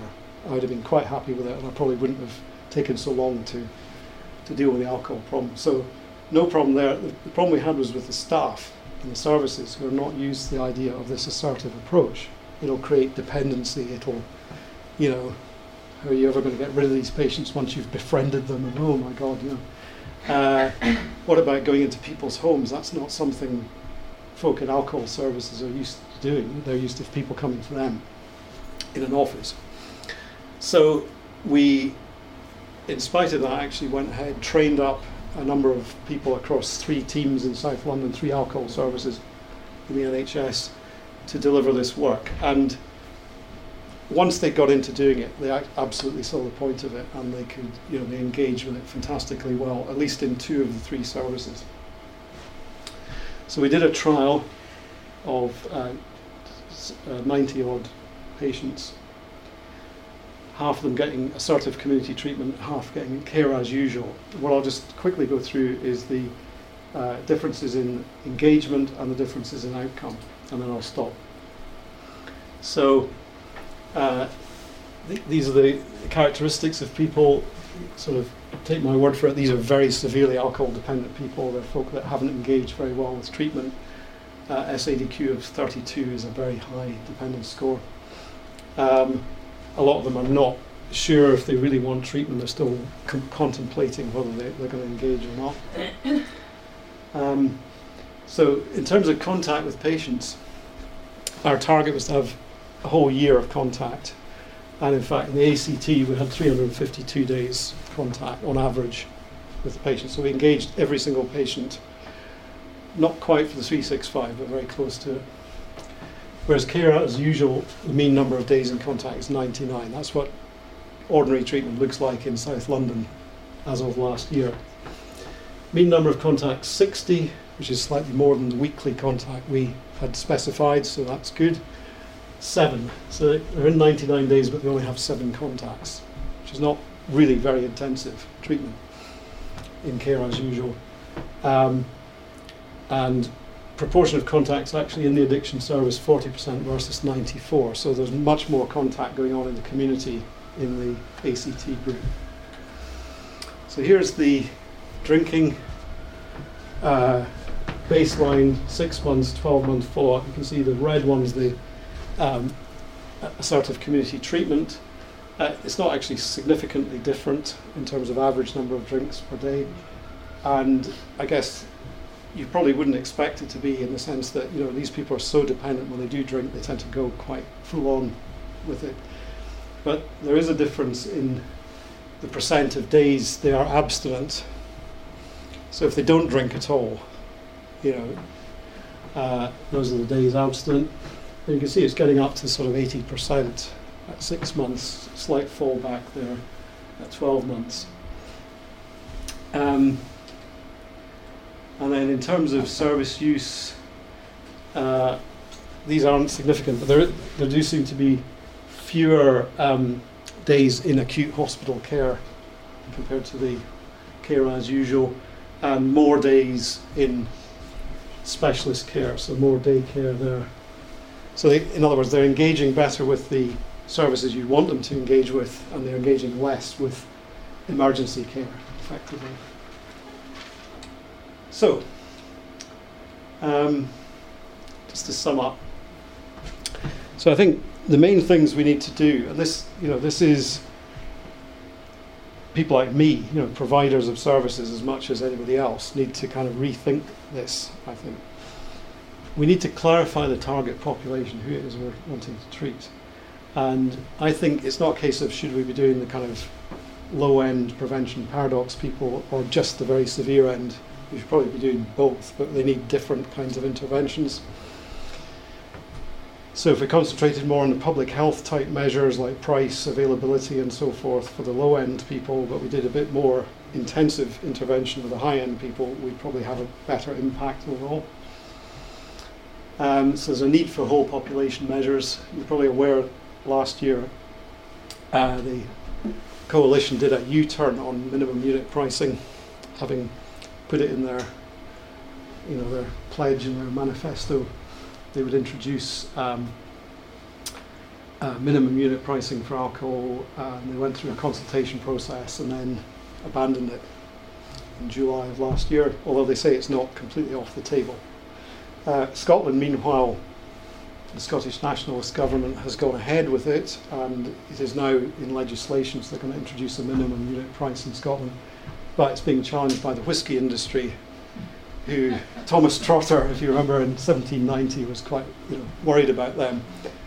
I'd 0.49 0.63
have 0.63 0.71
been 0.71 0.83
quite 0.83 1.07
happy 1.07 1.35
with 1.35 1.47
it, 1.47 1.59
and 1.59 1.67
I 1.67 1.71
probably 1.71 1.97
wouldn't 1.97 2.21
have 2.21 2.41
taken 2.77 2.97
so 2.97 3.11
long 3.11 3.43
to, 3.45 3.67
to 4.45 4.55
deal 4.55 4.71
with 4.71 4.83
the 4.83 4.87
alcohol 4.87 5.23
problem. 5.31 5.57
So 5.57 5.85
no 6.31 6.45
problem 6.47 6.75
there. 6.75 6.95
The, 6.97 7.31
problem 7.31 7.55
we 7.55 7.61
had 7.61 7.79
was 7.79 7.93
with 7.95 8.07
the 8.07 8.13
staff 8.13 8.73
and 9.03 9.11
the 9.11 9.17
services 9.17 9.75
who 9.75 9.89
are 9.89 9.99
not 10.05 10.15
used 10.15 10.49
to 10.49 10.57
the 10.57 10.63
idea 10.63 10.95
of 10.95 11.09
this 11.09 11.27
assertive 11.27 11.75
approach. 11.79 12.29
It'll 12.63 12.79
create 12.79 13.15
dependency. 13.15 13.95
It'll, 13.95 14.23
you 14.99 15.11
know, 15.11 15.35
how 16.03 16.11
are 16.11 16.15
you 16.15 16.29
ever 16.29 16.43
going 16.43 16.57
to 16.57 16.63
get 16.63 16.71
rid 16.73 16.85
of 16.85 16.91
these 16.91 17.11
patients 17.11 17.55
once 17.55 17.75
you've 17.75 17.91
befriended 17.93 18.47
them? 18.47 18.67
And 18.67 18.79
oh 18.79 18.97
my 18.99 19.13
God, 19.13 19.43
you 19.43 19.51
know. 19.51 20.35
Uh, 20.35 20.71
what 21.27 21.39
about 21.39 21.65
going 21.65 21.83
into 21.83 21.99
people's 22.01 22.37
homes? 22.37 22.71
That's 22.71 22.93
not 22.93 23.11
something 23.11 23.67
folk 24.35 24.61
in 24.61 24.69
alcohol 24.69 25.07
services 25.07 25.63
are 25.63 25.71
used 25.71 25.97
to 25.97 26.31
doing. 26.31 26.63
They're 26.67 26.77
used 26.77 26.99
to 26.99 27.05
people 27.05 27.35
coming 27.35 27.63
to 27.63 27.75
them 27.75 28.03
in 28.95 29.03
an 29.03 29.15
office. 29.15 29.55
So 30.61 31.07
we, 31.45 31.95
in 32.89 33.01
spite 33.01 33.33
of 33.33 33.41
that, 33.43 33.53
I 33.53 33.65
actually 33.65 33.89
went 33.89 34.11
ahead, 34.11 34.41
trained 34.41 34.81
up 34.81 35.03
a 35.37 35.45
number 35.45 35.71
of 35.71 35.95
people 36.07 36.37
across 36.37 36.79
three 36.79 37.03
teams 37.03 37.45
in 37.45 37.55
South 37.55 37.85
London, 37.85 38.13
three 38.13 38.33
alcohol 38.33 38.69
services 38.69 39.21
in 39.89 39.97
the 39.97 40.03
NHS 40.03 40.71
to 41.29 41.39
deliver 41.39 41.73
this 41.73 41.97
work. 41.97 42.31
And 42.43 42.77
once 44.09 44.39
they 44.39 44.51
got 44.51 44.71
into 44.71 44.93
doing 44.93 45.19
it, 45.19 45.39
they 45.41 45.51
absolutely 45.77 46.23
saw 46.23 46.43
the 46.43 46.51
point 46.51 46.85
of 46.85 46.95
it, 46.95 47.07
and 47.15 47.35
they 47.35 47.43
could, 47.45 47.71
you 47.91 47.99
know, 47.99 48.05
they 48.07 48.19
engaged 48.19 48.65
with 48.65 48.77
it 48.77 48.85
fantastically 48.85 49.57
well, 49.57 49.87
at 49.91 49.99
least 49.99 50.23
in 50.23 50.37
two 50.37 50.63
of 50.63 50.73
the 50.73 50.81
three 50.81 51.03
services. 51.03 51.65
So 53.49 53.61
we 53.61 53.69
did 53.69 53.83
a 53.83 53.91
trial 53.91 54.45
of 55.25 55.69
uh, 55.73 55.93
uh, 57.11 57.21
90 57.25 57.63
odd 57.63 57.89
patients 58.39 58.93
half 60.57 60.79
of 60.79 60.83
them 60.85 60.95
getting 60.95 61.31
assertive 61.33 61.79
community 61.79 62.15
treatment, 62.15 62.59
half 62.61 62.93
getting 62.95 63.23
care 63.23 63.53
as 63.53 63.71
usual. 63.71 64.15
What 64.41 64.53
I'll 64.53 64.63
just 64.63 64.97
quickly 64.97 65.27
go 65.27 65.39
through 65.39 65.79
is 65.83 66.05
the 66.05 66.25
uh, 66.95 67.17
differences 67.27 67.75
in 67.75 68.03
engagement 68.25 68.91
and 68.99 69.11
the 69.11 69.15
differences 69.15 69.67
in 69.67 69.75
outcome, 69.75 70.17
and 70.51 70.63
then 70.63 70.71
I'll 70.71 70.81
stop. 70.81 71.13
So, 72.63 73.11
uh, 73.95 74.29
th- 75.09 75.23
these 75.29 75.47
are 75.49 75.53
the 75.53 75.79
characteristics 76.09 76.81
of 76.81 76.95
people, 76.95 77.45
sort 77.97 78.17
of 78.17 78.31
take 78.65 78.83
my 78.83 78.97
word 78.97 79.15
for 79.15 79.27
it, 79.27 79.37
these 79.37 79.51
are 79.51 79.57
very 79.57 79.91
severely 79.91 80.39
alcohol 80.39 80.73
dependent 80.73 81.15
people. 81.19 81.53
They're 81.53 81.63
folk 81.63 81.93
that 81.93 82.05
haven't 82.05 82.31
engaged 82.31 82.73
very 82.77 82.95
well 82.95 83.15
with 83.15 83.31
treatment. 83.31 83.75
Uh, 84.49 84.65
SADQ 84.65 85.33
of 85.33 85.45
32 85.45 86.13
is 86.13 86.25
a 86.25 86.29
very 86.29 86.57
high 86.57 86.95
dependence 87.07 87.49
score. 87.49 87.79
Um, 88.79 89.23
a 89.77 89.83
lot 89.83 89.99
of 89.99 90.05
them 90.05 90.17
are 90.17 90.23
not 90.23 90.57
sure 90.93 91.33
if 91.33 91.47
they 91.47 91.57
really 91.57 91.79
want 91.79 92.05
treatment. 92.05 92.39
They're 92.39 92.49
still 92.49 92.79
com- 93.07 93.29
contemplating 93.31 94.13
whether 94.13 94.31
they, 94.33 94.47
are 94.65 94.69
going 94.69 94.83
to 94.83 95.07
engage 95.07 95.25
or 95.25 95.37
not. 95.37 95.55
Um, 97.15 97.59
so, 98.27 98.61
in 98.75 98.85
terms 98.85 99.09
of 99.09 99.19
contact 99.21 99.65
with 99.65 99.81
patients, 99.81 100.37
our 101.47 101.59
target 101.59 101.95
was 101.95 102.09
to 102.09 102.13
have 102.13 102.35
a 102.85 102.89
whole 102.89 103.11
year 103.11 103.39
of 103.39 103.49
contact. 103.49 104.15
And 104.83 104.95
in 104.95 105.01
fact, 105.01 105.31
in 105.31 105.37
the 105.37 105.51
ACT, 105.51 105.89
we 105.89 106.15
had 106.15 106.29
352 106.29 107.25
days 107.25 107.73
contact 107.95 108.45
on 108.45 108.59
average 108.59 109.07
with 109.65 109.75
the 109.75 109.81
patient. 109.81 110.11
So 110.11 110.23
we 110.23 110.31
engaged 110.31 110.79
every 110.79 110.99
single 110.99 111.25
patient, 111.25 111.81
not 112.97 113.19
quite 113.21 113.49
for 113.49 113.57
the 113.57 113.63
365, 113.63 114.39
but 114.39 114.49
very 114.49 114.67
close 114.67 114.99
to 114.99 115.17
it. 115.17 115.23
Whereas 116.47 116.65
care 116.65 116.93
as 116.93 117.19
usual, 117.19 117.65
the 117.85 117.93
mean 117.93 118.15
number 118.15 118.37
of 118.37 118.47
days 118.47 118.71
in 118.71 118.79
contact 118.79 119.19
is 119.19 119.31
99. 119.31 119.91
That's 119.91 120.15
what 120.15 120.31
ordinary 121.09 121.43
treatment 121.43 121.81
looks 121.81 122.01
like 122.01 122.25
in 122.27 122.37
South 122.37 122.69
London 122.69 123.07
as 123.67 123.81
of 123.81 123.99
last 123.99 124.31
year. 124.31 124.55
Mean 125.73 125.89
number 125.89 126.09
of 126.09 126.21
contacts 126.21 126.69
60, 126.69 127.33
which 127.59 127.69
is 127.69 127.83
slightly 127.83 128.13
more 128.13 128.37
than 128.37 128.49
the 128.49 128.57
weekly 128.57 128.95
contact 128.95 129.49
we 129.49 129.75
had 129.99 130.15
specified, 130.15 130.87
so 130.87 131.03
that's 131.03 131.33
good. 131.33 131.59
Seven. 132.39 132.91
So 133.11 133.39
they're 133.39 133.67
in 133.67 133.77
99 133.77 134.29
days, 134.29 134.49
but 134.49 134.63
they 134.63 134.69
only 134.69 134.85
have 134.85 135.01
seven 135.01 135.33
contacts, 135.33 136.01
which 136.43 136.53
is 136.53 136.61
not 136.61 136.79
really 137.09 137.35
very 137.35 137.65
intensive 137.65 138.25
treatment 138.43 138.75
in 139.85 139.99
care 139.99 140.23
as 140.23 140.39
usual. 140.39 140.77
Um, 141.43 141.85
and 142.89 143.29
proportion 143.77 144.19
of 144.19 144.25
contacts 144.25 144.75
actually 144.75 145.07
in 145.07 145.15
the 145.15 145.23
addiction 145.23 145.61
service 145.61 145.99
40% 145.99 146.61
versus 146.61 147.05
94 147.05 147.75
so 147.75 147.93
there's 147.93 148.11
much 148.11 148.49
more 148.49 148.67
contact 148.67 149.15
going 149.17 149.35
on 149.35 149.47
in 149.49 149.55
the 149.55 149.63
community 149.63 150.23
in 150.59 150.97
the 151.23 151.31
ACT 151.31 151.85
group. 151.85 151.99
So 153.69 153.83
here's 153.83 154.13
the 154.13 154.47
drinking 155.05 155.57
uh, 156.83 157.25
baseline 157.89 158.57
6 158.69 159.05
months 159.05 159.35
12 159.35 159.67
month 159.67 159.89
follow-up. 159.89 160.27
You 160.27 160.33
can 160.33 160.45
see 160.45 160.63
the 160.63 160.75
red 160.75 161.05
one's 161.05 161.33
the 161.33 161.57
um, 162.19 162.55
assertive 163.39 163.81
community 163.81 164.19
treatment. 164.19 164.79
Uh, 165.39 165.55
it's 165.65 165.79
not 165.79 165.95
actually 165.95 166.17
significantly 166.17 166.99
different 166.99 167.57
in 167.77 167.85
terms 167.85 168.09
of 168.09 168.17
average 168.17 168.55
number 168.57 168.75
of 168.75 168.89
drinks 168.89 169.21
per 169.21 169.37
day. 169.37 169.67
And 170.45 170.91
I 171.19 171.27
guess 171.27 171.67
you 172.37 172.47
probably 172.47 172.73
wouldn't 172.73 172.97
expect 172.97 173.43
it 173.43 173.49
to 173.51 173.59
be 173.59 173.83
in 173.83 173.93
the 173.93 173.99
sense 173.99 174.31
that 174.31 174.51
you 174.53 174.63
know 174.63 174.71
these 174.71 174.91
people 174.91 175.17
are 175.17 175.21
so 175.21 175.45
dependent. 175.45 175.91
When 175.91 176.01
they 176.01 176.07
do 176.07 176.23
drink 176.23 176.53
they 176.53 176.61
tend 176.61 176.81
to 176.81 176.89
go 176.89 177.11
quite 177.19 177.45
full 177.63 177.89
on 177.89 178.15
with 178.67 178.85
it. 178.85 178.95
But 179.85 180.03
there 180.23 180.37
is 180.37 180.49
a 180.49 180.55
difference 180.55 181.07
in 181.07 181.43
the 182.21 182.29
percent 182.29 182.77
of 182.77 182.91
days 182.91 183.39
they 183.39 183.53
are 183.53 183.67
abstinent. 183.67 184.45
So 185.71 185.87
if 185.87 185.95
they 185.95 186.03
don't 186.03 186.29
drink 186.29 186.55
at 186.55 186.71
all 186.71 187.01
you 187.83 187.93
know 187.93 188.19
uh, 189.15 189.51
those 189.71 189.93
are 189.93 189.99
the 189.99 190.05
days 190.05 190.35
abstinent. 190.35 190.91
And 191.47 191.55
you 191.55 191.61
can 191.61 191.69
see 191.69 191.85
it's 191.85 191.95
getting 191.95 192.19
up 192.19 192.35
to 192.37 192.49
sort 192.49 192.69
of 192.69 192.75
80% 192.75 193.71
at 194.09 194.23
six 194.23 194.55
months 194.55 195.09
slight 195.15 195.49
fall 195.49 195.77
back 195.79 196.03
there 196.15 196.37
at 197.01 197.11
12 197.11 197.47
months. 197.47 197.87
Um, 199.55 199.99
and 201.81 201.93
then 201.93 202.11
in 202.11 202.21
terms 202.21 202.53
of 202.53 202.69
service 202.69 203.21
use, 203.21 203.75
uh, 204.75 205.19
these 205.87 206.05
aren't 206.05 206.31
significant, 206.31 206.79
but 206.81 206.89
there, 206.89 207.07
there 207.39 207.49
do 207.49 207.63
seem 207.63 207.85
to 207.85 207.95
be 207.95 208.23
fewer 208.69 209.49
um, 209.59 210.01
days 210.45 210.85
in 210.85 210.99
acute 211.01 211.33
hospital 211.35 211.81
care 211.81 212.19
compared 212.95 213.25
to 213.27 213.37
the 213.37 213.59
care 214.23 214.49
as 214.49 214.71
usual, 214.71 215.15
and 215.63 215.93
more 215.93 216.19
days 216.19 216.81
in 216.97 217.27
specialist 218.25 218.89
care, 218.89 219.17
so 219.17 219.35
more 219.35 219.59
day 219.59 219.83
care 219.93 220.13
there. 220.13 220.47
So, 221.35 221.49
they, 221.49 221.71
in 221.75 221.85
other 221.85 221.97
words, 221.97 222.11
they're 222.11 222.25
engaging 222.25 222.73
better 222.73 223.05
with 223.05 223.29
the 223.29 223.53
services 223.87 224.35
you 224.35 224.47
want 224.47 224.69
them 224.69 224.83
to 224.83 224.97
engage 224.97 225.31
with, 225.31 225.63
and 225.73 225.87
they're 225.87 225.97
engaging 225.97 226.41
less 226.41 226.79
with 226.79 227.07
emergency 227.69 228.25
care, 228.25 228.49
effectively. 228.81 229.29
So, 231.57 231.83
um, 233.41 233.89
just 234.89 235.07
to 235.07 235.13
sum 235.15 235.41
up. 235.41 235.57
So 237.17 237.33
I 237.33 237.35
think 237.35 237.63
the 237.89 237.97
main 237.97 238.21
things 238.21 238.55
we 238.55 238.63
need 238.63 238.83
to 238.83 238.91
do, 238.91 239.25
and 239.31 239.39
this, 239.39 239.65
you 239.81 239.89
know, 239.89 239.99
this 239.99 240.21
is 240.21 240.61
people 242.53 242.77
like 242.77 242.93
me, 242.93 243.25
you 243.33 243.41
know, 243.41 243.47
providers 243.55 244.07
of 244.07 244.19
services 244.19 244.71
as 244.71 244.83
much 244.83 245.09
as 245.09 245.23
anybody 245.23 245.57
else, 245.57 245.95
need 245.97 246.13
to 246.17 246.29
kind 246.29 246.47
of 246.47 246.57
rethink 246.57 247.01
this. 247.33 247.71
I 247.87 247.95
think 247.95 248.19
we 249.35 249.47
need 249.47 249.63
to 249.63 249.71
clarify 249.71 250.27
the 250.27 250.37
target 250.37 250.79
population, 250.83 251.41
who 251.41 251.55
it 251.55 251.65
is 251.65 251.75
we're 251.75 251.95
wanting 252.07 252.37
to 252.37 252.59
treat, 252.59 252.91
and 253.55 253.97
I 254.21 254.31
think 254.31 254.63
it's 254.63 254.79
not 254.79 254.99
a 254.99 255.01
case 255.01 255.23
of 255.23 255.33
should 255.33 255.55
we 255.55 255.63
be 255.63 255.73
doing 255.73 256.01
the 256.01 256.07
kind 256.07 256.31
of 256.31 256.47
low 257.15 257.41
end 257.41 257.79
prevention 257.79 258.27
paradox 258.27 258.75
people 258.75 259.25
or 259.31 259.43
just 259.45 259.79
the 259.79 259.87
very 259.87 260.07
severe 260.07 260.51
end 260.51 260.77
we 261.11 261.19
should 261.19 261.29
probably 261.29 261.49
be 261.49 261.59
doing 261.59 261.87
both, 261.97 262.35
but 262.37 262.53
they 262.55 262.63
need 262.63 262.89
different 262.89 263.31
kinds 263.33 263.57
of 263.57 263.65
interventions. 263.65 264.41
So 266.55 266.71
if 266.71 266.81
we 266.81 266.87
concentrated 266.87 267.47
more 267.47 267.63
on 267.63 267.71
the 267.71 267.77
public 267.77 268.09
health 268.09 268.43
type 268.45 268.69
measures 268.69 269.19
like 269.19 269.41
price, 269.43 269.87
availability, 269.87 270.59
and 270.59 270.73
so 270.73 270.91
forth 270.91 271.29
for 271.29 271.43
the 271.43 271.53
low 271.53 271.77
end 271.77 272.05
people, 272.09 272.47
but 272.47 272.63
we 272.63 272.69
did 272.69 272.87
a 272.87 272.89
bit 272.89 273.13
more 273.13 273.45
intensive 273.75 274.43
intervention 274.43 275.03
for 275.03 275.09
the 275.09 275.19
high 275.19 275.39
end 275.39 275.61
people, 275.61 275.87
we'd 276.03 276.19
probably 276.19 276.43
have 276.43 276.61
a 276.61 276.67
better 276.87 277.13
impact 277.13 277.69
overall. 277.69 278.05
Um, 279.79 280.17
so 280.17 280.33
there's 280.33 280.41
a 280.41 280.49
need 280.49 280.71
for 280.71 280.87
whole 280.87 281.07
population 281.07 281.69
measures. 281.69 282.19
You're 282.35 282.47
probably 282.47 282.69
aware 282.69 283.05
last 283.45 283.83
year 283.83 284.09
uh, 285.13 285.41
the 285.41 285.63
coalition 286.49 286.99
did 286.99 287.13
a 287.13 287.21
U-turn 287.23 287.79
on 287.79 288.11
minimum 288.11 288.43
unit 288.43 288.71
pricing, 288.71 289.19
having 289.79 290.09
put 290.69 290.81
it 290.81 290.91
in 290.91 291.05
their, 291.05 291.21
you 292.49 292.57
know, 292.57 292.69
their 292.71 292.87
pledge 293.11 293.47
and 293.47 293.57
their 293.57 293.71
manifesto. 293.71 294.45
They 295.13 295.23
would 295.23 295.35
introduce 295.35 296.15
um, 296.17 296.49
uh, 298.21 298.35
minimum 298.41 298.79
unit 298.79 299.03
pricing 299.05 299.43
for 299.43 299.57
alcohol, 299.57 300.25
and 300.37 300.73
they 300.73 300.79
went 300.79 300.97
through 300.97 301.13
a 301.13 301.17
consultation 301.17 301.79
process 301.81 302.41
and 302.41 302.51
then 302.51 302.79
abandoned 303.25 303.71
it 303.71 303.81
in 304.81 304.91
July 304.91 305.27
of 305.27 305.39
last 305.39 305.71
year. 305.71 305.95
Although 306.05 306.25
they 306.25 306.35
say 306.35 306.55
it's 306.55 306.71
not 306.71 306.95
completely 306.95 307.35
off 307.35 307.55
the 307.55 307.63
table. 307.63 307.97
Uh, 308.87 309.13
Scotland, 309.15 309.59
meanwhile, 309.59 310.17
the 311.15 311.21
Scottish 311.21 311.63
Nationalist 311.63 312.15
government 312.15 312.57
has 312.59 312.77
gone 312.77 312.95
ahead 312.95 313.29
with 313.29 313.47
it, 313.47 313.79
and 313.91 314.35
it 314.51 314.61
is 314.61 314.75
now 314.77 314.89
in 314.89 315.35
legislation, 315.35 316.03
so 316.03 316.11
they're 316.11 316.23
going 316.23 316.33
to 316.33 316.39
introduce 316.39 316.79
a 316.79 316.83
minimum 316.83 317.35
unit 317.35 317.53
price 317.55 317.87
in 317.87 317.95
Scotland 317.95 318.33
but 318.97 319.13
it's 319.13 319.21
being 319.21 319.43
challenged 319.43 319.83
by 319.83 319.93
the 319.93 320.03
whisky 320.03 320.39
industry, 320.39 320.93
who 321.87 322.15
Thomas 322.47 322.79
Trotter, 322.79 323.27
if 323.29 323.41
you 323.41 323.49
remember, 323.49 323.77
in 323.77 323.91
1790 323.91 324.85
was 324.87 325.01
quite 325.01 325.27
you 325.51 325.59
know, 325.59 325.67
worried 325.85 326.11
about 326.11 326.37
them. 326.37 326.63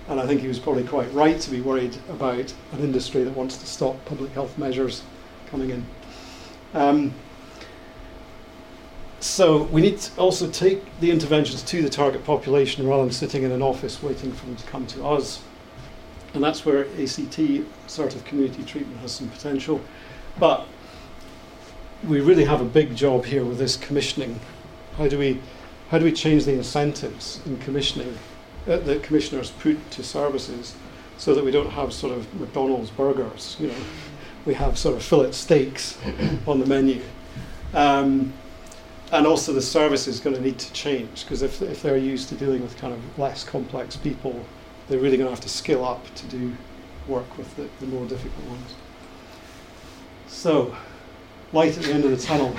And 0.08 0.20
I 0.20 0.26
think 0.26 0.42
he 0.42 0.48
was 0.48 0.60
probably 0.60 0.84
quite 0.84 1.12
right 1.14 1.40
to 1.40 1.52
be 1.52 1.62
worried 1.62 1.96
about 2.10 2.54
an 2.72 2.80
industry 2.80 3.24
that 3.24 3.36
wants 3.36 3.58
to 3.58 3.66
stop 3.66 4.04
public 4.06 4.32
health 4.32 4.58
measures 4.58 5.04
coming 5.50 5.70
in. 5.72 5.86
Um, 6.74 7.14
so 9.20 9.64
we 9.64 9.82
need 9.82 10.00
to 10.00 10.20
also 10.20 10.50
take 10.50 10.82
the 11.02 11.12
interventions 11.12 11.62
to 11.64 11.82
the 11.82 11.90
target 11.90 12.24
population 12.24 12.88
rather 12.88 13.04
than 13.04 13.12
sitting 13.12 13.44
in 13.44 13.52
an 13.52 13.62
office 13.62 14.02
waiting 14.02 14.32
for 14.32 14.46
them 14.46 14.56
to 14.56 14.66
come 14.68 14.88
to 14.88 15.06
us. 15.06 15.42
And 16.34 16.44
that's 16.44 16.66
where 16.66 16.86
ACT 17.02 17.40
sort 17.88 18.16
of 18.16 18.24
community 18.24 18.64
treatment 18.64 19.00
has 19.02 19.12
some 19.12 19.28
potential. 19.30 19.82
But 20.40 20.66
we 22.08 22.22
really 22.22 22.46
have 22.46 22.62
a 22.62 22.66
big 22.66 22.96
job 22.96 23.26
here 23.26 23.44
with 23.44 23.58
this 23.58 23.76
commissioning. 23.76 24.40
How 24.98 25.08
do 25.08 25.18
we, 25.18 25.42
how 25.90 26.00
do 26.00 26.06
we 26.06 26.12
change 26.12 26.46
the 26.46 26.54
incentives 26.54 27.42
in 27.46 27.58
commissioning 27.58 28.18
uh, 28.68 28.78
that 28.78 29.04
commissioners 29.04 29.52
put 29.52 29.92
to 29.92 30.04
services 30.04 30.76
so 31.18 31.36
that 31.36 31.44
we 31.44 31.52
don't 31.52 31.72
have 31.72 31.92
sort 31.92 32.18
of 32.18 32.34
McDonald's 32.40 32.90
burgers, 32.90 33.58
you 33.60 33.68
know, 33.68 33.76
we 34.46 34.54
have 34.54 34.78
sort 34.78 34.96
of 34.96 35.04
fillet 35.04 35.34
steaks 35.34 35.98
on 36.48 36.60
the 36.60 36.66
menu. 36.66 37.02
Um, 37.74 38.34
and 39.12 39.28
also 39.28 39.52
the 39.52 39.62
service 39.62 40.08
is 40.08 40.20
going 40.20 40.36
to 40.36 40.42
need 40.42 40.60
to 40.60 40.72
change 40.72 41.24
because 41.24 41.42
if, 41.42 41.62
if 41.62 41.82
they're 41.82 41.98
used 41.98 42.30
to 42.30 42.36
dealing 42.36 42.62
with 42.62 42.78
kind 42.78 42.94
of 42.94 43.20
less 43.20 43.44
complex 43.44 43.96
people, 43.98 44.46
they're 44.88 45.00
really 45.00 45.18
going 45.18 45.28
to 45.28 45.32
have 45.32 45.42
to 45.42 45.50
skill 45.50 45.84
up 45.84 46.14
to 46.16 46.26
do 46.28 46.56
work 47.08 47.38
with 47.38 47.54
the, 47.56 47.68
the 47.80 47.88
more 47.88 48.06
difficult 48.06 48.46
ones. 48.46 48.76
So, 50.28 50.76
light 51.54 51.78
at 51.78 51.84
the 51.84 51.94
end 51.94 52.06
of 52.06 52.12
the 52.12 52.18
tunnel. 52.18 52.54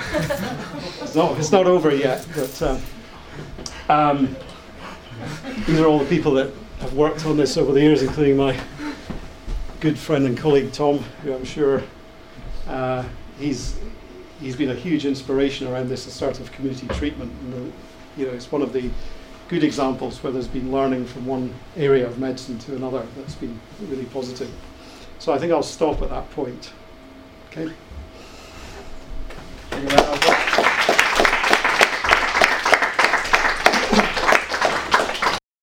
it's, 1.01 1.15
not, 1.15 1.37
it's 1.37 1.51
not 1.51 1.67
over 1.67 1.95
yet, 1.95 2.25
but 2.35 2.61
um, 2.61 2.81
um, 3.89 4.35
these 5.65 5.79
are 5.79 5.85
all 5.85 5.99
the 5.99 6.05
people 6.05 6.33
that 6.33 6.51
have 6.79 6.93
worked 6.93 7.25
on 7.25 7.37
this 7.37 7.57
over 7.57 7.71
the 7.71 7.81
years, 7.81 8.01
including 8.01 8.37
my 8.37 8.59
good 9.79 9.97
friend 9.97 10.25
and 10.25 10.37
colleague 10.37 10.71
Tom, 10.71 10.99
who 11.23 11.33
I'm 11.33 11.45
sure 11.45 11.83
uh, 12.67 13.03
he's 13.39 13.77
he's 14.39 14.55
been 14.55 14.71
a 14.71 14.75
huge 14.75 15.05
inspiration 15.05 15.67
around 15.67 15.89
this 15.89 16.07
assertive 16.07 16.51
community 16.51 16.87
treatment. 16.87 17.31
And 17.41 17.53
the, 17.53 17.71
you 18.17 18.27
know, 18.27 18.33
it's 18.33 18.51
one 18.51 18.61
of 18.61 18.73
the 18.73 18.89
good 19.49 19.63
examples 19.63 20.23
where 20.23 20.33
there's 20.33 20.47
been 20.47 20.71
learning 20.71 21.05
from 21.05 21.25
one 21.25 21.53
area 21.77 22.07
of 22.07 22.17
medicine 22.17 22.57
to 22.59 22.75
another 22.75 23.05
that's 23.17 23.35
been 23.35 23.59
really 23.81 24.05
positive. 24.05 24.51
So 25.19 25.33
I 25.33 25.37
think 25.37 25.51
I'll 25.51 25.61
stop 25.61 26.01
at 26.01 26.09
that 26.09 26.29
point. 26.31 26.71
Okay. 27.51 27.71
Teşekkürler. 29.71 30.70